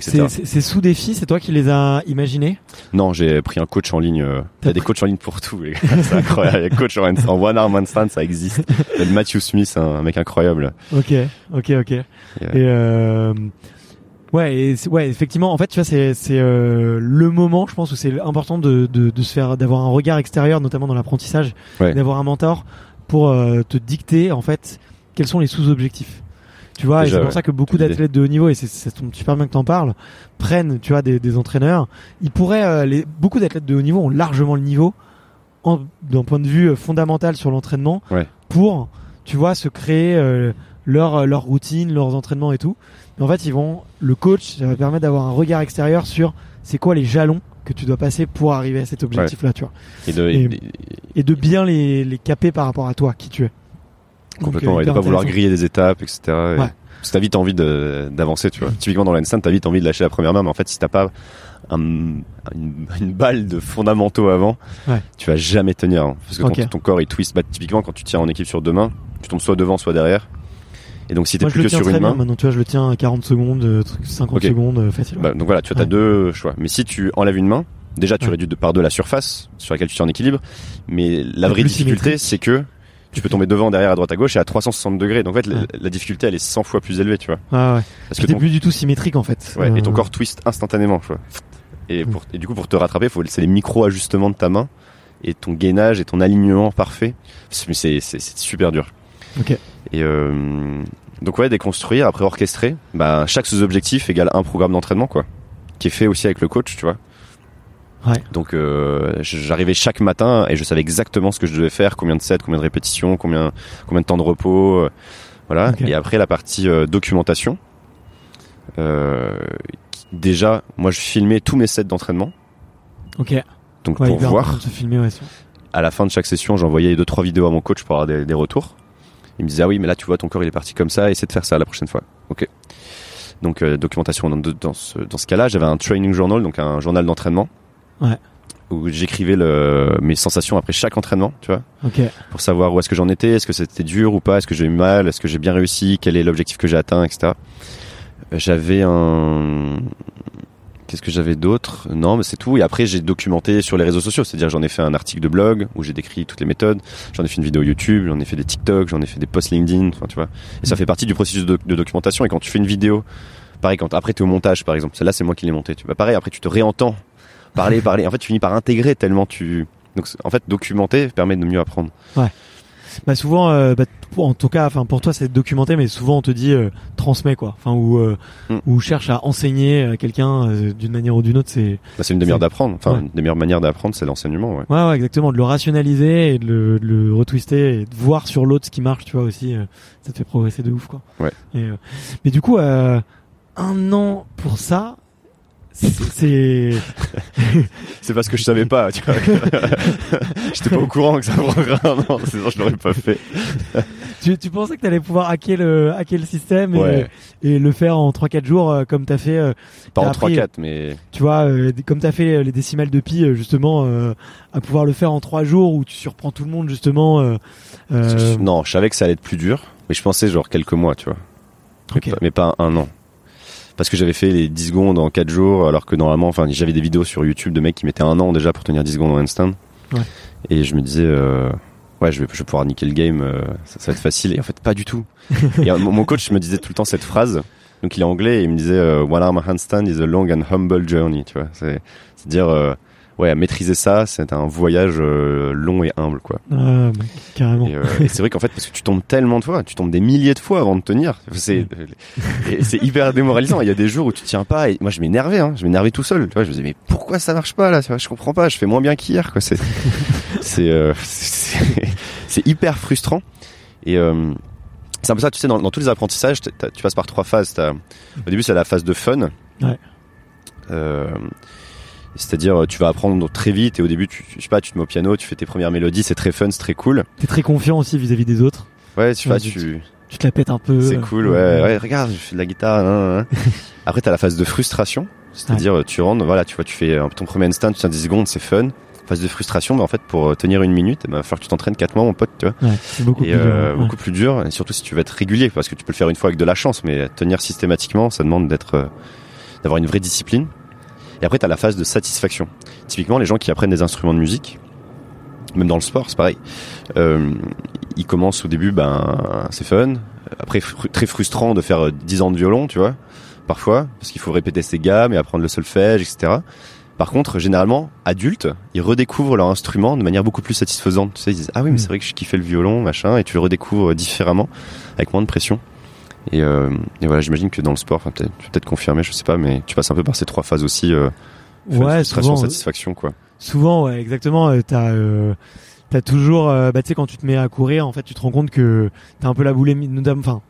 [0.00, 2.58] Ces sous-défis, c'est toi qui les as imaginés
[2.92, 4.22] Non, j'ai pris un coach en ligne.
[4.22, 5.60] euh, Il y a des coachs en ligne pour tout.
[6.02, 6.58] C'est incroyable.
[6.58, 8.62] Il y a coach en, en one arm handstand, ça existe.
[8.94, 10.72] Il y a le Matthew Smith, un, mec incroyable.
[10.96, 11.12] Ok,
[11.54, 11.90] ok, ok.
[11.92, 12.04] Et
[12.54, 13.34] euh,
[14.32, 17.92] ouais, et ouais, effectivement, en fait, tu vois, c'est c'est euh, le moment, je pense,
[17.92, 21.54] où c'est important de, de, de se faire, d'avoir un regard extérieur, notamment dans l'apprentissage,
[21.80, 21.94] Ouais.
[21.94, 22.64] d'avoir un mentor
[23.06, 24.80] pour euh, te dicter, en fait,
[25.14, 26.22] quels sont les sous-objectifs.
[26.78, 28.90] Tu vois, et c'est pour ça que beaucoup d'athlètes de haut niveau, et c'est- ça
[28.90, 29.94] tombe super bien que t'en parles,
[30.38, 31.86] prennent, tu vois, des, des entraîneurs.
[32.20, 34.92] Ils pourraient, euh, les, beaucoup d'athlètes de haut niveau ont largement le niveau,
[35.62, 38.26] en- d'un point de vue euh, fondamental sur l'entraînement, Ouais.
[38.48, 38.88] pour,
[39.24, 40.52] tu vois, se créer euh,
[40.84, 42.76] leur euh, leur routine, leurs entraînements et tout.
[43.18, 46.34] Mais en fait, ils vont, le coach, ça va permettre d'avoir un regard extérieur sur
[46.64, 49.72] c'est quoi les jalons que tu dois passer pour arriver à cet objectif-là, tu vois,
[50.08, 50.60] Et de, Et- et-
[51.16, 53.50] et de bien les les caper par rapport à toi, qui tu es.
[54.42, 56.20] Complètement, euh, ouais, de pas vouloir griller des étapes, etc.
[56.26, 56.56] Et- Ouais.
[56.56, 58.70] Parce que t'as vite envie de- d'avancer, tu vois.
[58.78, 60.78] Typiquement dans l'handstand, t'as vite envie de lâcher la première main, mais en fait, si
[60.78, 61.10] t'as pas
[61.70, 62.22] un- une,
[63.00, 64.56] une balle de fondamentaux avant,
[64.88, 65.02] Ouais.
[65.18, 66.04] tu vas jamais tenir.
[66.04, 66.16] hein.
[66.26, 66.68] parce que ton, Ok.
[66.70, 67.34] ton corps il twist.
[67.34, 68.90] Bah, typiquement, quand tu tiens en équipe sur deux mains,
[69.22, 70.28] tu tombes soit devant, soit derrière.
[71.10, 72.88] Et donc, si t'es plus que sur une main, maintenant, tu vois, je le tiens
[72.90, 74.44] à 40 secondes, euh, truc, 50 Ok.
[74.44, 75.18] secondes, euh, facile.
[75.18, 75.84] Bah, donc voilà, tu as Ouais.
[75.86, 76.54] deux choix.
[76.56, 77.66] Mais si tu enlèves une main,
[77.98, 78.30] déjà tu Ouais.
[78.32, 80.38] réduis de par deux la surface sur laquelle tu tiens en équilibre.
[80.88, 82.64] Mais la vraie difficulté, c'est que
[83.14, 85.22] tu peux tomber devant, derrière, à droite, à gauche et à 360 degrés.
[85.22, 85.66] Donc en fait, la, Ouais.
[85.80, 87.38] la difficulté, elle est 100 fois plus élevée, tu vois.
[87.52, 87.82] Ah ouais.
[88.08, 89.54] Parce que t'es ton, plus du tout symétrique en fait.
[89.58, 91.18] ouais, et ton Euh, corps twist instantanément, tu vois.
[91.88, 94.68] Et, pour, et du coup, pour te rattraper, faut c'est les micro-ajustements de ta main
[95.22, 97.14] et ton gainage et ton alignement parfait.
[97.50, 98.86] C'est super dur.
[99.38, 99.50] Ok.
[99.92, 100.82] Et euh,
[101.22, 105.24] donc ouais, déconstruire, après orchestrer, bah, chaque sous-objectif égale un programme d'entraînement, quoi.
[105.78, 106.96] Qui est fait aussi avec le coach, tu vois.
[108.06, 108.22] Ouais.
[108.32, 112.16] Donc euh, j'arrivais chaque matin et je savais exactement ce que je devais faire, combien
[112.16, 113.52] de sets, combien de répétitions, combien
[113.86, 114.90] combien de temps de repos, euh,
[115.48, 115.72] voilà.
[115.86, 117.56] Et après la partie euh, documentation.
[118.78, 119.38] Euh,
[120.12, 122.32] déjà, moi je filmais tous mes sets d'entraînement,
[123.18, 123.34] Ok.
[123.84, 124.58] donc Ouais, pour voir.
[124.60, 125.08] filmer, ouais.
[125.72, 128.06] À la fin de chaque session, j'envoyais deux trois vidéos à mon coach pour avoir
[128.06, 128.76] des, des retours.
[129.38, 130.90] Il me disait ah oui mais là tu vois ton corps il est parti comme
[130.90, 132.02] ça, essaie de faire ça la prochaine fois.
[132.30, 132.48] Ok.
[133.42, 136.80] Donc euh, documentation dans, dans ce dans ce cas-là, j'avais un training journal donc un
[136.80, 137.48] journal d'entraînement.
[138.00, 138.16] Ouais.
[138.70, 141.62] Où j'écrivais le, mes sensations après chaque entraînement, tu vois,
[142.30, 144.54] pour savoir où est-ce que j'en étais, est-ce que c'était dur ou pas, est-ce que
[144.54, 147.32] j'ai eu mal, est-ce que j'ai bien réussi, quel est l'objectif que j'ai atteint, etc.
[148.32, 149.76] Euh, J'avais un
[150.86, 151.88] Qu'est-ce que j'avais d'autre?
[151.92, 152.56] Non, mais c'est tout.
[152.58, 154.22] Et après, j'ai documenté sur les réseaux sociaux.
[154.22, 156.80] C'est-à-dire, j'en ai fait un article de blog où j'ai décrit toutes les méthodes.
[157.14, 159.26] J'en ai fait une vidéo YouTube, j'en ai fait des TikTok, j'en ai fait des
[159.26, 159.88] posts LinkedIn.
[159.88, 160.28] Enfin, tu vois.
[160.62, 162.24] Et ça fait partie du processus de, de documentation.
[162.24, 163.02] Et quand tu fais une vidéo,
[163.60, 165.74] pareil, quand après tu es au montage, par exemple, celle-là, c'est moi qui l'ai montée.
[165.74, 166.94] Tu vois, pareil, après tu te réentends
[167.54, 168.06] parler, parler.
[168.06, 169.66] En fait, tu finis par intégrer tellement tu.
[169.96, 171.90] Donc, en fait, documenter permet de mieux apprendre.
[173.08, 173.86] Bah souvent, euh, bah,
[174.18, 177.34] en tout cas, enfin pour toi c'est documenté, mais souvent on te dit euh, transmets
[177.34, 178.16] quoi, enfin ou euh,
[178.50, 178.58] Mm.
[178.66, 181.50] ou cherche à enseigner à quelqu'un euh, d'une manière ou d'une autre.
[181.50, 182.76] C'est Bah, c'est une des meilleures d'apprendre.
[182.76, 182.98] Enfin, Ouais.
[183.00, 184.58] une des meilleures manières d'apprendre, c'est l'enseignement.
[184.58, 184.64] Ouais.
[184.68, 188.28] ouais, ouais exactement, de le rationaliser et de le, de le retwister et de voir
[188.28, 189.64] sur l'autre ce qui marche, tu vois aussi, euh,
[190.02, 191.00] ça te fait progresser de ouf quoi.
[191.18, 191.32] Ouais.
[191.54, 191.76] Et, euh,
[192.24, 193.00] mais du coup, euh,
[193.56, 194.98] un an pour ça,
[195.74, 196.72] c'est-
[198.00, 198.92] c'est parce que je savais pas.
[198.92, 199.14] Tu vois.
[200.54, 202.18] J'étais pas au courant que ça prendrait un an.
[202.26, 203.18] Sinon, je l'aurais pas fait.
[204.22, 207.06] tu, tu pensais que t'allais pouvoir hacker le hacker le système et, Ouais.
[207.42, 209.36] et le faire en 3-4 jours euh, comme t'as fait.
[209.36, 209.52] euh,
[209.94, 213.24] Pas en appris- 3-4, mais tu vois, euh, comme t'as fait les décimales de pi
[213.34, 214.14] justement, euh,
[214.52, 217.20] à pouvoir le faire en trois jours où tu surprends tout le monde justement.
[217.20, 217.36] Euh,
[217.92, 220.72] euh, non, je savais que ça allait être plus dur, mais je pensais genre quelques
[220.72, 221.16] mois, tu vois.
[221.94, 222.10] Mais, Ok.
[222.10, 222.88] pas, mais pas un an.
[223.76, 226.72] Parce que j'avais fait les 10 secondes en 4 jours, alors que normalement, enfin, j'avais
[226.72, 229.12] des vidéos sur YouTube de mecs qui mettaient un an déjà pour tenir 10 secondes
[229.12, 229.50] en instant.
[229.92, 230.00] Ouais.
[230.50, 231.50] Et je me disais, euh,
[232.00, 234.34] ouais, je vais, je vais pouvoir niquer le game, euh, ça, ça va être facile.
[234.34, 235.04] Et en fait, pas du tout.
[235.62, 237.42] et euh, mon mon coach me disait tout le temps cette phrase.
[237.82, 240.30] Donc il est anglais et il me disait, euh, One arm handstand is a long
[240.30, 241.48] and humble journey, tu vois.
[241.52, 241.80] C'est,
[242.16, 242.74] c'est dire, euh,
[243.18, 246.40] ouais, à maîtriser ça, c'est un voyage euh, long et humble, quoi.
[246.50, 247.04] ah, bah,
[247.34, 247.66] carrément.
[247.66, 249.74] Et, euh, et c'est vrai qu'en fait, parce que tu tombes tellement de fois, tu
[249.74, 251.20] tombes des milliers de fois avant de tenir.
[251.32, 251.66] C'est,
[252.82, 253.60] hyper démoralisant.
[253.60, 254.70] Il y a des jours où tu tiens pas.
[254.70, 255.38] Et moi, je m'énervais.
[255.38, 256.28] Hein, je m'énervais tout seul.
[256.28, 257.80] Tu vois, je me disais mais pourquoi ça marche pas là?
[257.80, 258.48] Je comprends pas.
[258.48, 259.32] Je fais moins bien qu'hier.
[259.32, 259.40] Quoi.
[259.40, 259.58] C'est,
[260.40, 263.22] c'est, euh, c'est, hyper frustrant.
[263.86, 263.96] Et
[265.02, 265.30] c'est un peu ça.
[265.30, 267.54] Tu sais, dans, dans tous les apprentissages, tu passes par trois phases.
[267.58, 269.30] Au début, c'est la phase de fun.
[269.60, 269.78] Ouais.
[270.70, 271.10] Euh,
[272.16, 274.78] c'est-à-dire, tu vas apprendre très vite et au début, tu, je sais pas, tu te
[274.78, 277.04] mets au piano, tu fais tes premières mélodies, c'est très fun, c'est très cool.
[277.18, 278.66] T'es très confiant aussi vis-à-vis des autres.
[278.96, 280.80] Ouais, tu Ouais, vois, tu- tu, Tu te la pètes un peu.
[280.80, 282.84] c'est cool, ouais, ouais, regarde, je fais de la guitare.
[282.86, 283.36] hein, hein.
[283.86, 287.08] Après, t'as la phase de frustration, c'est-à-dire, tu rentres, voilà, tu vois, tu fais euh,
[287.08, 288.68] ton premier instant, tu tiens 10 secondes, c'est fun.
[289.06, 291.44] Phase de frustration, mais en fait, pour euh, tenir une minute, il va falloir que
[291.44, 292.54] tu t'entraînes 4 mois, mon pote, tu vois.
[292.70, 293.50] Ouais, c'est beaucoup et plus dur.
[293.52, 295.92] euh, beaucoup plus dur, et surtout si tu veux être régulier, parce que tu peux
[295.92, 298.84] le faire une fois avec de la chance, mais tenir systématiquement, ça demande d'être, euh,
[299.62, 300.46] d'avoir une vraie discipline.
[301.22, 302.48] Et après, t'as la phase de satisfaction.
[302.88, 304.58] Typiquement, les gens qui apprennent des instruments de musique,
[305.54, 306.36] même dans le sport, c'est pareil.
[306.96, 307.30] Euh,
[307.96, 309.94] ils commencent au début, ben, c'est fun.
[310.38, 312.94] Après, fru- très frustrant de faire euh, 10 ans de violon, tu vois,
[313.46, 316.38] parfois, parce qu'il faut répéter ses gammes et apprendre le solfège, etc.
[316.98, 321.14] Par contre, généralement, adultes, ils redécouvrent leur instrument de manière beaucoup plus satisfaisante.
[321.14, 321.78] Tu sais, ils disent ah oui, mais Mm.
[321.78, 324.48] c'est vrai que je kiffais le violon, machin, et tu le redécouvres différemment,
[324.96, 325.58] avec moins de pression.
[326.32, 326.70] Et, euh,
[327.00, 329.24] et voilà, j'imagine que dans le sport, enfin, peut-être, tu peux peut-être confirmer, je sais
[329.24, 330.92] pas, mais tu passes un peu par ces trois phases aussi.
[330.92, 331.10] Euh,
[331.66, 332.36] Ouais, frustration, souvent.
[332.36, 333.12] satisfaction, quoi.
[333.38, 334.48] Souvent, ouais, exactement.
[334.50, 335.34] euh, T'as, euh,
[335.90, 338.12] t'as toujours, euh, bah, tu sais, quand tu te mets à courir, en fait, tu
[338.14, 339.88] te rends compte que t'as un peu la boulimie.
[340.18, 340.42] Enfin,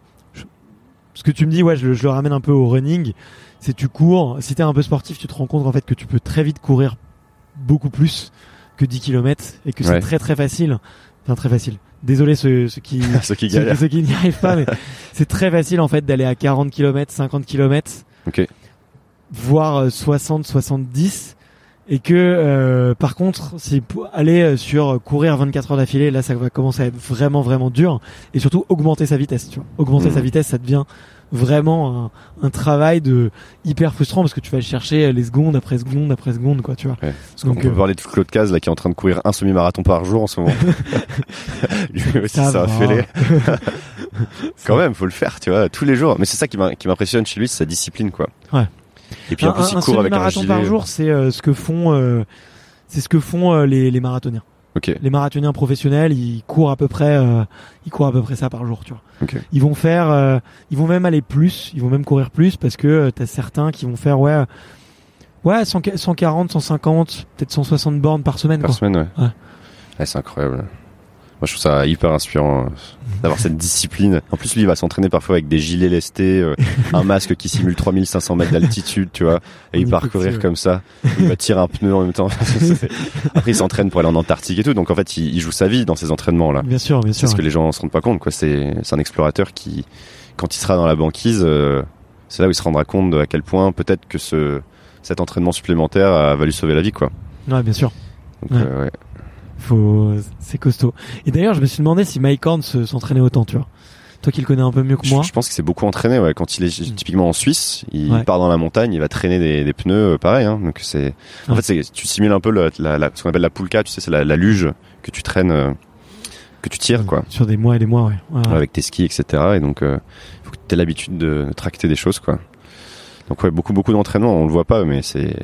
[1.15, 3.13] ce que tu me dis, ouais, je, le- je le ramène un peu au running.
[3.61, 4.39] C'est tu cours.
[4.41, 6.43] Si t'es un peu sportif, tu te rends compte en fait que tu peux très
[6.43, 6.97] vite courir
[7.57, 8.33] beaucoup plus
[8.77, 10.79] que 10 km et que c'est très très facile.
[11.25, 11.77] Enfin, très facile.
[12.05, 13.77] Désolé ceux, ceux qui Ceux qui ceux, galèrent.
[13.79, 14.67] ceux qui n'y arrivent pas, mais
[15.13, 17.91] c'est très facile en fait d'aller à 40 km, 50 km,
[18.29, 18.47] Ok.
[19.33, 21.37] voire euh, 60, 70.
[21.87, 23.83] Et que euh, par contre, si
[24.15, 27.69] aller euh, sur courir 24 heures d'affilée, là ça va commencer à être vraiment vraiment
[27.69, 28.01] dur.
[28.33, 29.67] Et surtout augmenter sa vitesse, tu vois.
[29.77, 30.85] Augmenter sa vitesse, ça devient
[31.35, 32.05] vraiment
[32.43, 33.31] un, un travail de
[33.65, 36.87] hyper frustrant parce que tu vas chercher les secondes après seconde après seconde, quoi, tu
[36.87, 36.97] vois.
[37.03, 37.13] Ouais.
[37.31, 38.95] Parce Donc, qu'on peut euh, parler de Claude Caz, là, qui est en train de
[38.95, 40.55] courir un semi-marathon par jour en ce moment.
[41.93, 43.05] Lui aussi, ça, Ça a fêlé.
[44.67, 46.17] Quand même, faut le faire, tu vois, tous les jours.
[46.19, 48.29] Mais c'est ça qui m'impressionne chez lui, c'est sa discipline, quoi.
[48.53, 48.67] Ouais.
[49.31, 50.55] Et puis en un, plus, il un court avec un semi-marathon gilet.
[50.55, 52.25] par jour, c'est euh, ce que font, euh,
[52.89, 54.43] c'est ce que font euh, les, les marathoniens.
[54.77, 54.93] Ok.
[55.01, 57.45] Les marathoniens professionnels, ils courent à peu près, euh,
[57.87, 59.03] ils courent à peu près ça par jour, tu vois.
[59.23, 59.37] Ok.
[59.53, 60.39] Ils vont faire, euh,
[60.71, 63.71] ils vont même aller plus, ils vont même courir plus parce que euh, t'as certains
[63.71, 64.45] qui vont faire ouais,
[65.45, 68.61] ouais 100 140, 150, peut-être 160 bornes par semaine.
[68.61, 68.77] Par Quoi.
[68.77, 69.23] semaine, ouais.
[69.23, 69.31] Ouais.
[70.01, 70.65] Ouais, c'est incroyable.
[71.45, 72.69] Moi, je trouve ça hyper inspirant euh,
[73.23, 74.23] d'avoir cette discipline.
[74.31, 76.55] En plus, lui, il va s'entraîner parfois avec des gilets lestés, euh,
[76.95, 79.41] un masque qui simule 3500 mètres d'altitude, tu vois,
[79.75, 80.39] et il On part écoute, courir ouais.
[80.39, 80.81] comme ça.
[81.19, 82.29] Il va tirer un pneu en même temps.
[82.43, 82.89] C'est-
[83.35, 84.73] Après, il s'entraîne pour aller en Antarctique et tout.
[84.73, 86.63] Donc, en fait, il, il joue sa vie dans ces entraînements-là.
[86.63, 87.29] Bien sûr, bien C'est sûr.
[87.29, 88.33] ce que les gens se rendent pas compte, quoi.
[88.33, 89.85] C'est, c'est un explorateur qui,
[90.39, 91.83] quand il sera dans la banquise, euh,
[92.31, 94.63] c'est là où il se rendra compte de à quel point peut-être que ce,
[95.03, 97.11] cet entraînement supplémentaire a, va lui sauver la vie, quoi.
[97.51, 97.93] Ouais, bien sûr.
[98.49, 98.67] Donc, Ouais.
[98.67, 98.91] euh, ouais.
[99.65, 100.95] Faut, c'est costaud.
[101.27, 103.67] Et d'ailleurs, je me suis demandé si Mike Horn se- s'entraînait autant, tu vois.
[104.23, 105.23] Toi qui le connais un peu mieux que moi.
[105.23, 106.33] je pense qu'il s'est beaucoup entraîné, ouais.
[106.35, 106.95] Quand il est Mm.
[106.95, 108.25] typiquement en Suisse, il Ouais.
[108.25, 110.59] part dans la montagne, il va traîner des, des pneus, euh, pareil, hein.
[110.65, 111.15] Donc c'est,
[111.49, 111.61] en Ouais.
[111.63, 114.01] fait, tu simules un peu la, la, la- ce qu'on appelle la poulka, tu sais,
[114.01, 114.71] c'est la, luge
[115.03, 115.71] que tu traînes, euh,
[116.63, 117.25] que tu tires, quoi.
[117.29, 118.43] Sur des mois et des mois, ouais.
[118.51, 119.25] Avec tes skis, etc.
[119.57, 119.99] Et donc, euh,
[120.43, 122.39] faut que tu aies l'habitude de tracter des choses, quoi.
[123.29, 124.35] Donc, ouais, beaucoup, beaucoup d'entraînement.
[124.35, 125.37] On le voit pas, mais c'est,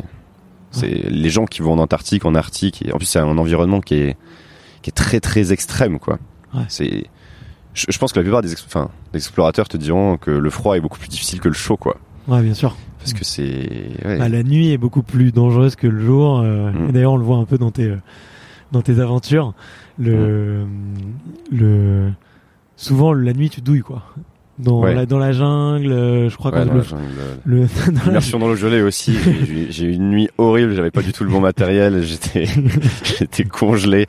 [0.70, 2.84] c'est les gens qui vont en Antarctique, en Arctique.
[2.86, 4.16] Et en plus, c'est un environnement qui est,
[4.82, 6.18] qui est très, très extrême, quoi.
[6.54, 6.62] Ouais.
[6.68, 7.04] C'est,
[7.74, 10.50] je, je pense que la plupart des, ex- enfin, des explorateurs te diront que le
[10.50, 11.96] froid est beaucoup plus difficile que le chaud, quoi.
[12.28, 12.76] Ouais, bien sûr.
[12.98, 14.18] Parce que c'est, ouais.
[14.18, 16.40] Bah, la nuit est beaucoup plus dangereuse que le jour.
[16.40, 16.88] euh, Mm.
[16.88, 17.96] Et d'ailleurs, on le voit un peu dans tes, euh,
[18.72, 19.54] dans tes aventures.
[19.98, 20.66] Le,
[21.50, 22.10] le,
[22.76, 24.02] souvent, la nuit, tu douilles, quoi.
[24.62, 24.94] Dans, Ouais.
[24.94, 27.04] la, dans la jungle, euh, je crois Ouais, qu'on dans le, la jungle,
[27.44, 27.60] le,
[27.92, 29.16] dans la- Immersion dans l'eau gelée aussi.
[29.70, 30.74] J'ai- eu une nuit horrible.
[30.74, 32.02] J'avais pas du tout le bon matériel.
[32.02, 32.44] J'étais,
[33.18, 34.06] j'étais congelé.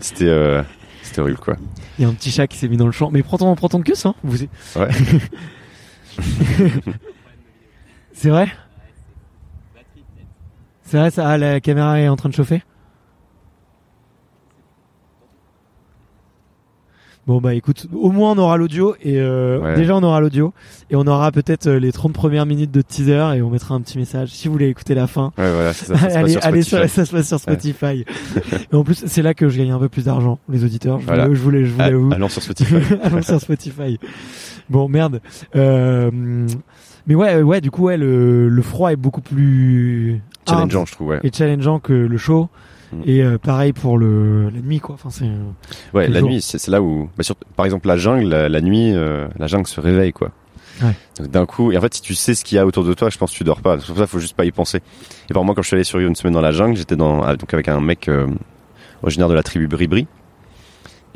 [0.00, 0.62] C'était, euh,
[1.02, 1.56] c'était horrible, quoi.
[1.98, 3.10] il y a un petit chat qui s'est mis dans le champ.
[3.10, 4.14] Mais prends ton, prends ton queue, ça.
[4.24, 4.36] Vous...
[4.76, 4.88] Ouais.
[8.12, 8.48] C'est vrai?
[10.82, 12.62] C'est vrai, ça, ah, la caméra est en train de chauffer?
[17.26, 19.74] Bon bah écoute, au moins on aura l'audio et euh, Ouais.
[19.74, 20.52] déjà on aura l'audio
[20.90, 23.80] et on aura peut-être euh, les 30 premières minutes de teaser et on mettra un
[23.80, 25.32] petit message si vous voulez écouter la fin.
[25.36, 28.04] Ouais, voilà, ça, allez, sur allez sur, ça se passe sur Spotify.
[28.70, 31.00] et en plus, c'est là que je gagne un peu plus d'argent, les auditeurs.
[31.00, 31.34] Je voulais, Voilà.
[31.34, 32.12] je voulais, je voulais Ah, vous.
[32.12, 32.74] allons sur Spotify.
[33.02, 33.98] Allons sur Spotify.
[34.70, 35.20] Bon, merde.
[35.56, 36.10] Euh,
[37.08, 41.08] mais ouais, ouais, du coup, ouais, le, le froid est beaucoup plus Challengeant, je trouve,
[41.08, 41.20] ouais.
[41.24, 42.48] et challengeant que le chaud.
[42.92, 43.02] Mm.
[43.06, 44.94] Et euh, pareil pour le la nuit, quoi.
[44.94, 45.28] Enfin, c'est
[45.94, 48.92] Ouais, la nuit, c'est là où, bah, sur- par exemple, la jungle, la, la nuit,
[48.94, 50.30] euh, la jungle se réveille, quoi.
[50.82, 50.92] Ouais.
[51.18, 52.92] Donc d'un coup, et en fait, si tu sais ce qu'il y a autour de
[52.94, 53.78] toi, je pense que tu dors pas.
[53.80, 54.80] C'est pour ça, faut juste pas y penser.
[55.30, 57.22] Et par moi, quand je suis allé sur une semaine dans la jungle, j'étais dans,
[57.22, 58.26] ah, donc avec un mec euh,
[59.02, 60.06] originaire de la tribu Bribri.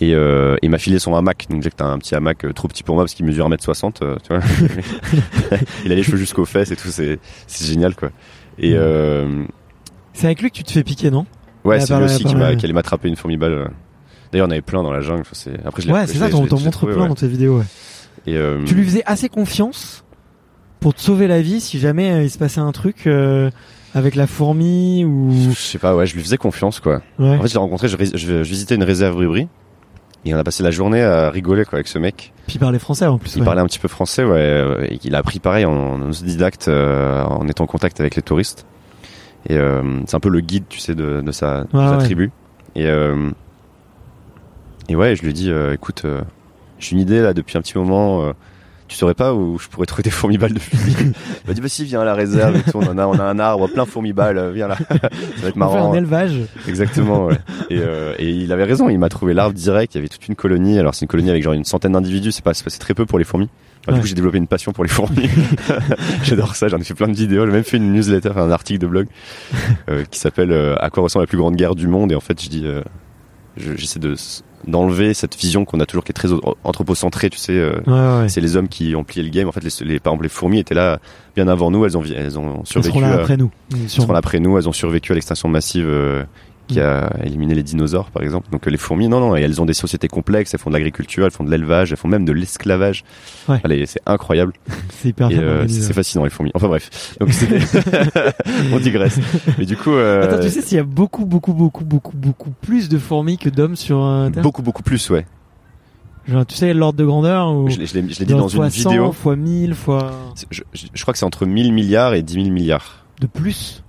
[0.02, 1.46] Et euh, il m'a filé son hamac.
[1.50, 3.46] Donc j'ai que t'as un petit hamac euh, trop petit pour moi parce qu'il mesure
[3.50, 4.42] 1m60, euh, tu vois.
[5.84, 8.08] il a les cheveux jusqu'aux fesses et tout, c'est c'est génial quoi.
[8.58, 9.44] Et euh,
[10.14, 11.26] C'est avec lui que tu te fais piquer, non?
[11.64, 13.70] Ouais, c'est lui aussi qui m'a la- qui allait m'attraper une fourmi-balle.
[14.32, 15.24] D'ailleurs, on avait plein dans la jungle.
[15.32, 17.08] C'est- Après, je Ouais, c'est ça, t'en montres plein ouais.
[17.08, 17.58] dans tes vidéos.
[17.58, 17.64] ouais.
[18.26, 20.04] Et, euh, Tu lui faisais assez confiance
[20.78, 23.50] pour te sauver la vie si jamais euh, il se passait un truc euh,
[23.94, 25.32] avec la fourmi ou.
[25.50, 27.02] je sais pas, ouais, je lui faisais confiance, quoi.
[27.18, 27.36] Ouais.
[27.36, 29.48] En fait, je l'ai rencontré, je, je- je visitais une réserve rubri.
[30.26, 32.34] Et on a passé la journée à rigoler, quoi, avec ce mec.
[32.46, 33.36] Puis il parlait français en plus.
[33.36, 33.44] Il ouais.
[33.46, 34.36] parlait un petit peu français, ouais.
[34.36, 38.16] euh, Et il a appris pareil en, en autodidacte, euh, en étant en contact avec
[38.16, 38.66] les touristes.
[39.48, 42.04] Et euh, c'est un peu le guide, tu sais, de, de sa, de sa ouais.
[42.04, 42.30] tribu.
[42.74, 43.30] Et, euh,
[44.88, 46.20] et ouais, je lui dit, euh, écoute, euh,
[46.78, 48.32] j'ai une idée là depuis un petit moment.
[48.90, 51.68] Tu saurais pas où je pourrais trouver des fourmis-balles de fusil Il m'a dit, bah
[51.68, 52.72] si, viens à la réserve et tout.
[52.78, 54.76] On, en a, on a un arbre, plein de fourmis-balles, euh, viens là.
[54.90, 55.10] Ça va être
[55.42, 55.92] On fait marrant.
[55.92, 56.34] un élevage.
[56.66, 57.38] Exactement, ouais.
[57.70, 60.26] Et, euh, et il avait raison, il m'a trouvé l'arbre direct, il y avait toute
[60.26, 60.76] une colonie.
[60.76, 63.16] Alors c'est une colonie avec genre une centaine d'individus, c'est pas, c'est très peu pour
[63.20, 63.48] les fourmis.
[63.86, 63.94] Alors, Ouais.
[63.94, 65.30] Du coup j'ai développé une passion pour les fourmis.
[66.24, 68.80] J'adore ça, j'en ai fait plein de vidéos, j'ai même fait une newsletter, un article
[68.80, 69.06] de blog
[69.88, 72.12] euh, qui s'appelle euh, À quoi ressemble la plus grande guerre du monde?
[72.12, 72.82] Et en fait je dis, euh,
[73.76, 74.14] j'essaie de
[74.66, 76.28] d'enlever cette vision qu'on a toujours qui est très
[76.64, 77.52] anthropocentrée, tu sais.
[77.54, 78.28] euh, Ouais, ouais.
[78.28, 79.48] c'est les hommes qui ont plié le game.
[79.48, 80.98] En fait, les, les, par exemple, les fourmis étaient là
[81.34, 81.86] bien avant nous.
[81.86, 82.90] Elles ont, elles ont survécu.
[82.98, 83.50] seront là après nous.
[83.72, 84.58] elles seront là après nous.
[84.58, 86.24] Elles ont survécu à l'extinction massive euh,
[86.72, 88.50] qui a éliminé les dinosaures, par exemple.
[88.50, 90.54] Donc euh, les fourmis, non, non, et elles ont des sociétés complexes.
[90.54, 93.04] Elles font de l'agriculture, elles font de l'élevage, elles font même de l'esclavage.
[93.48, 93.60] Ouais.
[93.64, 94.52] Allez, c'est incroyable.
[94.90, 96.50] C'est hyper euh, c'est fascinant les fourmis.
[96.54, 97.16] Enfin bref.
[97.20, 97.30] Donc
[98.72, 99.18] on digresse.
[99.58, 102.50] Mais du coup, euh, Attends, tu sais s'il y a beaucoup, beaucoup, beaucoup, beaucoup, beaucoup
[102.60, 105.26] plus de fourmis que d'hommes sur un terre beaucoup, beaucoup plus, ouais.
[106.28, 109.12] Genre, tu sais l'ordre de grandeur ou Je l'ai, dit dans une fois 100, vidéo.
[109.12, 110.12] fois 1000, fois
[110.50, 113.04] Je, je- je crois que c'est entre 1000 milliards et 10 000 milliards.
[113.20, 113.82] de plus?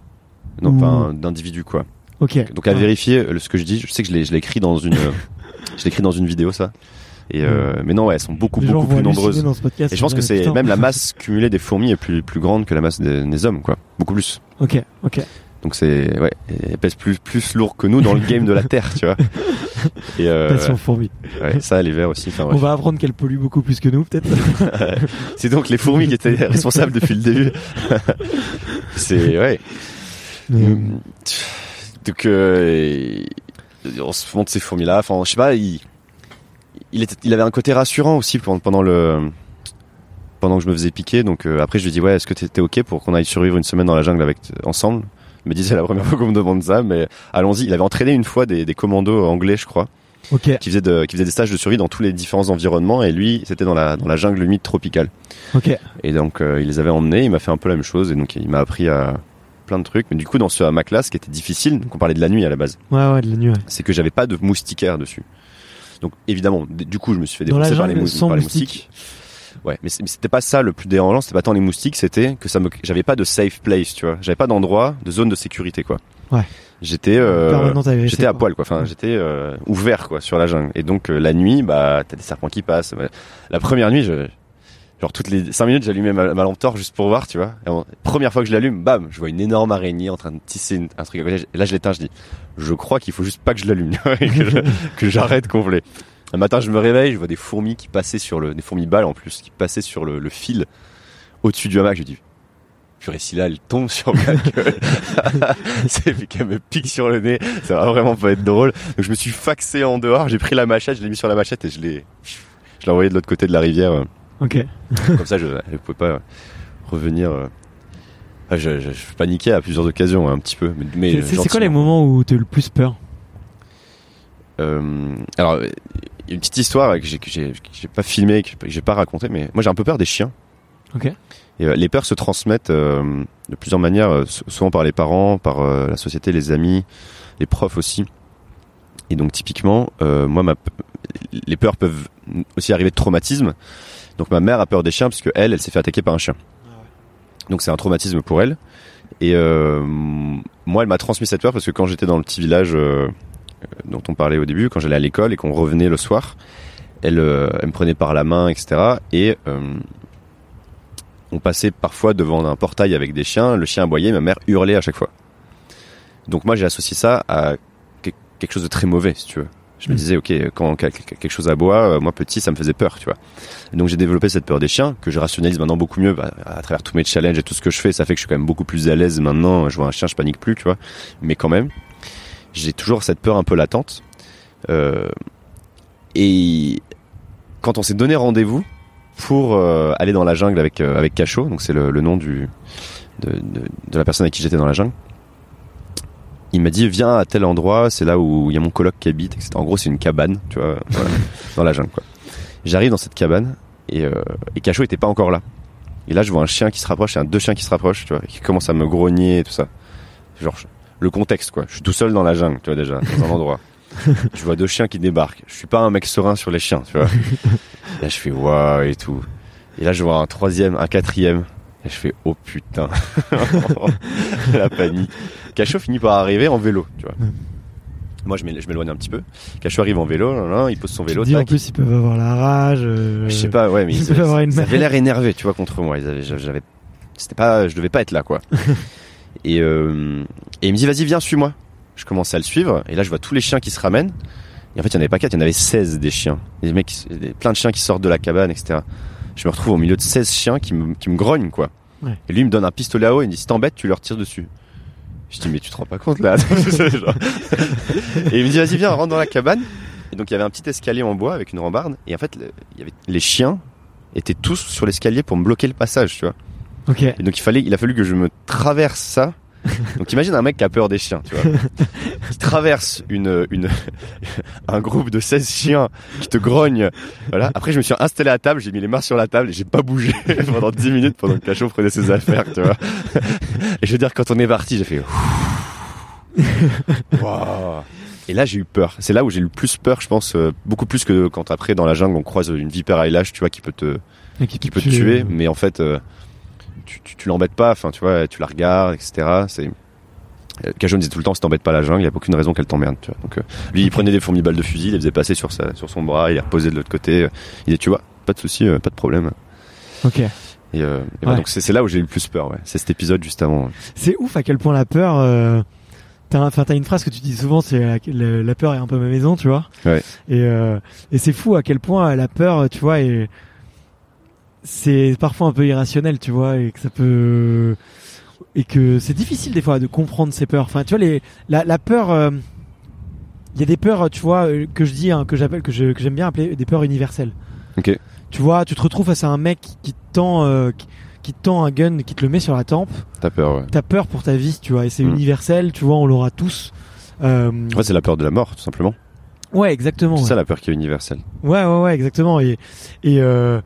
[0.62, 1.86] Non, pas d'individus, quoi.
[2.22, 2.54] Ok.
[2.54, 3.80] Donc à vérifier euh, ce que je dis.
[3.80, 5.12] Je sais que je l'ai, je l'ai écrit dans une, euh,
[5.78, 6.72] je l'ai écrit dans une vidéo ça.
[7.34, 9.44] Et euh, mais non, ouais, elles sont beaucoup Les beaucoup plus nombreuses.
[9.62, 12.40] Podcast, Et je pense que c'est même la masse cumulée des fourmis est plus plus
[12.40, 13.78] grande que la masse des, des hommes, quoi.
[14.00, 14.42] Beaucoup plus.
[14.60, 15.22] Ok, ok.
[15.64, 18.64] Donc c'est ouais, elles pèsent plus plus lourd que nous dans le game de la
[18.64, 19.16] Terre, tu vois.
[20.20, 21.10] Et euh, Passion fourmi.
[21.42, 22.30] ouais, ça les vers aussi.
[22.30, 24.28] Enfin, On va apprendre qu'elle pollue beaucoup plus que nous, peut-être.
[25.38, 27.52] c'est donc les fourmis qui étaient responsables depuis le début.
[28.96, 29.60] c'est ouais.
[30.50, 30.76] Mais-
[32.06, 33.24] Donc, euh,
[34.00, 35.00] on se montre ces fourmis-là.
[35.00, 35.80] Enfin, je sais pas, il,
[36.92, 39.32] il, était, il avait un côté rassurant aussi pendant, pendant le,
[40.40, 41.24] pendant que je me faisais piquer.
[41.24, 43.58] Donc euh, après, je lui dit ouais, est-ce que t'étais ok pour qu'on aille survivre
[43.58, 45.04] une semaine dans la jungle avec ensemble?
[45.46, 47.64] Il me dit c'est la première fois qu'on me demande ça, mais allons-y.
[47.64, 49.88] Il avait entraîné une fois des, des commandos anglais, je crois,
[50.30, 53.02] qui faisaient, de, qui des stages de survie dans tous les différents environnements.
[53.02, 55.10] Et lui, c'était dans la, dans la jungle humide tropicale.
[55.56, 55.78] ok.
[56.04, 58.12] Et donc euh, il les avait emmenés, il m'a fait un peu la même chose
[58.12, 59.20] et donc il m'a appris à
[59.72, 60.06] plein de trucs.
[60.12, 62.30] Mais du coup dans ce ma classe qui était difficile, donc on parlait de la
[62.30, 63.50] nuit à la base, Ouais, ouais, de la nuit.
[63.50, 63.56] ouais.
[63.68, 65.24] c'est que j'avais pas de moustiquaire dessus.
[66.02, 68.90] Donc évidemment, du coup je me suis fait défoncer par les, mous- par les moustiques.
[69.64, 72.50] Ouais, mais c'était pas ça le plus dérangeant, c'était pas tant les moustiques, c'était que
[72.50, 74.18] ça me, j'avais pas de safe place, tu vois.
[74.22, 75.98] J'avais pas d'endroit, de zone de sécurité, quoi.
[76.32, 76.44] Ouais.
[76.82, 77.74] J'étais, euh,
[78.08, 78.64] j'étais à poil, quoi.
[78.64, 80.72] Enfin, j'étais euh, ouvert, quoi, sur la jungle.
[80.74, 82.96] Et donc euh, la nuit, bah, t'as des serpents qui passent.
[83.52, 84.28] La première nuit, je,
[85.02, 87.56] genre toutes les cinq minutes, j'allumais ma, ma lampe torche juste pour voir, tu vois.
[87.66, 87.70] Et
[88.04, 90.76] première fois que je l'allume, bam, je vois une énorme araignée en train de tisser
[90.76, 91.46] une- un truc à côté.
[91.54, 92.12] Et là, je l'éteins, je dis,
[92.58, 93.92] je crois qu'il faut juste pas que je l'allume,
[94.22, 94.30] et
[94.98, 95.82] que j'arrête complet.
[96.34, 98.86] Un matin, je me réveille, je vois des fourmis qui passaient sur le, des fourmis
[98.86, 100.66] balles en plus, qui passaient sur le, le fil
[101.44, 101.98] au-dessus du hamac.
[101.98, 102.18] Je dis,
[103.00, 104.76] purée, si là, elle tombe sur ma gueule,
[105.88, 108.72] c'est qu'elle me pique sur le nez, ça va vraiment pas être drôle.
[108.72, 111.28] Donc je me suis faxé en dehors, j'ai pris la machette, je l'ai mis sur
[111.28, 112.06] la machette et je l'ai,
[112.80, 114.06] je l'ai envoyé de l'autre côté de la rivière.
[114.42, 114.58] Ok.
[115.08, 116.20] Comme ça, je, elle pouvait pas
[116.90, 117.32] revenir.
[117.32, 117.48] euh.
[118.50, 120.74] Ah, je, je, je paniquais à plusieurs occasions, hein, un petit peu.
[120.78, 122.96] Mais, mais C'est- quoi les moments où t'as eu le plus peur?
[124.60, 125.68] Euh, alors, euh,
[126.28, 127.20] il y a une petite histoire que j'ai
[127.94, 129.98] pas filmé, que j'ai pas- que j'ai pas raconté, mais moi j'ai un peu peur
[129.98, 130.32] des chiens.
[130.96, 131.06] Ok.
[131.60, 135.38] Et euh, les peurs se transmettent euh, de plusieurs manières, sou- souvent par les parents,
[135.38, 136.84] par la société, les amis,
[137.40, 138.06] les profs aussi.
[139.10, 140.56] Et donc typiquement, moi, ma,
[141.48, 142.08] les peurs peuvent
[142.58, 143.54] aussi arriver de traumatisme.
[144.22, 146.14] Donc ma mère a peur des chiens parce que elle, elle s'est fait attaquer par
[146.14, 146.36] un chien.
[147.50, 148.56] Donc c'est un traumatisme pour elle.
[149.20, 149.82] Et euh,
[150.68, 153.08] moi, elle m'a transmis cette peur parce que quand j'étais dans le petit village euh,
[153.86, 156.38] dont on parlait au début, quand j'allais à l'école et qu'on revenait le soir,
[157.02, 158.98] elle, euh, elle me prenait par la main, etc.
[159.12, 159.38] Et
[161.32, 164.76] on passait parfois devant un portail avec des chiens, le chien aboyait, ma mère hurlait
[164.76, 165.10] à chaque fois.
[166.28, 167.56] Donc moi j'ai associé ça à
[168.04, 169.48] que- quelque chose de très mauvais, si tu veux.
[169.82, 169.98] Je me Mm.
[169.98, 172.98] disais, ok, quand quel- quel- quelque chose aboie, euh, moi petit, ça me faisait peur,
[173.00, 173.16] tu vois.
[173.74, 176.32] Et donc j'ai développé cette peur des chiens, que je rationalise maintenant beaucoup mieux bah,
[176.46, 177.92] à travers tous mes challenges et tout ce que je fais.
[177.92, 179.68] Ça fait que je suis quand même beaucoup plus à l'aise maintenant.
[179.70, 180.78] Je vois un chien, je panique plus, tu vois.
[181.24, 181.70] Mais quand même,
[182.54, 184.04] j'ai toujours cette peur un peu latente.
[184.70, 185.10] Euh,
[186.16, 186.80] et
[187.62, 188.64] quand on s'est donné rendez-vous
[189.18, 192.18] pour euh, aller dans la jungle avec euh, avec Cachot, donc c'est le, le nom
[192.18, 192.48] du
[193.20, 194.92] de, de, de la personne avec qui j'étais dans la jungle.
[196.54, 198.96] Il m'a dit viens à tel endroit, c'est là où il y a mon coloc
[199.00, 199.36] qui habite.
[199.36, 199.52] Etc.
[199.56, 201.10] En gros, c'est une cabane, tu vois, voilà,
[201.56, 201.90] dans la jungle.
[201.90, 202.04] Quoi.
[202.66, 203.56] J'arrive dans cette cabane
[203.90, 204.22] et, euh,
[204.56, 205.42] et Cachot était pas encore là.
[206.08, 207.70] Et là, je vois un chien qui se rapproche, et un deux chiens qui se
[207.70, 209.68] rapprochent, tu vois, et qui commencent à me grogner et tout ça.
[210.42, 210.56] Genre
[211.00, 211.66] le contexte, quoi.
[211.68, 213.60] Je suis tout seul dans la jungle, tu vois déjà, dans un endroit.
[214.34, 215.44] je vois deux chiens qui débarquent.
[215.48, 217.08] Je suis pas un mec serein sur les chiens, tu vois.
[218.00, 219.24] Et là, je fais waouh et tout.
[219.80, 221.44] Et là, je vois un troisième, un quatrième.
[221.84, 222.88] Et je fais oh putain.
[224.54, 225.10] la panique.
[225.56, 227.16] Cachot finit par arriver en vélo, tu vois.
[228.26, 229.22] Moi, je m'él- je m'éloigne un petit peu.
[229.62, 231.24] Cachot arrive en vélo, là, là, il pose son vélo.
[231.26, 232.82] dis en plus ils peuvent avoir la rage.
[232.84, 235.34] euh, Je sais pas, ouais, mais ils ils, peuvent avoir une ils avaient l'air énervés,
[235.34, 235.98] tu vois, contre moi.
[235.98, 236.62] Ils avaient, j'avais,
[237.18, 238.40] c'était pas, je devais pas être là, quoi.
[239.44, 240.24] et, euh,
[240.62, 241.54] et il me dit, vas-y, viens, suis-moi.
[241.96, 244.12] Je commence à le suivre, et là, je vois tous les chiens qui se ramènent.
[244.76, 246.12] Et en fait, il y en avait pas quatre, il y en avait 16 des
[246.12, 246.40] chiens.
[246.62, 246.94] Des mecs,
[247.40, 248.80] plein de chiens qui sortent de la cabane, etc.
[249.36, 251.70] Je me retrouve au milieu de 16 chiens qui me, qui me grognent, quoi.
[252.04, 252.18] Ouais.
[252.30, 253.88] Et lui, il me donne un pistolet à eau, il me dit, si t'embêtes, tu
[253.88, 254.48] leur tires dessus.
[255.32, 256.36] Je dis, mais tu te rends pas compte, là?
[258.32, 259.62] Et il me dit, vas-y, viens, rentre dans la cabane.
[260.12, 261.96] Et donc, il y avait un petit escalier en bois avec une rambarde.
[262.08, 263.60] Et en fait, le- il y avait, les chiens
[264.14, 266.34] étaient tous sur l'escalier pour me bloquer le passage, tu vois.
[266.90, 267.02] Ok.
[267.04, 269.34] Et donc, il fallait, il a fallu que je me traverse ça.
[269.98, 271.60] Donc, imagine un mec qui a peur des chiens, tu vois.
[272.32, 273.70] qui traverse une, une,
[274.68, 275.90] un groupe de 16 chiens
[276.20, 276.90] qui te grognent.
[277.30, 277.52] Voilà.
[277.54, 279.54] Après, je me suis installé à table, j'ai mis les mains sur la table et
[279.54, 280.14] j'ai pas bougé
[280.48, 282.76] pendant 10 minutes pendant que Cachot prenait ses affaires, tu vois.
[283.82, 285.04] Et je veux dire, quand on est parti, j'ai fait,
[287.22, 287.84] Waouh.
[288.28, 288.96] Et là, j'ai eu peur.
[289.00, 291.52] C'est là où j'ai eu le plus peur, je pense, euh, beaucoup plus que quand
[291.52, 293.98] après, dans la jungle, on croise une vipère à élage, tu vois, qui peut te,
[294.48, 296.00] qui, qui peut te tuer, mais en fait, euh,
[296.92, 299.46] tu, tu, tu l'embêtes pas, enfin, tu vois, tu la regardes, etc.
[299.48, 299.68] C'est,
[300.66, 302.36] euh, Cajun disait tout le temps, si t'embêtes pas la jungle, il y a aucune
[302.36, 303.18] raison qu'elle t'emmerde, tu vois.
[303.24, 303.42] Donc, euh,
[303.74, 305.90] lui, il prenait des fourmis balles de fusil, il les faisait passer sur sa, sur
[305.90, 307.24] son bras, il les reposait de l'autre côté.
[307.24, 307.30] euh,
[307.62, 309.32] Il disait, tu vois, pas de souci, euh, pas de problème.
[310.06, 310.22] Ok.
[310.74, 310.82] Et,
[311.22, 312.58] donc c'est, c'est là où j'ai eu le plus peur, ouais.
[312.64, 313.70] C'est cet épisode juste avant.
[313.94, 315.66] C'est ouf à quel point la peur.
[316.30, 318.88] T'as, t'as une phrase que tu dis souvent, c'est la, la- la peur est un
[318.88, 319.68] peu ma maison, tu vois.
[319.86, 320.02] Ouais.
[320.30, 320.40] Et,
[321.12, 323.30] et c'est fou à quel point la peur, tu vois, est,
[324.64, 327.76] c'est parfois un peu irrationnel, tu vois, et que ça peut,
[328.56, 330.66] et que c'est difficile des fois de comprendre ces peurs.
[330.66, 332.30] Enfin, tu vois, les, la, la peur, euh,
[333.56, 335.72] il y a des peurs, tu vois, euh, que je dis, hein, que j'appelle, que
[335.72, 337.32] je, que j'aime bien appeler des peurs universelles.
[337.78, 337.98] Ok.
[338.30, 340.88] Tu vois, tu te retrouves face à un mec qui te tend, euh, qui,
[341.22, 342.90] qui te tend un gun, qui te le met sur la tempe
[343.20, 343.64] T'as peur, ouais.
[343.72, 345.10] t'as peur pour ta vie, tu vois, et c'est Mm.
[345.14, 346.72] universel, tu vois, on l'aura tous.
[347.24, 348.94] Euh, fait, c'est la peur de la mort, tout simplement.
[349.54, 350.16] ouais, exactement.
[350.18, 350.30] C'est Ouais.
[350.30, 351.20] ça la peur qui est universelle.
[351.44, 352.40] ouais, ouais, ouais, exactement.
[352.40, 352.58] Et,
[353.04, 353.60] et euh,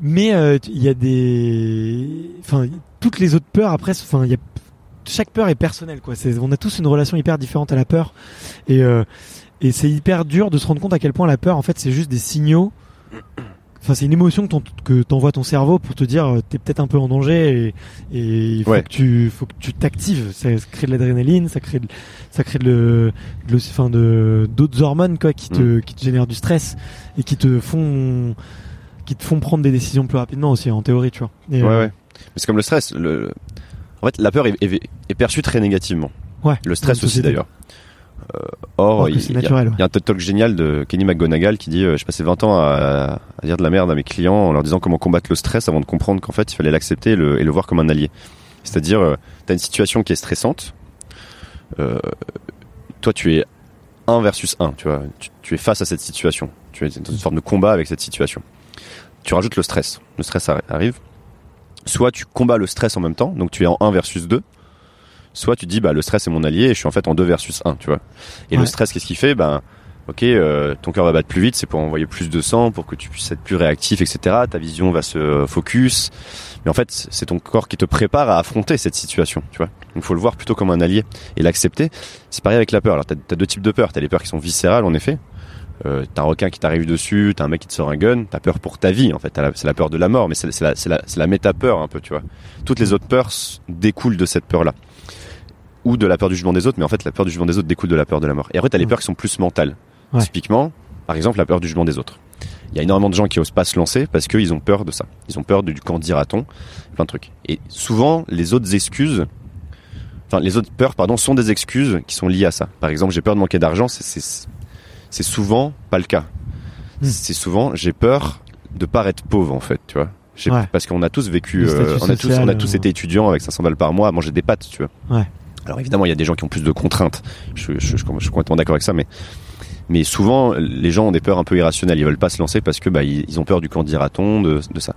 [0.00, 2.66] mais euh, il y a des, enfin,
[3.00, 4.38] toutes les autres peurs après, enfin, il y a
[5.06, 6.14] chaque peur est personnelle, quoi.
[6.14, 8.14] C'est, on a tous une relation hyper différente à la peur,
[8.68, 9.04] et euh,
[9.60, 11.78] et c'est hyper dur de se rendre compte à quel point la peur, en fait,
[11.78, 12.72] c'est juste des signaux.
[13.80, 16.56] Enfin, c'est une émotion que t'en- que t'envoie ton cerveau pour te dire euh, t'es
[16.58, 17.74] peut-être un peu en danger
[18.12, 18.82] et, et il faut Ouais.
[18.82, 20.32] que tu faut que tu t'actives.
[20.32, 21.86] Ça crée de l'adrénaline, ça crée de,
[22.30, 23.12] ça crée de, le,
[23.46, 26.76] de le- de d'autres hormones quoi qui te qui te génèrent du stress
[27.18, 28.34] et qui te font
[29.06, 31.30] qui te font prendre des décisions plus rapidement aussi en théorie, tu vois.
[31.52, 31.86] Et, Ouais, euh, ouais.
[32.16, 32.92] Mais c'est comme le stress.
[32.94, 33.30] Le...
[34.02, 36.10] En fait, la peur est, est- est perçue très négativement.
[36.42, 36.56] Ouais.
[36.64, 37.46] Le stress aussi d'ailleurs.
[38.34, 38.38] Euh,
[38.78, 39.74] or, il y, a- naturel, ouais.
[39.76, 42.22] il y a un TED Talk génial de Kenny McGonagall qui dit euh, Je passais
[42.22, 44.96] 20 ans à, à dire de la merde à mes clients en leur disant comment
[44.98, 47.50] combattre le stress avant de comprendre qu'en fait il fallait l'accepter et le, et le
[47.50, 48.10] voir comme un allié.
[48.62, 50.74] C'est-à-dire, euh, t'as une situation qui est stressante.
[51.78, 51.98] Euh,
[53.02, 53.44] toi, tu es
[54.06, 55.02] 1 versus 1, tu vois.
[55.18, 56.48] Tu, tu es face à cette situation.
[56.72, 58.42] Tu es dans une forme de combat avec cette situation.
[59.24, 60.00] Tu rajoutes le stress.
[60.18, 60.98] Le stress arri- arrive.
[61.86, 64.42] Soit tu combats le stress en même temps, donc tu es en 1 versus 2.
[65.32, 67.14] Soit tu dis, bah, le stress est mon allié et je suis en fait en
[67.14, 67.98] 2 versus 1, tu vois.
[68.50, 68.60] Et Ouais.
[68.60, 69.34] le stress, qu'est-ce qu'il fait?
[69.34, 69.62] Ben,
[70.08, 72.86] ok, euh, ton cœur va battre plus vite, c'est pour envoyer plus de sang, pour
[72.86, 74.18] que tu puisses être plus réactif, etc.
[74.48, 76.10] Ta vision va se focus.
[76.64, 79.68] Mais en fait, c'est ton corps qui te prépare à affronter cette situation, tu vois.
[79.94, 81.04] Donc, faut le voir plutôt comme un allié
[81.36, 81.90] et l'accepter.
[82.30, 82.92] C'est pareil avec la peur.
[82.94, 83.92] Alors, t'as as deux types de peurs.
[83.92, 85.18] T'as les peurs qui sont viscérales, en effet.
[85.86, 88.24] Euh, t'as un requin qui t'arrive dessus, t'as un mec qui te sort un gun,
[88.24, 89.38] t'as peur pour ta vie, en fait.
[89.54, 90.74] C'est la peur de la mort, mais c'est la,
[91.16, 92.22] la, méta-peur, un peu, tu vois.
[92.64, 93.30] Toutes les autres peurs
[93.68, 94.72] découlent de cette peur-là.
[95.84, 97.44] Ou de la peur du jugement des autres, mais en fait, la peur du jugement
[97.46, 98.48] des autres découle de la peur de la mort.
[98.54, 98.88] Et après, t'as les Ouais.
[98.88, 99.76] peurs qui sont plus mentales.
[100.12, 100.22] Ouais.
[100.22, 100.72] Typiquement,
[101.06, 102.18] par exemple, la peur du jugement des autres.
[102.72, 104.84] Il y a énormément de gens qui osent pas se lancer parce qu'ils ont peur
[104.84, 105.04] de ça.
[105.28, 106.46] Ils ont peur du quand dira-t-on,
[106.94, 107.30] plein de trucs.
[107.48, 109.26] Et souvent, les autres excuses,
[110.26, 112.68] enfin, les autres peurs, pardon, sont des excuses qui sont liées à ça.
[112.80, 114.48] Par exemple, j'ai peur de manquer d'argent, c'est-
[115.14, 116.24] c'est souvent pas le cas.
[117.00, 117.04] Hmm.
[117.04, 118.40] C'est souvent, j'ai peur
[118.74, 120.10] de paraître pauvre, en fait, tu vois.
[120.46, 120.68] Ouais.
[120.72, 123.28] Parce qu'on a tous vécu, euh, on a tous, on a tous euh, été étudiants
[123.28, 125.16] avec 500 balles par mois à manger des pâtes, tu vois.
[125.16, 125.24] Ouais.
[125.66, 127.22] Alors évidemment, il y a des gens qui ont plus de contraintes.
[127.54, 129.06] Je, je, je, je suis complètement d'accord avec ça, mais
[129.88, 131.98] Mais souvent, les gens ont des peurs un peu irrationnelles.
[132.00, 134.60] Ils veulent pas se lancer parce que bah, ils, ils ont peur du dira-t-on, de,
[134.68, 134.96] de ça.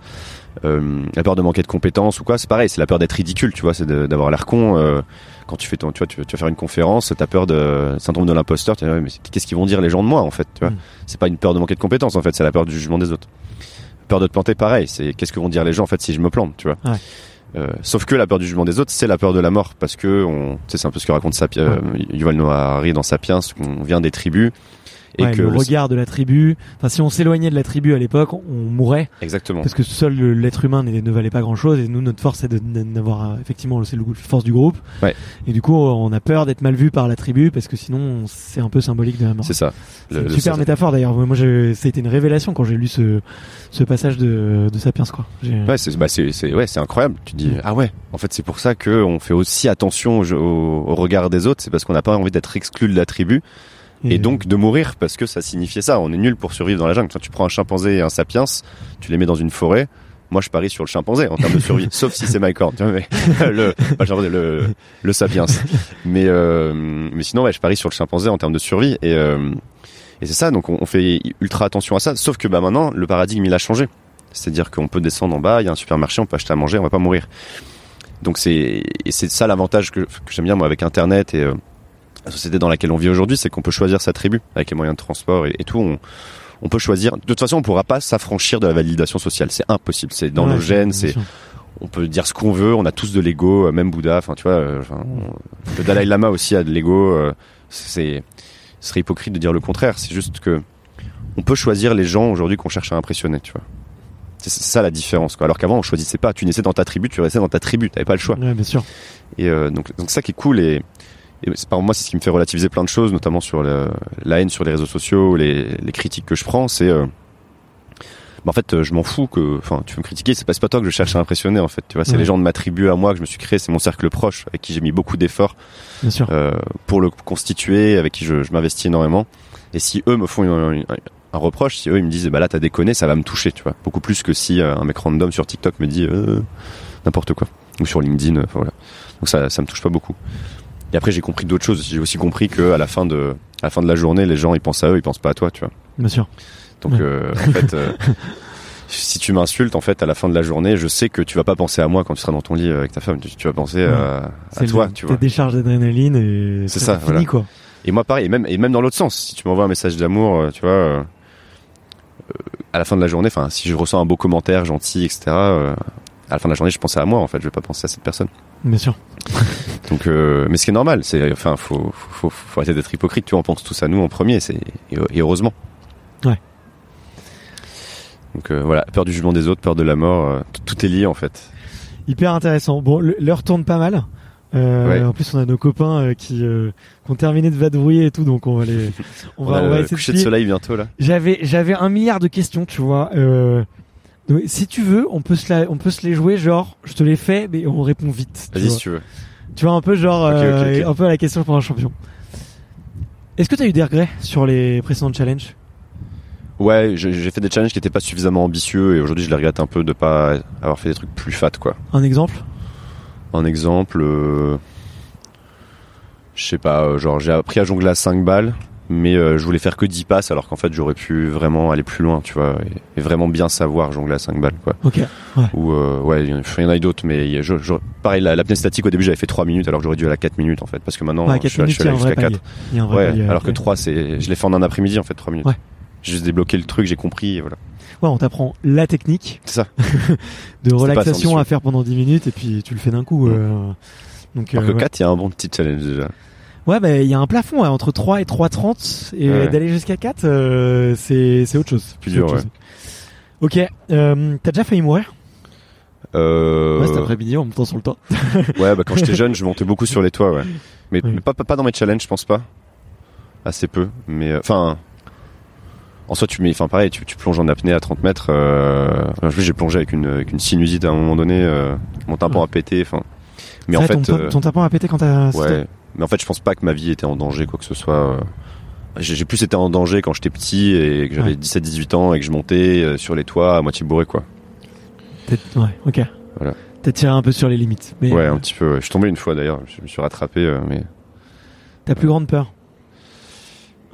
[0.65, 2.69] Euh, la peur de manquer de compétences ou quoi, c'est pareil.
[2.69, 4.77] C'est la peur d'être ridicule, tu vois, c'est d'avoir l'air con.
[4.77, 5.01] euh,
[5.47, 7.95] quand tu fais ton, tu vois, tu, tu vas faire une conférence, t'as peur de
[7.99, 8.75] syndrome de l'imposteur.
[8.75, 10.59] Tu dis, ouais, mais qu'est-ce qu'ils vont dire les gens de moi en fait, tu
[10.61, 10.77] vois Mm.
[11.05, 12.97] C'est pas une peur de manquer de compétences en fait, c'est la peur du jugement
[12.97, 13.27] des autres.
[14.09, 14.87] Peur de te planter, pareil.
[14.87, 16.77] C'est qu'est-ce que vont dire les gens en fait si je me plante, tu vois
[16.85, 16.97] Ouais.
[17.55, 19.73] Euh, sauf que la peur du jugement des autres, c'est la peur de la mort,
[19.79, 21.61] parce que on, c'est un peu ce que raconte Sapi-
[22.11, 24.51] Yuval Noah Harari dans Sapiens, qu'on vient des tribus
[25.17, 26.55] et Ouais, que le regard de la tribu.
[26.77, 30.13] Enfin, si on s'éloignait de la tribu à l'époque, on mourrait exactement, parce que seul
[30.33, 31.79] l'être humain ne valait pas grand chose.
[31.79, 32.53] Et nous, notre force, c'est
[32.93, 34.77] d'avoir euh, effectivement, c'est la force du groupe.
[35.01, 35.15] Ouais.
[35.47, 38.23] Et du coup, on a peur d'être mal vu par la tribu parce que sinon,
[38.27, 39.45] c'est un peu symbolique de la mort.
[39.45, 39.73] c'est ça.
[40.09, 41.13] C'est Le- une le- super métaphore d'ailleurs.
[41.13, 43.21] Moi, j'ai- ça a été une révélation quand j'ai lu ce,
[43.71, 45.25] ce passage de, de Sapiens, quoi.
[45.43, 47.15] Ouais, c'est bah, c'est ouais, c'est incroyable.
[47.25, 50.31] Tu dis ah ouais, en fait c'est pour ça que on fait aussi attention au,
[50.33, 53.05] au- au regard des autres, c'est parce qu'on n'a pas envie d'être exclu de la
[53.05, 53.41] tribu
[54.03, 55.99] et, donc de mourir parce que ça signifiait ça.
[55.99, 57.09] On est nul pour survivre dans la jungle.
[57.11, 58.45] Quand tu prends un chimpanzé et un sapiens,
[58.99, 59.87] tu les mets dans une forêt.
[60.29, 62.75] Moi, je parie sur le chimpanzé en termes de survie, sauf si c'est Mike Horn,
[62.75, 63.07] tu vois, mais
[63.49, 64.67] le, pas le chimpanzé, le,
[65.01, 65.45] le sapiens.
[66.03, 69.13] Mais, euh, mais sinon, ouais, je parie sur le chimpanzé en termes de survie et,
[69.13, 69.53] euh,
[70.21, 70.51] et c'est ça.
[70.51, 72.15] Donc, on, on fait ultra attention à ça.
[72.17, 73.87] Sauf que, bah, maintenant, le paradigme, il a changé.
[74.33, 76.55] C'est-à-dire qu'on peut descendre en bas, il y a un supermarché, on peut acheter à
[76.55, 77.27] manger, on va pas mourir.
[78.21, 81.53] Donc, c'est ça l'avantage que, que j'aime bien, moi, avec Internet et, euh,
[82.27, 84.75] la société dans laquelle on vit aujourd'hui, c'est qu'on peut choisir sa tribu avec les
[84.75, 85.79] moyens de transport et, et tout.
[85.79, 85.99] On,
[86.61, 87.17] on peut choisir.
[87.17, 89.51] De toute façon, on pourra pas s'affranchir de la validation sociale.
[89.51, 90.11] C'est impossible.
[90.13, 90.91] C'est dans Ouais, nos gènes.
[90.93, 91.13] C'est
[91.81, 92.73] on peut dire ce qu'on veut.
[92.73, 94.17] On a tous de l'ego, euh, même Bouddha.
[94.17, 94.53] Enfin, tu vois.
[94.53, 94.81] euh,
[95.77, 97.11] le Dalai Lama aussi a de l'ego.
[97.13, 97.33] euh,
[97.69, 98.23] c'est
[98.79, 99.97] ce serait hypocrite de dire le contraire.
[99.99, 100.61] C'est juste que
[101.35, 103.39] on peut choisir les gens aujourd'hui qu'on cherche à impressionner.
[103.39, 103.61] Tu vois.
[104.39, 105.35] C'est c'est ça la différence.
[105.35, 105.45] Quoi.
[105.45, 106.33] Alors qu'avant, on choisissait pas.
[106.33, 107.89] Tu naissais dans ta tribu, tu restais dans ta tribu.
[107.91, 108.37] T'avais pas le choix.
[108.39, 108.83] Ouais, bien sûr.
[109.37, 110.81] Et euh, donc, donc ça qui est cool et,
[111.43, 113.61] et c'est par moi c'est ce qui me fait relativiser plein de choses, notamment sur
[113.63, 113.89] le-
[114.25, 117.05] la haine sur les réseaux sociaux, les, les critiques que je prends, c'est euh,
[118.45, 120.53] bah, en fait euh, je m'en fous que, enfin tu veux me critiquer, c'est pas,
[120.53, 122.17] c'est pas toi que je cherche à impressionner en fait, tu vois, c'est Ouais.
[122.19, 124.09] les gens de ma tribu à moi que je me suis créé, c'est mon cercle
[124.09, 125.55] proche avec qui j'ai mis beaucoup d'efforts
[126.01, 126.27] Bien sûr.
[126.31, 126.51] euh,
[126.85, 129.25] pour le constituer, avec qui je, je m'investis énormément.
[129.73, 130.85] Et si eux me font une- une-
[131.33, 133.51] un reproche, si eux ils me disent bah là t'as déconné, ça va me toucher,
[133.51, 136.39] tu vois, beaucoup plus que si euh, un mec random sur TikTok me dit euh,
[137.05, 137.47] n'importe quoi
[137.81, 138.71] ou sur LinkedIn, euh, voilà.
[139.19, 140.15] Donc ça, ça me touche pas beaucoup.
[140.93, 141.85] Et après j'ai compris d'autres choses.
[141.89, 144.37] J'ai aussi compris que à la fin de, à la fin de la journée, les
[144.37, 145.71] gens ils pensent à eux, ils pensent pas à toi, tu vois.
[145.97, 146.27] Bien sûr.
[146.81, 146.99] Donc Ouais.
[147.01, 147.91] euh, en fait, euh,
[148.87, 151.35] si tu m'insultes, en fait, à la fin de la journée, je sais que tu
[151.37, 153.19] vas pas penser à moi quand tu seras dans ton lit avec ta femme.
[153.19, 155.17] Tu, tu vas penser à, à toi, le- tu vois.
[155.17, 157.25] décharge d'adrénaline et C'est ça, fini voilà.
[157.25, 157.45] quoi.
[157.85, 159.97] Et moi pareil, et même, et même dans l'autre sens, si tu m'envoies un message
[159.97, 162.33] d'amour, euh, tu vois, euh, euh,
[162.73, 165.21] à la fin de la journée, enfin, si je reçois un beau commentaire gentil, etc.,
[165.27, 165.75] euh,
[166.29, 167.61] à la fin de la journée, je pensais à moi, en fait, je vais pas
[167.61, 168.27] penser à cette personne.
[168.63, 168.95] Bien sûr.
[169.89, 172.93] Donc, euh, mais ce qui est normal, c'est, enfin, faut, faut, faut, faut arrêter d'être
[172.93, 174.59] hypocrite, tu vois, on pense tous à nous en premier, c'est,
[174.91, 175.53] et, heureusement.
[176.25, 176.39] Ouais.
[178.35, 180.89] Donc euh, voilà, peur du jugement des autres, peur de la mort, euh, tout- est
[180.89, 181.49] lié en fait.
[182.07, 182.81] Hyper intéressant.
[182.81, 184.03] Bon, l'heure tourne pas mal.
[184.53, 185.03] Ouais.
[185.03, 188.47] En plus, on a nos copains qui, qui ont terminé de vadrouiller et tout, donc
[188.47, 188.91] on va les.
[189.37, 190.87] On, va, a on va le essayer coucher de soleil bientôt là.
[190.97, 193.11] J'avais, j'avais un milliard de questions, tu vois.
[194.27, 196.93] Donc, si tu veux, on peut se la, on peut se les jouer, genre, je
[196.93, 198.49] te les fais, mais on répond vite.
[198.53, 199.01] Vas-y si tu veux.
[199.55, 201.91] Tu vois un peu genre euh, un peu à la question pour un champion.
[203.37, 205.55] Est-ce que tu as eu des regrets sur les précédents challenges?
[206.59, 209.59] Ouais, j'ai fait des challenges qui étaient pas suffisamment ambitieux et aujourd'hui je les regrette
[209.59, 211.75] un peu de pas avoir fait des trucs plus fat quoi.
[211.93, 212.43] Un exemple?
[213.33, 214.57] Un exemple, euh,
[216.33, 218.55] je sais pas, euh, genre j'ai appris à jongler à 5 balles,
[218.89, 221.83] mais euh, je voulais faire que 10 passes alors qu'en fait j'aurais pu vraiment aller
[221.83, 222.55] plus loin, tu vois,
[222.95, 224.75] et, et vraiment bien savoir jongler à 5 balles quoi.
[224.83, 224.99] Ok.
[225.53, 228.21] Ou euh, ouais, il y en il y en a d'autres, mais je, je- pareil
[228.21, 230.17] la, la statique au début j'avais fait 3 minutes alors que j'aurais dû aller à
[230.17, 231.87] 4 minutes en fait, parce que maintenant Ouais, je 4 suis, je minutes, suis y
[231.87, 232.23] a allé jusqu'à 4.
[232.23, 232.37] palier.
[232.71, 233.53] Il y a un vrai Ouais, palier, alors que ouais.
[233.53, 235.45] 3 c'est, je l'ai fait en un après-midi en fait 3 minutes.
[235.47, 235.57] Ouais.
[236.03, 237.57] J'ai juste débloqué le truc, j'ai compris, et voilà.
[238.01, 239.65] Ouais, on t'apprend la technique ça.
[240.63, 243.27] de relaxation à faire pendant 10 minutes et puis tu le fais d'un coup.
[243.27, 243.71] euh,
[244.35, 244.79] donc, Alors euh, que ouais.
[244.79, 246.07] 4, il y a un bon petit challenge déjà.
[246.67, 249.47] Ouais, bah il y a un plafond ouais, entre 3 et 3,30 et Ouais.
[249.47, 251.95] d'aller jusqu'à 4, euh, c'est c'est autre chose.
[252.01, 252.47] Plus dur, autre chose.
[253.41, 253.59] Ok,
[253.91, 255.13] euh, t'as déjà failli mourir?
[256.15, 256.81] Euh...
[256.81, 257.97] Ouais, cet après-midi en montant sur le toit.
[258.59, 260.43] Ouais, bah quand j'étais jeune, je montais beaucoup sur les toits, ouais.
[260.91, 261.11] Mais, Oui.
[261.15, 262.41] mais pas, pas, pas dans mes challenges, je pense pas.
[263.45, 263.87] Assez peu.
[264.07, 264.77] Mais euh, enfin,
[266.07, 268.27] en soi, tu mets, enfin pareil, tu, tu plonges en apnée à 30 mètres.
[268.29, 269.05] Euh...
[269.21, 271.43] enfin, j'ai plongé avec une, avec une sinusite à un moment donné.
[271.43, 271.75] Euh...
[272.07, 272.81] Mon tympan a pété.
[272.81, 273.03] Enfin,
[273.67, 275.31] mais en fait, ton, euh, ton a pété quand t'as.
[275.31, 275.67] ouais.
[275.97, 277.73] Mais en fait, je pense pas que ma vie était en danger, quoi que ce
[277.73, 277.95] soit.
[277.95, 278.19] euh.
[278.99, 281.35] J'ai plus été en danger quand j'étais petit et que j'avais Ouais.
[281.35, 284.23] 17-18 ans et que je montais euh, sur les toits à moitié bourré, quoi.
[285.55, 286.01] Ouais, ok.
[286.37, 286.55] Voilà.
[286.81, 287.95] T'as tiré un peu sur les limites.
[288.01, 288.75] Mais Ouais, euh, un petit peu.
[288.77, 289.59] Je suis tombé une fois d'ailleurs.
[289.65, 290.83] Je me suis rattrapé, mais
[291.85, 292.53] ta plus grande peur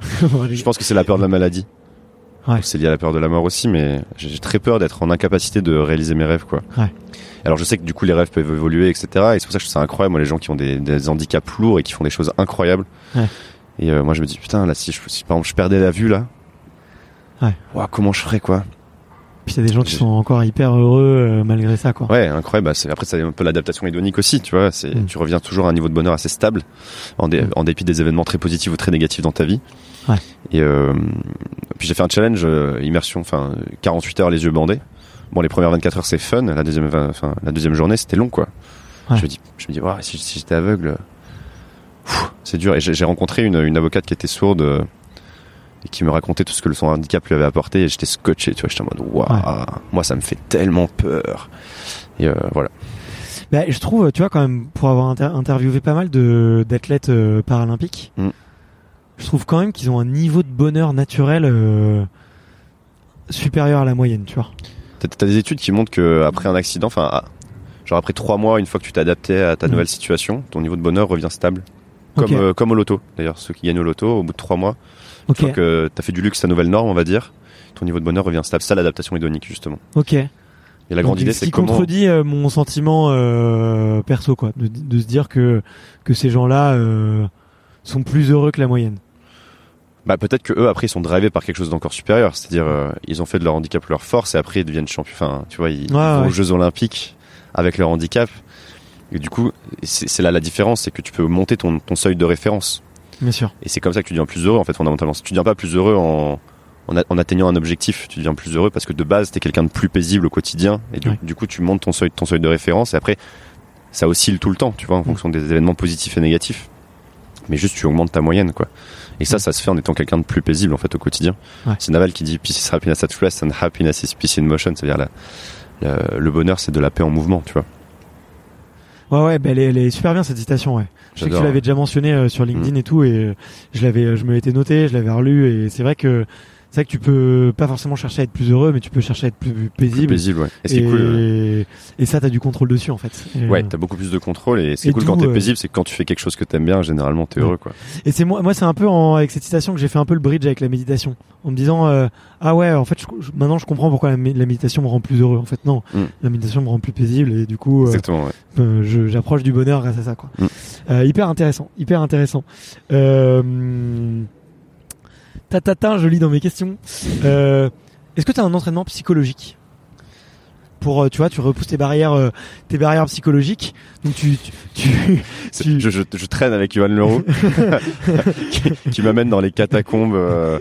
[0.00, 1.66] Je pense que c'est la peur de la maladie.
[2.46, 2.58] Ouais.
[2.62, 5.10] C'est lié à la peur de la mort aussi, mais j'ai très peur d'être en
[5.10, 6.62] incapacité de réaliser mes rêves, quoi.
[6.76, 6.92] Ouais.
[7.46, 9.06] Alors je sais que du coup les rêves peuvent évoluer, etc.
[9.34, 10.76] Et c'est pour ça que je trouve ça incroyable, moi, les gens qui ont des,
[10.78, 12.84] des handicaps lourds et qui font des choses incroyables.
[13.14, 13.26] Ouais.
[13.78, 15.80] Et euh, moi je me dis putain là si, je, si par exemple je perdais
[15.80, 16.26] la vue là,
[17.42, 17.54] Ouais.
[17.74, 18.64] Ouah, comment je ferais quoi
[19.44, 21.02] Puis il y a des gens qui sont encore hyper heureux
[21.40, 22.10] euh, malgré ça, quoi.
[22.10, 22.66] Ouais, incroyable.
[22.66, 24.70] Bah, c'est- après, c'est un peu l'adaptation hédonique aussi, tu vois.
[24.70, 25.06] C'est, Mm.
[25.06, 26.62] tu reviens toujours à un niveau de bonheur assez stable,
[27.18, 27.50] en, dé- Mm.
[27.56, 29.60] en dépit des événements très positifs ou très négatifs dans ta vie.
[30.08, 30.16] Ouais.
[30.52, 30.92] Et euh,
[31.78, 34.80] puis j'ai fait un challenge euh, immersion, enfin 48 heures les yeux bandés.
[35.32, 36.42] Bon, les premières 24 heures c'est fun.
[36.42, 38.48] La deuxième, enfin la deuxième journée c'était long, quoi.
[39.10, 39.16] Ouais.
[39.16, 40.96] Je me dis, je me dis, si, si j'étais aveugle,
[42.44, 42.74] c'est dur.
[42.74, 44.60] Et j'ai, rencontré une, une avocate qui était sourde.
[44.62, 44.82] euh,
[45.86, 48.54] et qui me racontait tout ce que son handicap lui avait apporté et j'étais scotché
[48.54, 51.50] tu vois j'étais en mode waouh moi ça me fait tellement peur
[52.18, 52.70] et euh, voilà
[53.52, 57.10] Bah, je trouve, tu vois, quand même, pour avoir inter- interviewé pas mal de d'athlètes
[57.10, 58.28] euh, paralympiques, Mm.
[59.18, 62.04] Je trouve quand même qu'ils ont un niveau de bonheur naturel euh,
[63.30, 64.50] supérieur à la moyenne, tu vois.
[64.98, 67.24] T'as t'as des études qui montrent que après un accident, enfin, ah,
[67.84, 69.72] genre après trois mois, une fois que tu t'es adapté à ta Mhm.
[69.72, 71.62] nouvelle situation, ton niveau de bonheur revient stable.
[72.16, 73.00] Comme, euh, comme au loto.
[73.16, 74.76] D'ailleurs, ceux qui gagnent au loto, au bout de trois mois,
[75.28, 77.32] une fois que t'as fait du luxe ta nouvelle norme, on va dire,
[77.74, 78.62] ton niveau de bonheur revient stable.
[78.62, 79.78] Ça, l'adaptation hédonique, justement.
[79.96, 80.12] ok.
[80.12, 81.66] Et la grande Donc, idée, ce c'est qui comment.
[81.68, 85.62] contredit euh, mon sentiment euh, perso, quoi, de, de se dire que
[86.04, 87.26] que ces gens-là euh,
[87.84, 88.98] sont plus heureux que la moyenne.
[90.06, 92.36] Bah, peut-être que eux, après, ils sont drivés par quelque chose d'encore supérieur.
[92.36, 95.14] C'est-à-dire, euh, ils ont fait de leur handicap leur force et après, ils deviennent champions.
[95.14, 96.26] Enfin, tu vois, ils, ils vont ouais.
[96.26, 97.16] aux Jeux Olympiques
[97.54, 98.28] avec leur handicap.
[99.12, 99.52] Et du coup,
[99.82, 102.82] c'est là la différence, c'est que tu peux monter ton, ton seuil de référence.
[103.22, 103.54] Bien sûr.
[103.62, 105.12] Et c'est comme ça que tu deviens plus heureux, en fait, fondamentalement.
[105.14, 106.38] Tu deviens pas plus heureux en,
[106.88, 108.08] en, a- en atteignant un objectif.
[108.08, 110.80] Tu deviens plus heureux parce que de base, t'es quelqu'un de plus paisible au quotidien.
[110.92, 111.18] Et du, Ouais.
[111.22, 112.92] du coup, tu montes ton seuil, ton seuil de référence.
[112.92, 113.16] Et après,
[113.92, 115.04] ça oscille tout le temps, tu vois, en Mm.
[115.04, 116.68] fonction des événements positifs et négatifs.
[117.48, 118.68] Mais juste, tu augmentes ta moyenne, quoi.
[119.20, 119.38] Et ça, Mm.
[119.40, 121.34] ça se fait en étant quelqu'un de plus paisible, en fait, au quotidien.
[121.66, 121.74] Ouais.
[121.78, 124.72] C'est Naval qui dit Peace is happiness at rest and happiness is peace in motion.
[124.74, 125.06] C'est-à-dire,
[125.82, 127.64] le bonheur, c'est de la paix en mouvement, tu vois.
[129.10, 130.86] Ouais, ouais, bah, elle, est, elle est super bien cette citation, ouais.
[131.14, 131.40] Je sais que tu.
[131.40, 131.44] Mm.
[131.44, 133.34] l'avais déjà mentionné euh, sur LinkedIn et tout, et euh,
[133.72, 136.24] je l'avais, je me l'étais noté, je l'avais relu, et c'est vrai que
[136.74, 139.00] c'est vrai que tu peux pas forcément chercher à être plus heureux, mais tu peux
[139.00, 140.06] chercher à être plus, Plus paisible.
[140.08, 140.48] paisible, ouais.
[140.68, 140.98] Et et, cool.
[141.00, 141.64] euh,
[142.00, 143.12] et ça, t'as du contrôle dessus en fait.
[143.38, 145.56] Et, Ouais, euh, t'as beaucoup plus de contrôle et c'est cool quand t'es euh, paisible,
[145.56, 147.46] c'est que quand tu fais quelque chose que t'aimes bien, généralement t'es Ouais.
[147.46, 147.70] heureux quoi.
[148.04, 150.04] Et c'est moi, moi c'est un peu en, avec cette citation que j'ai fait un
[150.04, 151.14] peu le bridge avec la méditation,
[151.44, 152.08] en me disant euh,
[152.40, 154.88] ah ouais, en fait, je- je- maintenant je comprends pourquoi la, mé- la méditation me
[154.88, 155.38] rend plus heureux.
[155.38, 156.00] En fait, non, Mm.
[156.22, 157.92] la méditation me rend plus paisible et du coup, euh,
[158.58, 159.08] ouais.
[159.08, 160.30] j'approche du bonheur grâce à ça quoi.
[160.40, 160.46] Mm.
[160.90, 162.42] Euh, hyper intéressant, hyper intéressant.
[162.92, 164.22] Euh,
[165.48, 166.76] Tatata, je lis dans mes questions.
[167.24, 167.70] Euh,
[168.16, 169.56] Est-ce que tu as un entraînement psychologique
[170.80, 172.28] pour euh, tu vois tu repousses tes barrières euh,
[172.68, 176.88] tes barrières psychologiques donc tu tu, tu, C'est- tu- Je, je, je traîne avec Yohan
[176.88, 177.22] Leroux
[178.50, 180.58] qui, qui m'amène dans les catacombes euh,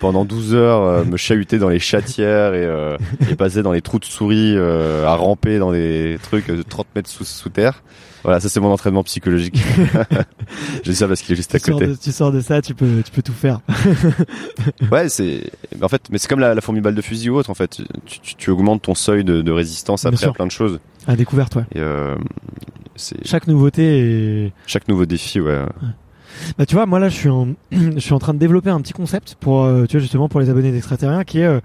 [0.00, 2.96] pendant 12 heures, euh, me chahuter dans les chatières et, euh,
[3.30, 6.88] et passer dans les trous de souris, euh, à ramper dans des trucs de 30
[6.96, 7.84] mètres sous, sous terre.
[8.22, 9.62] Voilà, ça c'est mon entraînement psychologique.
[10.84, 11.86] je dis ça parce qu'il est juste à sors côté.
[11.88, 13.60] de, tu sors de ça tu peux tu peux tout faire
[14.92, 15.50] Ouais, c'est
[15.82, 17.80] en fait, mais c'est comme la, la fourmi balle de fusil ou autre en fait.
[18.06, 20.80] Tu, tu, tu augmentes ton seuil de, de résistance après à plein de choses.
[21.06, 22.16] à découverte ouais Et euh,
[23.24, 25.62] chaque nouveauté est chaque nouveau défi, ouais.
[26.58, 28.80] Bah tu vois, moi là je suis en je suis en train de développer un
[28.80, 31.60] petit concept pour euh, tu vois justement pour les abonnés d'extraterriens qui est euh,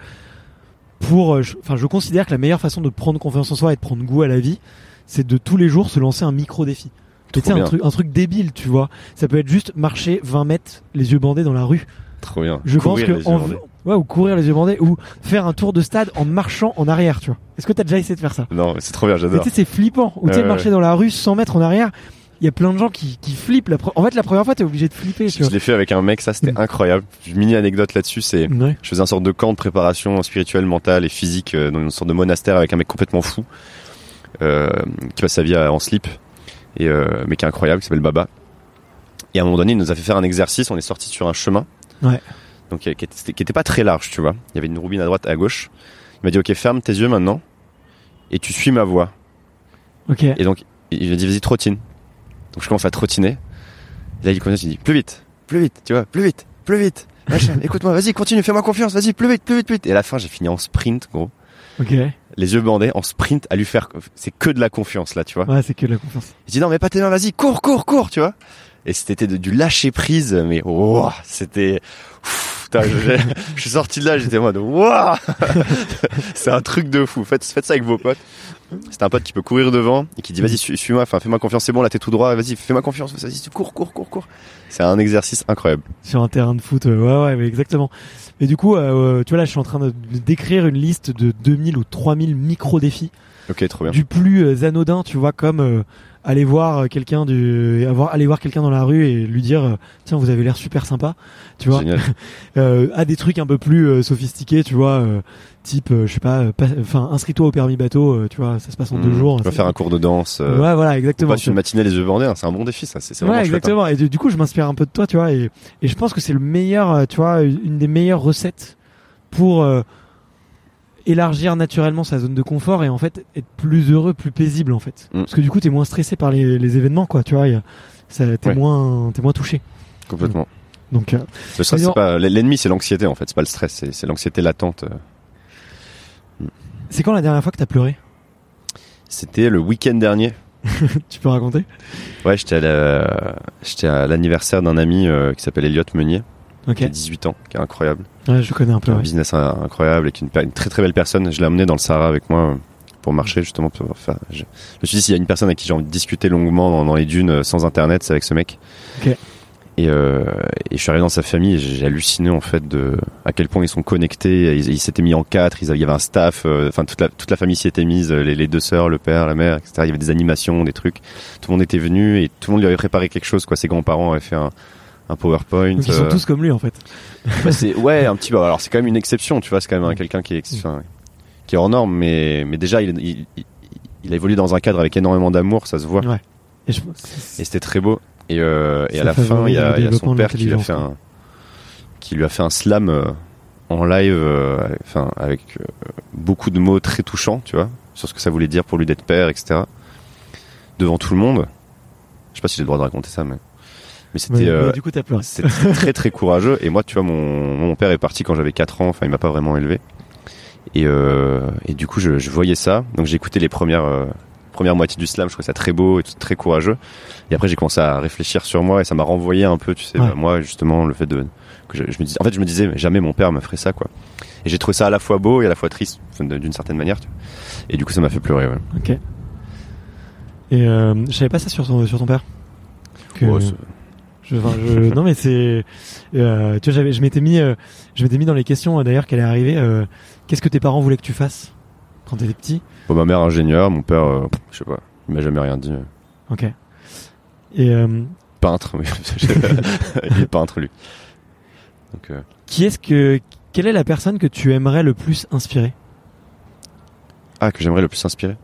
[1.00, 3.74] pour euh, je- enfin je, considère que la meilleure façon de prendre confiance en soi
[3.74, 4.60] et de prendre goût à la vie,
[5.08, 6.92] c'est de tous les jours se lancer un micro défi.
[7.34, 8.90] Tu un truc un truc débile, tu vois.
[9.16, 11.86] Ça peut être juste marcher 20 mètres les yeux bandés dans la rue.
[12.22, 12.62] Trop bien.
[12.64, 13.42] Je Courir pense les que en-
[13.90, 16.88] ouais ou courir les yeux bandés ou faire un tour de stade en marchant en
[16.88, 17.38] arrière, tu vois.
[17.58, 18.48] Est-ce que t'as déjà essayé de faire ça?
[18.52, 19.44] Non, c'est trop bien, j'adore.
[19.44, 20.14] tu sais, c'est flippant.
[20.22, 21.92] Ou tu sais, marcher dans la rue 100 mètres en arrière,
[22.42, 23.68] il y a plein de gens qui, qui flippent.
[23.70, 25.28] La pre- En fait, la première fois, t'es obligé de flipper.
[25.28, 25.50] Je vois.
[25.50, 26.58] l'ai fait avec un mec, ça c'était Mm.
[26.58, 27.04] incroyable.
[27.28, 28.78] Une mini anecdote là-dessus, c'est Ouais.
[28.82, 31.92] je faisais un sorte de camp de préparation spirituelle, mentale et physique euh, dans une
[31.92, 33.44] sorte de monastère avec un mec complètement fou
[34.40, 36.08] qui passe sa vie à- en slip
[36.78, 38.28] et euh, mais qui est incroyable, qui s'appelle Baba.
[39.34, 40.72] Et à un moment donné, il nous a fait faire un exercice.
[40.72, 41.66] On est sorti sur un chemin,
[42.02, 42.22] Ouais.
[42.70, 44.36] donc euh, qui était, qui était pas très large, tu vois.
[44.54, 45.70] Il y avait une roubine à droite et à gauche.
[46.16, 47.42] Il m'a dit ok, ferme tes yeux maintenant
[48.32, 49.12] et tu suis ma voix.
[50.10, 50.24] Ok.
[50.24, 51.76] Et donc, il m'a dit, vas-y, trottine.
[52.54, 53.38] Donc, je commence à trottiner.
[54.24, 56.78] Et là, il continue, il dit, plus vite, plus vite, tu vois, plus vite, plus
[56.78, 57.08] vite.
[57.64, 59.88] Écoute-moi, vas-y, continue, fais-moi confiance, vas-y, plus vite, plus vite, plus vite.
[59.88, 61.30] Et à la fin, j'ai fini en sprint, gros.
[61.80, 61.94] Ok.
[62.38, 65.36] Les yeux bandés, en sprint, à lui faire, c'est que de la confiance, là, tu
[65.36, 65.46] vois.
[65.50, 66.34] Ouais, c'est que de la confiance.
[66.48, 68.34] Il dit, non, mais pas tes mains, vas-y, cours, cours, cours, tu vois.
[68.86, 71.82] Et c'était de- du lâcher prise, mais, oh, c'était,
[72.74, 73.18] je,
[73.56, 75.16] je suis sorti de là, j'étais en mode waouh,
[76.36, 77.24] c'est un truc de fou.
[77.24, 78.18] Faites, faites ça avec vos potes.
[78.90, 81.38] C'est un pote qui peut courir devant et qui dit vas-y suis- suis-moi, enfin fais-moi
[81.40, 84.28] confiance, c'est bon là t'es tout droit, vas-y fais-moi confiance, vas-y cours, cours, cours, cours.
[84.70, 85.84] C'est un exercice incroyable.
[86.04, 86.86] sur un terrain de foot.
[86.88, 87.90] euh, ouais, ouais, mais exactement.
[88.40, 89.80] Mais du coup, euh, tu vois, là, je suis en train
[90.26, 93.12] décrire une liste de 2000 ou 3000 micro-défis.
[93.50, 93.92] Ok, trop bien.
[93.92, 95.84] Du plus euh, anodin, tu vois, comme euh,
[96.24, 99.78] aller voir euh, quelqu'un du, avoir, aller voir quelqu'un dans la rue et lui dire,
[100.06, 101.14] tiens, vous avez l'air super sympa,
[101.60, 101.82] tu vois,
[102.58, 105.22] euh, à des trucs un peu plus euh, sophistiqués, tu vois, euh,
[105.62, 108.58] type, euh, je sais pas, euh, pas- enfin, inscris-toi au permis bateau, euh, tu vois,
[108.60, 109.18] ça se passe en deux Mmh.
[109.20, 109.38] jours.
[109.38, 110.40] Tu vas ça- faire un cours de danse.
[110.42, 111.32] euh, Ouais, voilà, exactement.
[111.32, 113.00] Passe une matinée les yeux bandés, hein, c'est un bon défi ça.
[113.00, 113.44] C'est Ouais, chouette, hein.
[113.44, 113.86] exactement.
[113.88, 115.52] Et du, coup, je m'inspire un peu de toi, tu vois, et,
[115.84, 118.78] et je pense que c'est le meilleur, tu vois, une des meilleures recettes
[119.32, 119.82] pour euh,
[121.06, 124.80] élargir naturellement sa zone de confort et en fait être plus heureux, plus paisible en
[124.80, 125.10] fait.
[125.14, 125.20] Mm.
[125.22, 127.46] Parce que du coup, t'es moins stressé par les, les événements, quoi, tu vois.
[128.10, 128.56] T'es Ouais.
[128.56, 129.62] moins, t'es moins touché.
[130.08, 130.48] Complètement.
[130.92, 131.20] Donc, euh,
[131.58, 133.26] Le stress, c'est pas l'ennemi, c'est l'anxiété en fait.
[133.28, 134.84] C'est pas le stress, c'est l'anxiété latente.
[134.84, 136.46] euh.
[136.90, 137.98] c'est quand la dernière fois que t'as pleuré?
[139.10, 140.34] C'était le week-end dernier.
[141.10, 141.64] Tu peux raconter?
[142.26, 146.24] Ouais, j'étais à la- j'étais à l'anniversaire d'un ami euh, qui s'appelle Elliot Meunier,
[146.68, 146.76] Ok.
[146.78, 148.92] qui a 18 ans, qui est incroyable, Ouais, je connais un qui peu.
[148.92, 149.04] a un ouais.
[149.04, 151.32] business incroyable et qui est une, très très belle personne.
[151.32, 152.56] Je l'ai amené dans le Sahara avec moi euh,
[153.02, 153.70] pour marcher justement.
[153.70, 153.96] Pour
[154.32, 154.44] je, je
[154.82, 156.72] me suis dit s'il y a une personne avec qui j'ai envie de discuter longuement
[156.72, 158.58] dans, dans les dunes euh, sans internet, c'est avec ce mec.
[159.06, 159.16] Ok.
[159.78, 160.24] Et, euh,
[160.72, 163.50] et je suis arrivé dans sa famille et j'ai halluciné en fait de à quel
[163.50, 164.56] point ils sont connectés.
[164.58, 165.62] Ils s'étaient mis en quatre.
[165.62, 166.44] Ils avaient, il y avait un staff.
[166.46, 168.10] euh, Enfin toute la toute la famille s'y était mise.
[168.12, 169.74] Les, les deux sœurs, le père, la mère, etc.
[169.80, 171.02] Il y avait des animations, des trucs.
[171.42, 173.46] Tout le monde était venu et tout le monde lui avait préparé quelque chose.
[173.46, 174.50] Quoi, ses grands-parents avaient fait un,
[175.10, 175.74] un PowerPoint.
[175.76, 176.74] Donc ils sont euh, tous comme lui en fait.
[177.44, 178.40] bah, c'est ouais un petit peu.
[178.42, 179.40] Alors c'est quand même une exception.
[179.42, 180.82] Tu vois, c'est quand même un- quelqu'un qui est enfin,
[181.48, 183.26] qui est hors norme, mais mais déjà il, il,
[184.04, 186.06] il- a évolué dans un cadre avec énormément d'amour, ça se voit.
[186.06, 186.22] Ouais.
[186.68, 188.00] Et je, Et c'était très beau.
[188.30, 190.30] Et, euh, et à la fin, il y a, le il y a son père
[190.30, 190.96] qui lui a fait un,
[192.00, 193.04] qui lui a fait un slam euh,
[193.70, 195.58] en live, euh, enfin avec
[196.14, 198.86] beaucoup de mots très touchants, tu vois, sur ce que ça voulait dire pour lui
[198.88, 199.62] d'être père, etc.
[200.80, 201.46] Devant tout le monde.
[202.34, 203.36] Je sais pas si j'ai le droit de raconter ça, mais
[204.16, 205.22] mais c'était Ouais, euh, ouais, du coup, t'as pleuré.
[205.24, 206.58] c'était très très courageux.
[206.62, 208.88] Et moi, tu vois, mon, mon père est parti quand j'avais 4 ans.
[208.88, 209.80] Enfin, il m'a pas vraiment élevé.
[210.74, 212.84] Et, euh, et du coup, je, je voyais ça.
[212.96, 214.06] Donc, j'ai écouté les premières euh,
[214.54, 215.28] premières moitiés du slam.
[215.28, 216.78] Je trouvais ça très beau et tout- très courageux.
[217.30, 219.84] Et après, j'ai commencé à réfléchir sur moi et ça m'a renvoyé un peu, tu
[219.84, 220.08] sais, Ouais.
[220.08, 221.26] bah, moi justement, le fait de
[221.68, 223.42] que je, je me disais, en fait, je me disais, mais jamais mon père me
[223.42, 223.88] ferait ça, quoi.
[224.46, 226.78] Et j'ai trouvé ça à la fois beau et à la fois triste, d'une certaine
[226.78, 227.00] manière.
[227.02, 227.16] tu vois.
[227.70, 228.48] Et du coup, ça m'a fait pleurer.
[228.48, 228.58] Ouais.
[228.78, 228.90] Ok.
[230.52, 232.24] Et euh, je savais pas ça sur ton, sur ton père.
[233.16, 233.42] Que- Ouais,
[234.26, 235.64] je, enfin, je- non mais c'est,
[236.16, 237.56] euh, tu vois, j'avais, je m'étais mis, euh,
[237.96, 239.58] je m'étais mis dans les questions euh, d'ailleurs qu'elle est arrivée.
[239.58, 239.86] euh,
[240.28, 241.54] Qu'est-ce que tes parents voulaient que tu fasses
[242.10, 242.62] quand t'étais petit?
[242.88, 245.74] Bon, ma mère ingénieur, mon père, je sais pas, il m'a jamais rien dit.
[246.30, 246.46] Ok.
[247.56, 247.72] Et
[248.42, 248.86] Peintre, oui.
[250.12, 250.70] il est peintre lui.
[251.94, 252.12] Donc,
[252.46, 253.20] qui est-ce que,
[253.54, 255.74] quelle est la personne que tu aimerais le plus inspirer?
[257.40, 258.38] Ah, que j'aimerais le plus inspirer?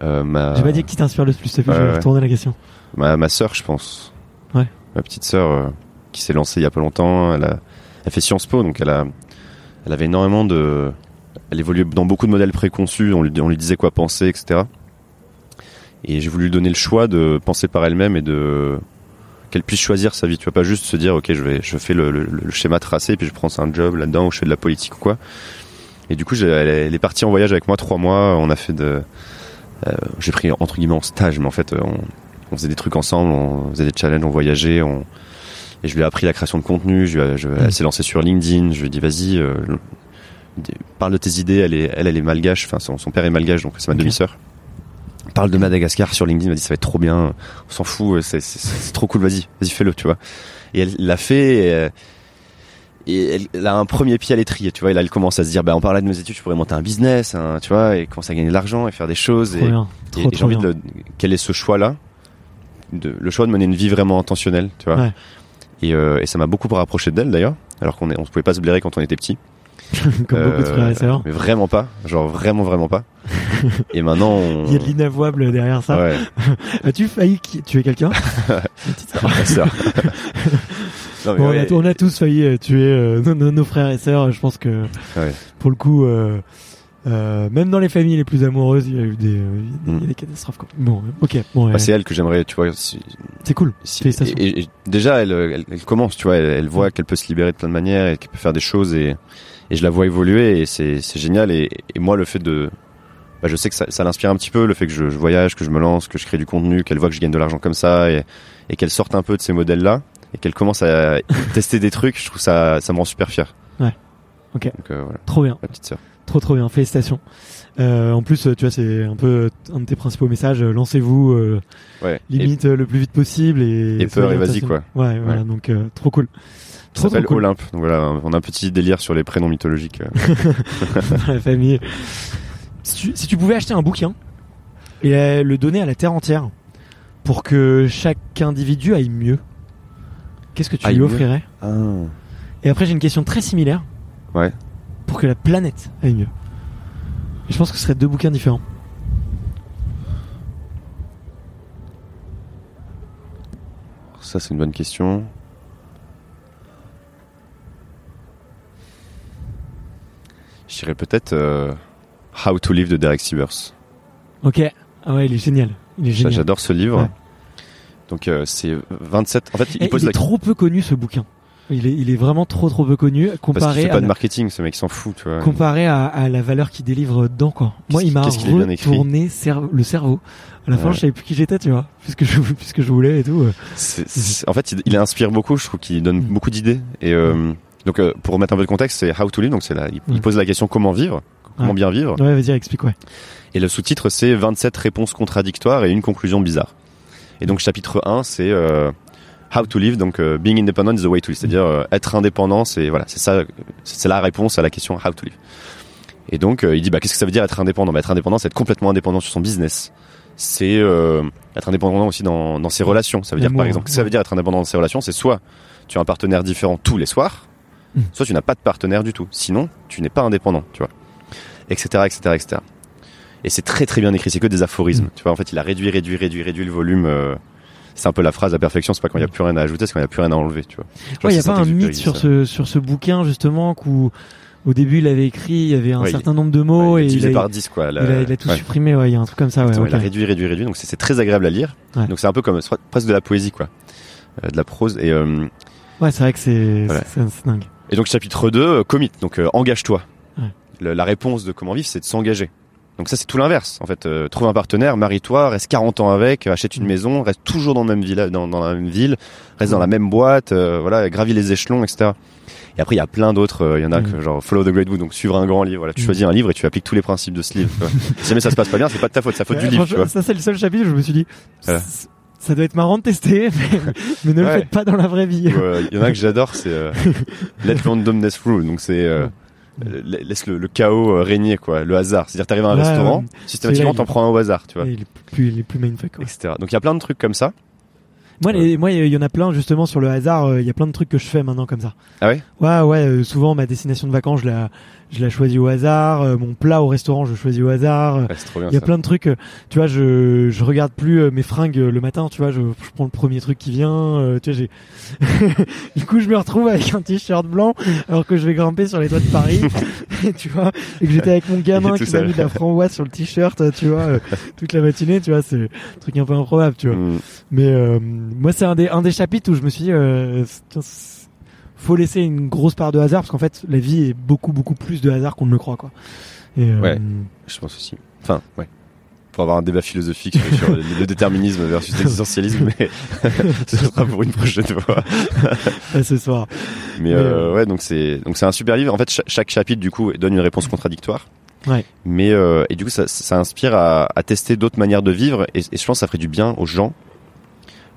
[0.00, 0.54] Ma...
[0.54, 1.54] J'ai pas dit qui t'inspire le plus.
[1.58, 2.54] Ouais, je vais retourner la question.
[2.96, 4.12] ma, ma sœur, je pense.
[4.94, 5.68] Ma petite sœur euh,
[6.12, 7.34] qui s'est lancée il y a pas longtemps.
[7.34, 7.60] Elle, a,
[8.04, 9.06] elle fait Sciences Po, donc elle, a,
[9.86, 10.92] elle avait énormément de.
[11.50, 13.12] Elle évoluait dans beaucoup de modèles préconçus.
[13.12, 14.62] On lui, on lui disait quoi penser, etc.
[16.04, 18.78] Et j'ai voulu lui donner le choix de penser par elle-même et de
[19.50, 20.38] qu'elle puisse choisir sa vie.
[20.38, 23.26] Tu vas pas juste se dire, ok, je vais, je fais le, schéma tracé, puis
[23.26, 25.18] je prends un job là-dedans ou je fais de la politique ou quoi.
[26.08, 28.36] Et du coup, elle, est- partie en voyage avec moi trois mois.
[28.36, 29.02] On a fait de,
[29.86, 31.98] euh, j'ai pris entre guillemets en stage, mais en fait, on,
[32.52, 35.04] on faisait des trucs ensemble, on faisait des challenges, on voyageait, on...
[35.82, 37.06] et je lui ai appris la création de contenu.
[37.06, 38.72] Je, lui ai- je- Elle s'est lancée sur LinkedIn.
[38.72, 39.54] Je lui ai dit, vas-y, euh,
[40.98, 41.58] parle de tes idées.
[41.58, 42.66] Elle est, elle, elle est malgache.
[42.66, 44.36] Enfin, son, son père est malgache, donc c'est ma demi-sœur.
[45.34, 46.46] Parle de Madagascar sur LinkedIn.
[46.46, 47.34] Elle m'a dit, ça va être trop bien.
[47.68, 48.20] On s'en fout.
[48.22, 49.20] C'est, c'est, trop cool.
[49.22, 50.16] Vas-y, vas-y, fais-le, tu vois.
[50.74, 51.56] Et elle l'a fait.
[51.66, 51.88] Et, euh,
[53.06, 54.90] et elle, a un premier pied à l'étrier, tu vois.
[54.90, 56.54] Et là, elle commence à se dire, bah, en parlant de mes études, je pourrais
[56.56, 59.14] monter un business, hein, tu vois, et commencer à gagner de l'argent et faire des
[59.14, 59.56] choses.
[60.10, 60.74] Trop et, et- j'ai envie de le,
[61.16, 61.96] quel est ce choix-là,
[62.92, 64.96] de, le choix de mener une vie vraiment intentionnelle, tu vois.
[64.96, 65.12] Ouais.
[65.82, 68.60] Et, euh, et ça m'a beaucoup rapproché d'elle d'ailleurs, alors qu'on on pouvait pas se
[68.60, 69.38] blairer quand on était petit.
[70.28, 71.22] Comme beaucoup de Euh, frères et sœurs.
[71.24, 73.02] Mais vraiment pas, genre vraiment vraiment pas.
[73.94, 74.66] et maintenant, on...
[74.66, 75.98] Il y a de l'inavouable derrière ça.
[75.98, 76.14] Ouais,
[76.84, 78.10] As-tu failli tuer quelqu'un?
[81.26, 83.98] Non, on, a, on a tous failli euh, tuer euh, nos, nos- nos frères et
[83.98, 84.30] sœurs.
[84.32, 84.84] Je pense que
[85.16, 85.32] Ouais.
[85.58, 86.06] pour le coup,
[87.06, 89.62] euh, euh, même dans les familles les plus amoureuses, il y a eu des, euh,
[89.86, 90.06] il y a Mm.
[90.06, 90.58] des catastrophes.
[90.58, 90.68] Quoi.
[90.76, 91.78] Bon, euh, ok, bon, bah, ouais.
[91.78, 92.72] c'est elle que j'aimerais, tu vois.
[92.72, 93.00] Si,
[93.44, 93.72] c'est cool.
[93.84, 94.34] si- Félicitations.
[94.38, 96.36] et, et- et déjà, elle, elle, elle commence, tu vois.
[96.36, 98.52] Elle, elle voit qu'elle peut se libérer de plein de manières et qu'elle peut faire
[98.52, 99.16] des choses et,
[99.70, 101.50] et je la vois évoluer et c'est, c'est génial.
[101.50, 102.70] Et, et moi, le fait de,
[103.42, 105.16] bah, je sais que ça, ça l'inspire un petit peu, le fait que je, je
[105.18, 107.30] voyage, que je me lance, que je crée du contenu, qu'elle voit que je gagne
[107.30, 108.24] de l'argent comme ça et,
[108.68, 110.02] et qu'elle sorte un peu de ces modèles-là.
[110.34, 111.18] et qu'elle commence à
[111.54, 113.54] tester des trucs, je trouve ça, ça me rend super fier.
[113.80, 113.94] Ouais.
[114.54, 114.64] Ok.
[114.64, 115.56] Donc euh, voilà, Trop bien.
[115.62, 115.98] ma petite sœur.
[116.30, 117.18] Trop trop bien, félicitations.
[117.80, 120.62] Euh, en plus, tu vois, c'est un peu un de tes principaux messages.
[120.62, 121.60] euh, Lancez-vous, euh,
[122.02, 122.20] Ouais.
[122.30, 123.96] limite le plus vite possible et.
[123.98, 124.84] Et peur et vas-y, quoi.
[124.94, 126.28] Ouais, voilà, donc euh, trop cool.
[126.94, 127.38] Ça s'appelle cool.
[127.38, 127.60] Olympe.
[127.72, 130.00] Donc voilà, on a un petit délire sur les prénoms mythologiques.
[130.94, 131.80] dans la famille.
[132.84, 134.14] Si tu, si tu pouvais acheter un bouquin
[135.02, 136.48] et le donner à la terre entière
[137.24, 139.38] pour que chaque individu aille mieux,
[140.54, 141.42] qu'est-ce que tu Aille lui offrirais?
[142.62, 143.82] Et après, j'ai une question très similaire.
[144.32, 144.52] Ouais.
[145.10, 146.28] Pour que la planète aille mieux.
[147.48, 148.60] Et je pense que ce seraient deux bouquins différents.
[154.20, 155.24] Ça, c'est une bonne question.
[160.68, 161.72] Je dirais peut-être euh,
[162.46, 163.74] How to Live de Derek Sivers.
[164.42, 164.62] Ok.
[165.04, 165.70] Ah ouais, il est génial.
[165.98, 166.32] Il est J'a- génial.
[166.32, 167.02] J'adore ce livre.
[167.02, 167.10] Ouais.
[168.08, 169.50] Donc euh, c'est 27.
[169.54, 171.24] En fait, il Et pose la est trop peu connu ce bouquin.
[171.70, 173.96] Il est, il est vraiment trop trop peu connu parce qu'il comparé fait à pas
[173.96, 175.38] de la- marketing, ce mec s'en fout, tu vois.
[175.40, 177.74] comparé à, à la valeur qu'il délivre dedans quoi.
[177.90, 180.18] Moi, il m'a qu'il retourné cer- le cerveau.
[180.66, 180.94] À la fin, Ouais.
[180.94, 183.46] je savais plus qui j'étais, tu vois, puisque je puisque je voulais et tout.
[184.46, 185.56] en fait, il, il inspire beaucoup.
[185.56, 186.34] Je trouve qu'il donne Mm.
[186.34, 186.80] beaucoup d'idées.
[187.00, 187.52] Et euh,
[187.86, 189.50] donc, euh, pour remettre un peu de contexte, c'est How to Live.
[189.50, 190.20] Donc, c'est là, il, il Mm.
[190.20, 191.22] pose la question comment vivre,
[191.56, 191.74] comment Ouais.
[191.74, 192.20] bien vivre.
[192.20, 192.94] Ouais, vas-y, explique ouais.
[193.54, 196.74] Et le sous-titre, c'est 27 réponses contradictoires et une conclusion bizarre.
[197.40, 198.92] Et donc, chapitre 1, c'est euh,
[199.54, 201.38] How to live, donc euh, being independent is the way to live.
[201.38, 203.42] C'est-à-dire euh, être indépendant, c'est voilà, c'est ça,
[203.84, 205.36] c'est la réponse à la question How to live.
[206.30, 207.92] Et donc, euh, il dit bah qu'est-ce que ça veut dire être indépendant?
[207.92, 209.92] Bah, Être indépendant, c'est être complètement indépendant sur son business.
[210.36, 211.22] C'est euh,
[211.56, 213.22] être indépendant aussi dans, dans ses relations.
[213.22, 215.12] Ça veut dire par exemple, que ça veut dire être indépendant dans ses relations C'est
[215.12, 215.40] soit
[215.88, 217.46] tu as un partenaire différent tous les soirs,
[217.94, 218.00] Mm.
[218.12, 219.26] soit tu n'as pas de partenaire du tout.
[219.30, 220.90] Sinon, tu n'es pas indépendant, tu vois,
[221.68, 222.62] etc., etc., etc.
[223.42, 224.30] Et c'est très très bien écrit.
[224.30, 225.06] C'est que des aphorismes.
[225.06, 225.10] Mm.
[225.16, 227.36] Tu vois, en fait, il a réduit, réduit, réduit, réduit le volume.
[227.94, 228.94] C'est un peu la phrase à perfection.
[228.94, 230.08] C'est pas quand il y a plus rien à ajouter, c'est quand il y a
[230.08, 230.64] plus rien à enlever.
[230.64, 230.84] Tu vois.
[231.24, 232.22] Ouais, il y que a pas un mythe sur ça.
[232.22, 234.10] ce sur ce bouquin justement où
[234.66, 237.06] au début il avait écrit, il y avait un Ouais, certain nombre de mots Ouais,
[237.06, 237.88] il et il a, par 10 quoi.
[237.90, 238.56] il a, il a tout ouais.
[238.56, 238.94] supprimé.
[238.94, 239.64] Ouais, il y a un truc comme ça.
[239.66, 239.72] Ouais.
[239.88, 240.64] Il a réduit, réduit, réduit.
[240.66, 241.76] Donc c'est très agréable à lire.
[241.96, 242.06] Ouais.
[242.06, 242.60] Donc c'est un peu comme
[242.90, 243.68] presque de la poésie quoi,
[244.44, 244.98] Euh, de la prose.
[244.98, 245.46] Et euh,
[246.00, 247.02] Ouais, c'est vrai que c'est Voilà.
[247.44, 247.64] dingue.
[247.90, 250.02] Et donc chapitre 2, euh, commit, donc euh, engage-toi.
[250.38, 250.94] Ouais.
[250.94, 252.50] La réponse de comment vivre, c'est de s'engager.
[253.00, 253.78] Donc ça c'est tout l'inverse.
[253.80, 256.88] En fait, euh, trouve un partenaire, marie-toi, reste 40 ans avec, achète une Mm.
[256.88, 259.16] maison, reste toujours dans, le même villa, dans, dans la même ville,
[259.58, 259.74] reste Mm.
[259.74, 262.10] dans la même boîte, euh, voilà, gravis les échelons, etc.
[262.76, 264.12] Et après il y a plein d'autres, euh, il y en a Mm.
[264.12, 265.78] que genre Follow the Great Book, donc suivre un grand livre.
[265.78, 266.04] Voilà, tu Mm.
[266.04, 267.70] choisis un livre et tu appliques tous les principes de ce livre.
[268.18, 269.56] si jamais ça se passe pas bien, c'est pas de ta faute, c'est la faute
[269.56, 269.86] Ouais, du livre.
[269.86, 270.06] Tu vois.
[270.06, 271.26] Ça c'est le seul chapitre où je me suis dit.
[271.64, 271.80] Voilà.
[272.38, 273.80] Ça doit être marrant de tester, mais,
[274.26, 275.50] mais ne le faites pas dans la vraie vie.
[275.90, 276.92] Il y en a que j'adore, c'est euh,
[277.64, 278.66] Let Randomness Rule.
[278.66, 279.06] Donc c'est
[280.04, 282.28] laisse le, le chaos euh, régner quoi, le hasard.
[282.28, 283.26] C'est-à-dire t'arrives à un Ouais, restaurant, ouais.
[283.46, 286.18] systématiquement t'en prends un au hasard, tu vois, il est plus, il est plus mindfuck.
[286.18, 286.24] ouais.
[286.24, 286.54] etc.
[286.58, 287.52] Donc il y a plein de trucs comme ça.
[288.42, 290.46] Moi, les- moi, il y en a plein justement sur le hasard.
[290.46, 291.92] euh, Il y a plein de trucs que je fais maintenant comme ça.
[292.22, 292.42] Ah ouais?
[292.58, 293.06] Ouais, ouais.
[293.06, 294.70] euh, souvent, ma destination de vacances, je la,
[295.12, 296.22] je la choisis au hasard.
[296.22, 298.26] euh, mon plat au restaurant, je choisis au hasard.
[298.28, 298.86] bien Il y a ça.
[298.86, 299.26] plein de trucs.
[299.26, 299.36] euh,
[299.68, 302.28] Tu vois, je, je regarde plus euh, mes fringues le matin.
[302.30, 303.90] Tu vois, je, je prends le premier truc qui vient.
[304.18, 304.70] euh, tu vois, j'ai.
[305.96, 307.74] du coup, je me retrouve avec un t-shirt blanc
[308.08, 309.60] alors que je vais grimper sur les toits de Paris.
[310.36, 310.70] tu vois,
[311.00, 313.62] et que j'étais avec mon gamin qui m'a mis de la framboise sur le t-shirt.
[313.74, 314.18] Tu vois,
[314.56, 315.20] toute la matinée.
[315.20, 316.76] Tu vois, c'est un truc un peu improbable.
[316.76, 316.96] Tu vois.
[316.96, 317.18] Mm.
[317.50, 320.44] Mais euh, moi, c'est un des, un des chapitres où je me suis dit, euh,
[321.80, 324.74] faut laisser une grosse part de hasard parce qu'en fait, la vie est beaucoup, beaucoup
[324.74, 325.90] plus de hasard qu'on ne le croit, quoi.
[326.56, 326.98] Et, euh, Ouais.
[327.46, 327.96] Je pense aussi.
[328.22, 328.68] Enfin, ouais.
[329.32, 332.90] Pour avoir un débat philosophique sur, sur le, déterminisme versus l'existentialisme, mais
[333.66, 335.04] ce sera pour une prochaine fois.
[336.02, 336.46] ce soir.
[337.00, 338.92] Mais Mais, euh, ouais, donc c'est donc c'est un super livre.
[338.92, 341.28] En fait, cha- chaque chapitre du coup donne une réponse contradictoire.
[341.68, 341.84] Ouais.
[342.04, 345.46] Mais euh, et du coup, ça, ça inspire à, à tester d'autres manières de vivre
[345.54, 346.92] et, et je pense que ça ferait du bien aux gens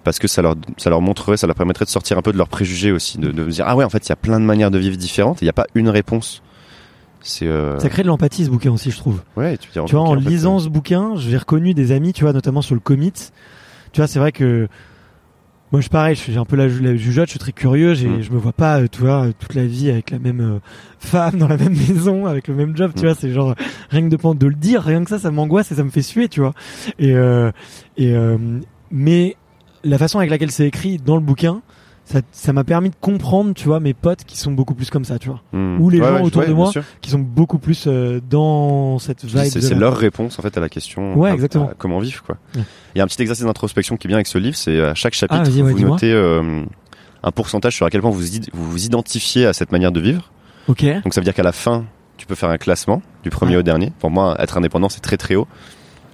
[0.03, 2.37] parce que ça leur ça leur montrerait, ça leur permettrait de sortir un peu de
[2.37, 4.45] leurs préjugés aussi, de, de dire ah ouais en fait il y a plein de
[4.45, 6.41] manières de vivre différentes, et il n'y a pas une réponse.
[7.25, 7.79] C'est euh...
[7.79, 9.21] Ça crée de l'empathie, ce bouquin aussi, je trouve.
[9.37, 12.11] ouais, tu, Tu vois, ok, en fait, lisant euh, ce bouquin, j'ai reconnu des amis,
[12.11, 13.13] tu vois, notamment sur le commit.
[13.93, 14.67] Tu vois, c'est vrai que
[15.71, 18.21] moi, je pareil, suis un peu la, la jugeote, je suis très curieux, j'ai, Mm.
[18.23, 20.59] je me vois pas, euh, tu vois, toute la vie avec la même euh,
[20.99, 23.05] femme dans la même maison, avec le même job, tu Mm.
[23.05, 23.55] vois, c'est genre
[23.89, 26.01] rien que de de le dire, rien que ça, ça m'angoisse et ça me fait
[26.01, 26.53] suer, tu vois.
[26.99, 27.51] Et euh,
[27.95, 28.37] et euh,
[28.91, 29.37] mais
[29.83, 31.61] la façon avec laquelle c'est écrit dans le bouquin,
[32.31, 35.17] ça, m'a permis de comprendre, tu vois, mes potes qui sont beaucoup plus comme ça,
[35.19, 35.79] tu vois, hmm.
[35.79, 36.69] ou les Ouais, gens ouais, autour ouais, de moi
[37.01, 39.39] qui sont beaucoup plus euh, dans cette vibe.
[39.45, 41.17] C'est leur réponse en fait à la question.
[41.17, 41.69] Ouais, à- exactement.
[41.69, 42.37] à comment vivre quoi.
[42.55, 44.93] Il y a un petit exercice d'introspection qui est bien avec ce livre, c'est à
[44.95, 46.63] chaque chapitre Ah, ouais, vous notez euh,
[47.23, 48.19] un pourcentage sur à quel point vous
[48.53, 50.29] vous vous identifiez à cette manière de vivre.
[50.67, 50.83] Ok.
[51.03, 51.85] Donc ça veut dire qu'à la fin,
[52.17, 53.91] tu peux faire un classement du premier au dernier.
[53.99, 55.47] Pour moi, être indépendant, c'est très très haut.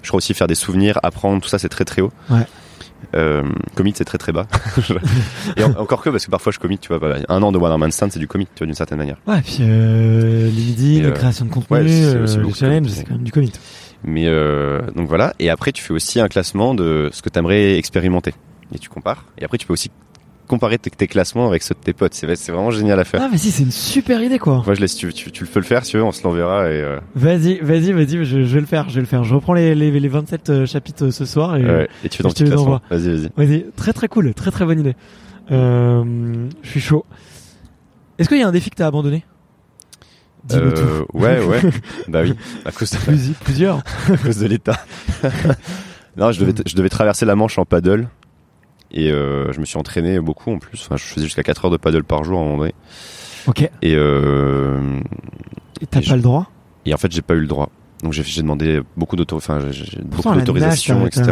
[0.03, 2.11] Je crois aussi faire des souvenirs, apprendre, tout ça, c'est très très haut.
[2.29, 2.45] Ouais.
[3.15, 3.43] Euh,
[3.75, 4.45] commit c'est très très bas.
[5.57, 7.57] et en- encore que parce que parfois je commit, tu vois, bah, un an de
[7.57, 9.17] One Man Stand c'est du commit, tu vois, d'une certaine manière.
[9.27, 12.89] Ouais, puis euh, LinkedIn, euh, création de contenu, ouais, c'est euh, challenges, commit.
[12.91, 13.51] c'est quand même du commit.
[14.03, 15.33] Mais euh, donc voilà.
[15.39, 18.33] Et après tu fais aussi un classement de ce que tu aimerais expérimenter.
[18.73, 19.25] Et tu compares.
[19.39, 19.89] Et après tu peux aussi
[20.49, 22.13] comparer tes, classements avec ceux de tes potes.
[22.13, 23.21] C'est vraiment génial à faire.
[23.23, 24.63] Ah, mais si, c'est une super idée, quoi.
[24.65, 26.23] Moi je laisse, tu, tu, tu le peux le faire si tu veux, on se
[26.23, 29.23] l'enverra et, euh, Vas-y, vas-y, vas-y, je, je vais le faire, je vais le faire.
[29.23, 31.89] Je reprends les, les, les 27 euh, chapitres euh, ce soir et ouais.
[32.03, 32.65] et tu te petit les classement.
[32.65, 32.81] envoie.
[32.89, 33.31] Vas-y, vas-y.
[33.37, 34.95] vas-y, très très cool, très très bonne idée.
[35.51, 37.05] Euh, je suis chaud.
[38.17, 39.23] Est-ce qu'il y a un défi que t'as abandonné?
[40.47, 40.55] Tout.
[40.55, 41.61] Euh, ouais, ouais.
[42.07, 42.33] bah oui,
[42.65, 43.77] à cause de, Plus- plusieurs.
[44.11, 44.79] à cause de l'État.
[46.17, 48.07] non, je devais, je devais traverser la Manche en paddle.
[48.91, 50.81] Et euh, je me suis entraîné beaucoup en plus.
[50.81, 52.73] Enfin, je faisais jusqu'à 4 heures de paddle par jour à un moment donné.
[53.47, 53.61] Ok.
[53.81, 54.99] Et euh,
[55.89, 56.49] t'as pas le droit?
[56.85, 57.69] Et en fait, j'ai pas eu le droit.
[58.03, 61.31] Donc j'ai demandé beaucoup d'autorisation, etc.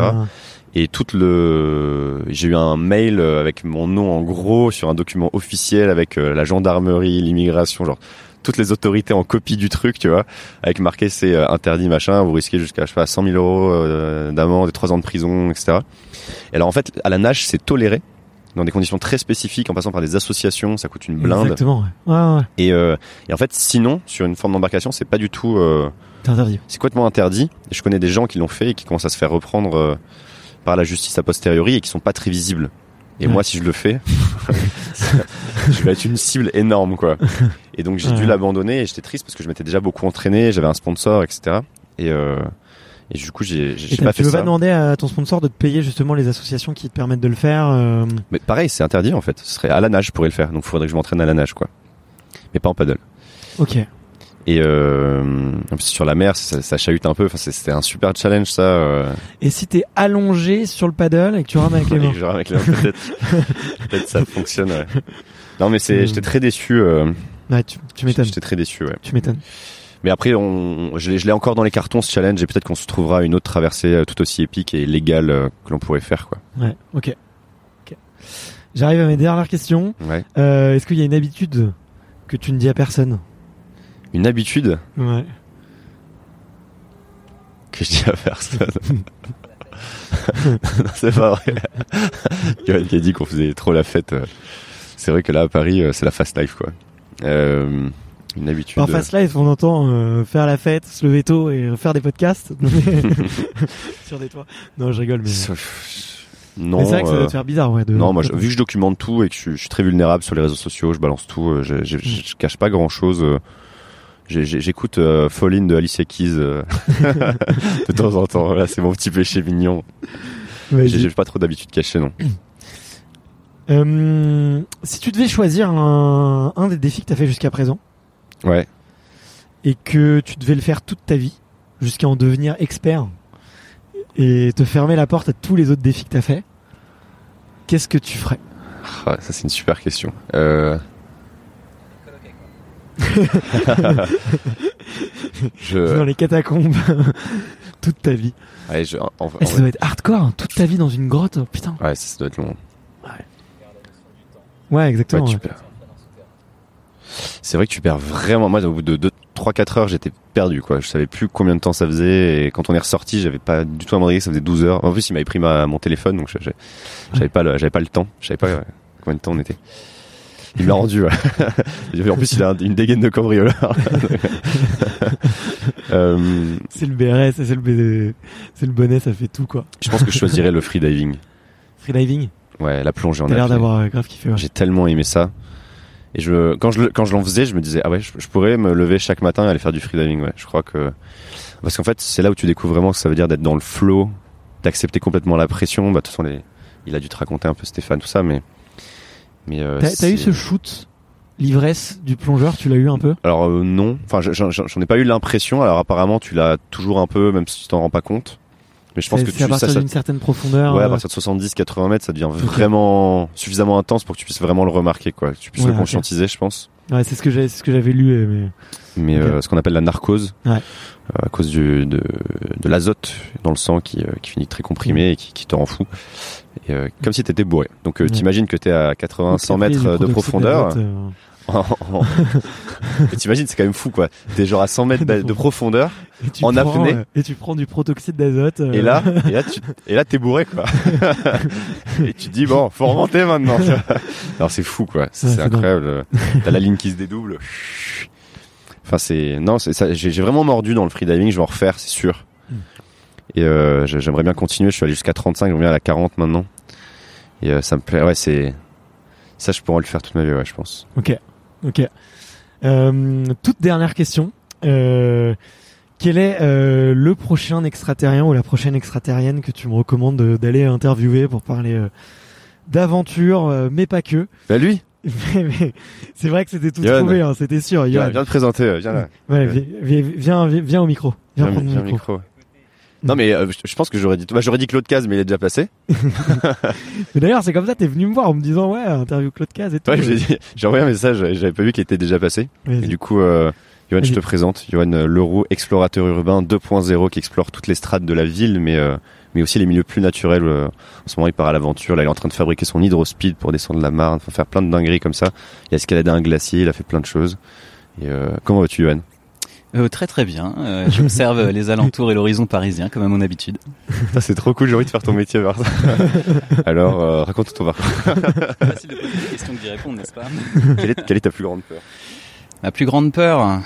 [0.76, 4.94] Et tout le, j'ai eu un mail euh, avec mon nom en gros sur un
[4.94, 7.98] document officiel avec la gendarmerie, l'immigration, genre
[8.48, 10.26] toutes les autorités en copie du truc, tu vois,
[10.64, 13.74] avec marqué c'est euh, interdit machin, vous risquez jusqu'à je sais pas 100 000 euros
[13.74, 15.80] euh, d'amende et 3 ans de prison, etc.
[16.54, 18.02] Et alors en fait à la nage c'est toléré
[18.56, 21.42] dans des conditions très spécifiques en passant par des associations, ça coûte une blinde.
[21.42, 22.14] Exactement, ouais.
[22.14, 22.42] Ouais, ouais.
[22.58, 22.96] Et, euh,
[23.28, 25.92] et en fait sinon sur une forme d'embarcation c'est pas du tout euh,
[26.26, 26.62] interdit.
[26.70, 27.50] c'est complètement interdit.
[27.70, 29.76] Et je connais des gens qui l'ont fait et qui commencent à se faire reprendre
[29.76, 29.96] euh,
[30.64, 32.70] par la justice a posteriori et qui sont pas très visibles.
[33.20, 34.00] Et moi, si je le fais,
[35.70, 37.18] je vais être une cible énorme, quoi.
[37.76, 40.52] Et donc, j'ai dû l'abandonner et j'étais triste parce que je m'étais déjà beaucoup entraîné,
[40.52, 41.60] j'avais un sponsor, etc.
[41.98, 42.40] Et, euh,
[43.12, 44.38] et du coup, j'ai Et j'ai t'as- pas tu fait veux ça.
[44.38, 47.28] pas demander à ton sponsor de te payer justement les associations qui te permettent de
[47.28, 49.40] le faire euh, Mais pareil, c'est interdit, en fait.
[49.40, 50.50] Ce serait à la nage, je pourrais le faire.
[50.50, 51.68] Donc, il faudrait que je m'entraîne à la nage, quoi.
[52.54, 52.98] Mais pas en paddle.
[53.60, 53.78] Ok.
[54.50, 57.26] Et euh, sur la mer, ça, ça chahute un peu.
[57.26, 58.62] Enfin, c'était un super challenge, ça.
[58.62, 59.14] euh.
[59.42, 62.34] Et si t'es allongé sur le paddle et que tu rames avec les mains Genre
[62.34, 63.00] avec les mains, peut-être,
[63.90, 64.72] peut-être ça fonctionne.
[64.72, 64.86] Ouais.
[65.60, 66.06] Non, mais c'est, Euh.
[66.06, 66.80] j'étais très déçu.
[66.80, 67.12] euh,
[67.50, 68.24] Ouais, tu, tu m'étonnes.
[68.26, 68.86] J'étais très déçu.
[68.86, 68.96] Ouais.
[69.02, 69.38] Tu m'étonnes.
[70.04, 72.76] Mais après, on, je l'ai, je encore dans les cartons ce challenge, et peut-être qu'on
[72.76, 76.00] se trouvera une autre traversée euh, tout aussi épique et légale euh, que l'on pourrait
[76.00, 76.38] faire, quoi.
[76.58, 77.16] Ouais, ok.
[77.86, 77.98] Ok.
[78.76, 79.94] J'arrive à mes dernières questions.
[80.08, 80.24] Ouais.
[80.38, 81.74] Euh, Est-ce qu'il y a une habitude
[82.28, 83.20] que tu ne dis à personne?
[84.14, 85.26] Une habitude Ouais.
[87.72, 88.68] que je dis à personne.
[90.46, 90.58] non,
[90.96, 91.56] c'est pas vrai.
[92.68, 94.16] Johan qui a dit qu'on faisait trop la fête.
[94.96, 96.70] C'est vrai que là, à Paris, euh, c'est la fast life, quoi.
[97.24, 97.90] Euh,
[98.36, 98.76] une habitude.
[98.76, 102.02] Par Fast Life, on entend euh, faire la fête, se lever tôt et faire des
[102.02, 102.54] podcasts
[104.06, 104.46] sur des toits.
[104.78, 105.30] Non, je rigole, mais,
[106.58, 106.78] Non.
[106.80, 107.84] mais c'est vrai que ça doit te faire bizarre, ouais.
[107.86, 107.94] De...
[107.94, 109.82] Non, moi, je- vu que je documente tout et que je, suis- je suis très
[109.82, 113.26] vulnérable sur les réseaux sociaux, je balance tout, je cache pas grand chose.
[114.28, 116.64] J'écoute euh, Fall In de Alicia Keys euh,
[117.88, 118.54] de temps en temps.
[118.54, 119.84] Là, c'est mon petit péché mignon.
[120.72, 122.12] J'ai pas trop d'habitude cachée, non.
[123.70, 127.80] Euh, si tu devais choisir un, un des défis que tu as fait jusqu'à présent
[128.46, 128.66] Ouais.
[129.66, 131.38] et que tu devais le faire toute ta vie
[131.82, 133.08] jusqu'à en devenir expert
[134.16, 136.44] et te fermer la porte à tous les autres défis que tu as fait,
[137.68, 138.40] qu'est-ce que tu ferais?
[139.06, 140.14] Ah, ça, c'est une super question.
[140.34, 140.78] Euh...
[145.60, 146.74] je, dans les catacombes
[147.82, 148.34] toute ta vie
[148.70, 151.38] ouais, je, en, en- Ça doit être hardcore, hein, toute ta vie dans une grotte,
[151.42, 151.76] oh, putain.
[151.82, 152.56] ouais, ça, ça doit être long.
[153.04, 153.10] Ouais,
[154.72, 155.26] Ouais, exactement.
[155.26, 155.38] ouais.
[155.38, 155.64] perds.
[157.42, 158.50] C'est vrai que tu perds vraiment.
[158.50, 160.82] Moi, au bout de 2, 3, 4 heures, j'étais perdu, quoi.
[160.82, 162.46] Je savais plus combien de temps ça faisait.
[162.46, 164.66] Et quand on est ressorti, j'avais pas du tout à m'en que ça faisait 12
[164.66, 164.84] heures.
[164.84, 166.28] En plus, il m'avait pris ma, mon téléphone, donc
[167.14, 168.08] j'avais pas, le- pas le temps.
[168.20, 168.62] Je savais pas
[169.02, 169.56] combien de temps on était.
[170.56, 171.10] Il me l'a rendu, ouais.
[172.10, 173.76] en plus, il a un- une dégaine de cambrioleur.
[175.92, 178.14] euh, C'est le BRS, c'est le, B-
[178.54, 179.66] c'est le bonnet, ça fait tout quoi.
[179.84, 181.16] je pense que je choisirais le freediving.
[181.78, 182.30] Freediving,
[182.60, 184.30] Ouais, la plongée en l'air d'avoir euh, grave kiffé.
[184.30, 184.38] Ouais.
[184.38, 185.30] J'ai tellement aimé ça.
[186.16, 188.28] Et je, quand je, quand je l'en faisais, je me disais, ah ouais, je, je
[188.28, 190.34] pourrais me lever chaque matin et aller faire du freediving, ouais.
[190.36, 190.92] Je crois que,
[191.62, 193.42] parce qu'en fait, c'est là où tu découvres vraiment ce que ça veut dire d'être
[193.44, 194.10] dans le flow,
[194.64, 195.92] d'accepter complètement la pression.
[195.92, 196.40] Bah, de toute façon, les,
[196.88, 198.42] il a dû te raconter un peu Stéphane, tout ça, mais,
[199.48, 200.88] mais, euh, T'as, eu ce shoot,
[201.40, 203.16] l'ivresse du plongeur, tu l'as eu un peu?
[203.24, 203.98] Alors, euh, non.
[204.06, 205.62] Enfin, je- j'en ai pas eu l'impression.
[205.62, 208.40] Alors, apparemment, tu l'as toujours un peu, même si tu t'en rends pas compte.
[208.96, 210.74] Mais je pense que tu, à partir d'une certaine profondeur.
[210.74, 214.20] ouais, à euh, partir de 70, 80 mètres, ça devient vraiment suffisamment intense pour que
[214.20, 215.34] tu puisses vraiment le remarquer, quoi.
[215.34, 216.72] Que tu puisses Ouais, le conscientiser, je pense.
[216.92, 218.10] ouais, c'est ce que j'ai, c'est ce que j'avais lu.
[218.10, 218.50] euh,
[218.98, 219.04] Mais...
[219.04, 220.54] mais euh, ce qu'on appelle la narcose, Ouais.
[220.54, 222.02] euh, à cause du, de,
[222.60, 223.14] de l'azote
[223.44, 225.86] dans le sang qui, euh, qui finit très comprimé et qui, qui te rend fou,
[226.68, 227.68] et, euh, comme si t'étais bourré.
[227.84, 231.10] Donc euh, t'imagines que t'es à 80, Donc, 100 après, mètres du de profondeur, euh,
[233.18, 234.10] T'imagines, c'est quand même fou, quoi.
[234.36, 235.92] T'es genre à 100 mètres de, de profondeur,
[236.26, 236.94] Et tu En prends, apnée.
[236.94, 238.60] euh, Et tu prends du protoxyde d'azote.
[238.60, 240.66] euh, et là, et là, tu, et là, t'es bourré, quoi.
[242.06, 243.58] et tu te dis, bon, faut remonter maintenant.
[244.40, 245.08] Alors, c'est fou, quoi.
[245.14, 246.06] C'est Ouais, incroyable.
[246.44, 247.40] T'as la ligne qui se dédouble.
[248.86, 249.94] Enfin, c'est, non, c'est ça.
[249.94, 251.30] J'ai j'ai vraiment mordu dans le freediving.
[251.32, 252.26] Je vais en refaire, c'est sûr.
[253.38, 254.72] Et euh, j'ai- j'aimerais bien continuer.
[254.72, 256.46] Je suis allé jusqu'à 35, je reviens à la 40 maintenant.
[257.42, 258.02] Et euh, ça me plaît.
[258.02, 258.54] Ouais, c'est
[259.38, 259.52] ça.
[259.52, 260.88] Je pourrais le faire toute ma vie, ouais, je pense.
[260.98, 261.16] Ok,
[261.66, 261.82] ok.
[262.64, 264.32] Euh, toute dernière question.
[264.66, 265.36] Euh,
[266.00, 270.38] quel est euh, le prochain extraterrien ou la prochaine extraterrienne que tu me recommandes de-
[270.38, 271.90] d'aller interviewer pour parler euh,
[272.68, 274.28] d'aventure, euh, mais pas que?
[274.50, 274.82] Bah lui,
[275.36, 275.74] Mais- mais
[276.16, 277.84] c'est vrai que c'était tout trouvé, hein, c'était sûr.
[277.84, 278.80] viens, viens te présenter.
[278.80, 279.08] Viens là.
[279.30, 281.14] Ouais, vi- vi- viens, viens, viens au micro.
[281.38, 282.14] Viens, prendre viens mon micro.
[282.18, 282.27] micro.
[283.04, 285.16] Non mais euh, je- je pense que j'aurais dit, bah, j'aurais dit Claude Caz, mais
[285.16, 285.70] il est déjà passé.
[287.16, 289.52] Mais d'ailleurs, c'est comme ça, t'es venu me voir en me disant ouais, interview Claude
[289.54, 289.92] Caz et tout.
[289.92, 292.50] Ouais, j'ai dit- j'ai envoyé un message, j'avais pas vu qu'il était déjà passé.
[292.66, 292.84] Vas-y.
[292.86, 293.52] Et du coup, euh,
[293.92, 294.66] Johan, je te présente.
[294.70, 298.76] Johan euh, Leroux, explorateur urbain 2.0 qui explore toutes les strates de la ville, mais
[298.76, 298.98] euh,
[299.36, 300.44] mais aussi les milieux plus naturels.
[300.44, 300.66] euh.
[300.68, 300.72] En
[301.08, 301.96] ce moment, il part à l'aventure.
[301.96, 304.46] Là, il est en train de fabriquer son hydrospeed pour descendre la Marne, enfin, faire
[304.48, 305.30] plein de dingueries comme ça.
[305.72, 307.38] Il a escaladé un glacier, il a fait plein de choses.
[308.02, 309.00] Et euh, comment vas-tu, Johan?
[309.76, 310.56] Euh, très très bien.
[310.60, 313.58] Euh, J'observe les alentours et l'horizon parisien comme à mon habitude.
[314.14, 315.54] Ça, C'est trop cool, j'ai envie de faire ton métier ça.
[316.66, 317.86] Alors, euh, raconte ton parcours.
[317.86, 320.24] Facile de poser des questions que d'y répondre, n'est-ce pas
[320.78, 321.82] Quelle est, quelle est ta plus grande peur
[322.64, 323.60] Ma plus grande peur.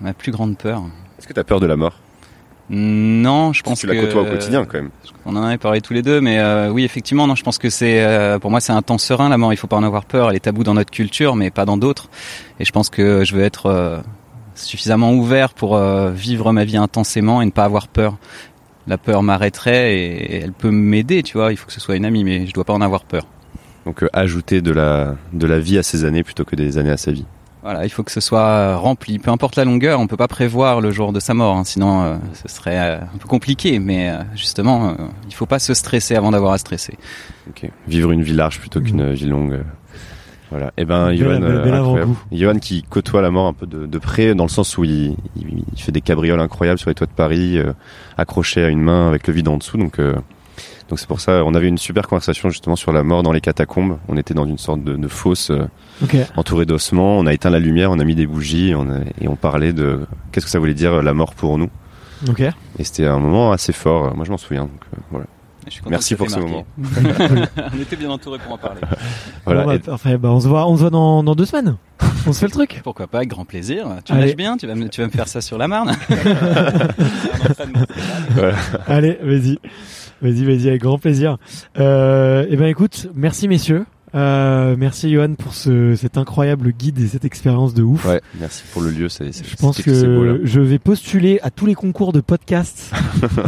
[0.00, 0.82] Ma plus grande peur.
[1.18, 1.94] Est-ce que tu as peur de la mort
[2.68, 4.90] Non, je pense Tu la que côtoies au quotidien quand même.
[5.24, 7.70] On en avait parlé tous les deux, mais euh, oui, effectivement, non, je pense que
[7.70, 9.28] c'est, euh, pour moi, c'est un temps serein.
[9.28, 10.30] La mort, il faut pas en avoir peur.
[10.30, 12.08] Elle est taboue dans notre culture, mais pas dans d'autres.
[12.60, 13.98] Et je pense que je veux être euh,
[14.58, 18.16] suffisamment ouvert pour euh, vivre ma vie intensément et ne pas avoir peur.
[18.86, 21.52] La peur m'arrêterait et elle peut m'aider, tu vois.
[21.52, 23.24] Il faut que ce soit une amie, mais je dois pas en avoir peur.
[23.84, 26.90] Donc euh, ajouter de la de la vie à ses années plutôt que des années
[26.90, 27.26] à sa vie.
[27.62, 29.18] Voilà, il faut que ce soit euh, rempli.
[29.18, 32.02] Peu importe la longueur, on peut pas prévoir le jour de sa mort, hein, sinon
[32.02, 33.80] euh, ce serait euh, un peu compliqué.
[33.80, 34.96] Mais euh, justement,
[35.28, 36.96] il faut pas se stresser avant d'avoir à stresser.
[37.88, 39.64] Vivre une vie large plutôt qu'une vie longue.
[40.50, 40.72] Voilà.
[40.78, 42.04] Et ben, Johan, bel- euh.
[42.32, 45.16] Johan qui côtoie la mort un peu de, de près, dans le sens où il,
[45.36, 47.72] il, il fait des cabrioles incroyables sur les toits de Paris, euh,
[48.16, 49.76] accroché à une main avec le vide en dessous.
[49.76, 50.14] Donc, euh,
[50.88, 53.42] donc c'est pour ça, on avait une super conversation justement sur la mort dans les
[53.42, 53.98] catacombes.
[54.08, 55.66] On était dans une sorte de, de fosse euh,
[56.36, 57.18] entourée d'ossements.
[57.18, 59.74] On a éteint la lumière, on a mis des bougies, on a- et on parlait
[59.74, 60.00] de
[60.32, 61.68] qu'est-ce que ça voulait dire la mort pour nous.
[62.78, 64.16] Et c'était un moment assez fort.
[64.16, 64.62] Moi, je m'en souviens.
[64.62, 64.80] Donc,
[65.10, 65.26] voilà.
[65.68, 66.64] Je suis content Merci pour ce marqué.
[67.74, 68.80] on était bien entourés pour en parler.
[69.44, 69.62] Voilà.
[69.62, 70.18] Bon, bah, parfait.
[70.18, 71.76] Bah, on se voit, on se voit dans, dans deux semaines.
[72.26, 72.80] on se fait le truc.
[72.84, 73.86] Pourquoi pas, avec grand plaisir.
[74.04, 74.26] Tu Allez.
[74.26, 75.92] nages bien, tu vas, me, tu vas me faire ça sur la Marne.
[78.86, 79.58] Allez, vas-y.
[80.20, 81.38] Vas-y, vas-y, avec grand plaisir.
[81.78, 83.86] Euh, eh ben, écoute, merci messieurs.
[84.14, 88.04] Euh, merci Johan pour ce, cet incroyable guide et cette expérience de ouf.
[88.06, 89.08] Ouais, merci pour le lieu.
[89.08, 92.92] C'est, c'est- Je pense beau, que je vais postuler à tous les concours de podcast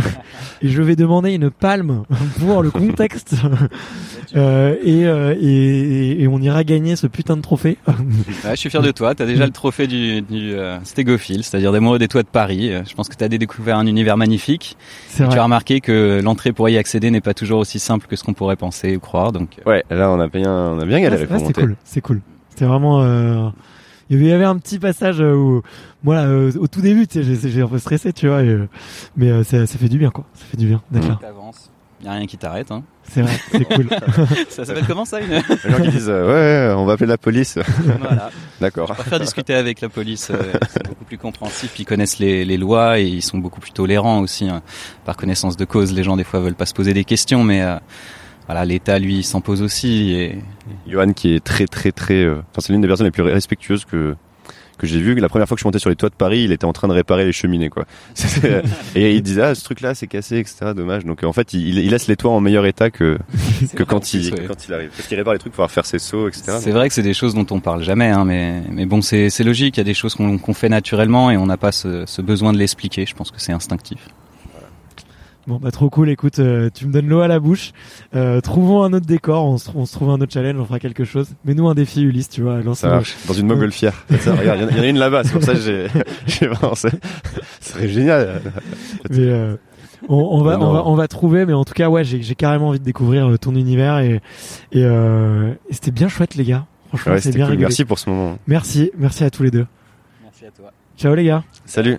[0.62, 2.04] et je vais demander une palme
[2.38, 3.34] pour le contexte
[4.36, 7.78] Euh, et, euh, et, et on ira gagner ce putain de trophée.
[7.88, 7.94] Ouais,
[8.52, 9.12] je suis fier de toi.
[9.12, 12.72] T'as déjà le trophée du, du euh, stégophile, c'est-à-dire d'amoureux des toits de Paris.
[12.72, 14.76] Euh, Je pense que t'as découvert un univers magnifique.
[15.08, 18.06] C'est Et tu as remarqué que l'entrée pour y accéder n'est pas toujours aussi simple
[18.06, 19.32] que ce qu'on pourrait penser ou croire.
[19.32, 21.60] Donc, euh, Ouais, là, on a bien, on a bien galéré pour c'est monter.
[21.62, 22.20] cool, c'est cool.
[22.50, 23.00] C'était vraiment.
[23.02, 23.48] Euh...
[24.12, 25.62] Il y avait- il un petit passage euh, où,
[26.02, 28.58] moi, euh, au tout début, tu sais, j'ai- un peu stressé, tu vois, et,
[29.16, 30.24] mais euh, ça, ça fait du bien, quoi.
[30.34, 31.10] Ça fait du bien d'être Mm.
[31.10, 31.18] là.
[31.20, 31.70] t'avances.
[32.02, 32.70] Y a rien qui t'arrête.
[32.72, 32.82] Hein.
[33.04, 33.86] C'est vrai, c'est cool.
[34.48, 35.28] Ça s'appelle comment ça une...
[35.30, 37.58] Les gens qui disent, euh, ouais, on va appeler la police.
[38.00, 38.30] Voilà.
[38.60, 38.88] D'accord.
[38.88, 40.30] Je préfère discuter avec la police.
[40.30, 43.60] euh, ils sont beaucoup plus compréhensifs, ils connaissent les, les lois et ils sont beaucoup
[43.60, 44.48] plus tolérants aussi.
[44.48, 44.62] hein.
[45.04, 47.60] Par connaissance de cause, les gens des fois veulent pas se poser des questions, mais
[47.62, 47.76] euh,
[48.50, 50.12] voilà, l'État lui s'en pose aussi.
[50.12, 50.36] Et
[50.88, 53.84] Johan qui est très, très, très, euh, enfin, c'est l'une des personnes les plus respectueuses
[53.84, 54.16] que,
[54.76, 55.14] que j'ai vu.
[55.14, 56.72] La première fois que je suis monté sur les toits de Paris, il était en
[56.72, 57.84] train de réparer les cheminées, quoi.
[58.14, 58.62] C'était-
[58.96, 61.04] et il disait, ah, ce truc-là, c'est cassé, etc., dommage.
[61.04, 63.18] Donc, en fait, il, il laisse les toits en meilleur état que,
[63.76, 64.46] que quand il, ouais.
[64.48, 64.90] quand il arrive.
[64.96, 66.58] Parce qu'il répare les trucs pour faire ses sauts, etc.
[66.60, 69.30] C'est vrai que c'est des choses dont on parle jamais, hein, mais, mais bon, c'est
[69.30, 69.76] c'est logique.
[69.76, 72.20] Il y a des choses qu'on qu'on fait naturellement et on n'a pas ce, ce
[72.20, 73.06] besoin de l'expliquer.
[73.06, 74.08] Je pense que c'est instinctif.
[75.50, 76.08] Bon, bah, trop cool.
[76.10, 77.72] Écoute, euh, tu me donnes l'eau à la bouche.
[78.14, 79.44] Euh, trouvons un autre décor.
[79.44, 80.56] On se, on se trouve un autre challenge.
[80.60, 81.28] On fera quelque chose.
[81.44, 82.60] Mais nous, un défi, Ulysse, tu vois.
[82.62, 83.16] lance- Ça marche.
[83.26, 84.04] Dans une montgolfière.
[84.20, 85.24] Ça, regarde, il y en a- il y en a une là-bas.
[85.24, 85.86] C'est pour ça que j'ai,
[86.26, 86.88] j'ai avancé.
[87.60, 88.40] Ce serait génial.
[89.10, 89.56] Mais euh,
[90.08, 91.44] on, on va, on va, on va trouver.
[91.46, 94.20] Mais en tout cas, ouais, j'ai j'ai carrément envie de découvrir euh, ton univers et
[94.72, 96.66] et, euh, et c'était bien chouette, les gars.
[96.90, 97.58] Franchement, Ouais, c'était bien cool.
[97.58, 98.38] Merci pour ce moment.
[98.46, 99.66] Merci, merci à tous les deux.
[100.22, 100.72] Merci à toi.
[100.96, 101.42] Ciao les gars.
[101.66, 101.98] Salut.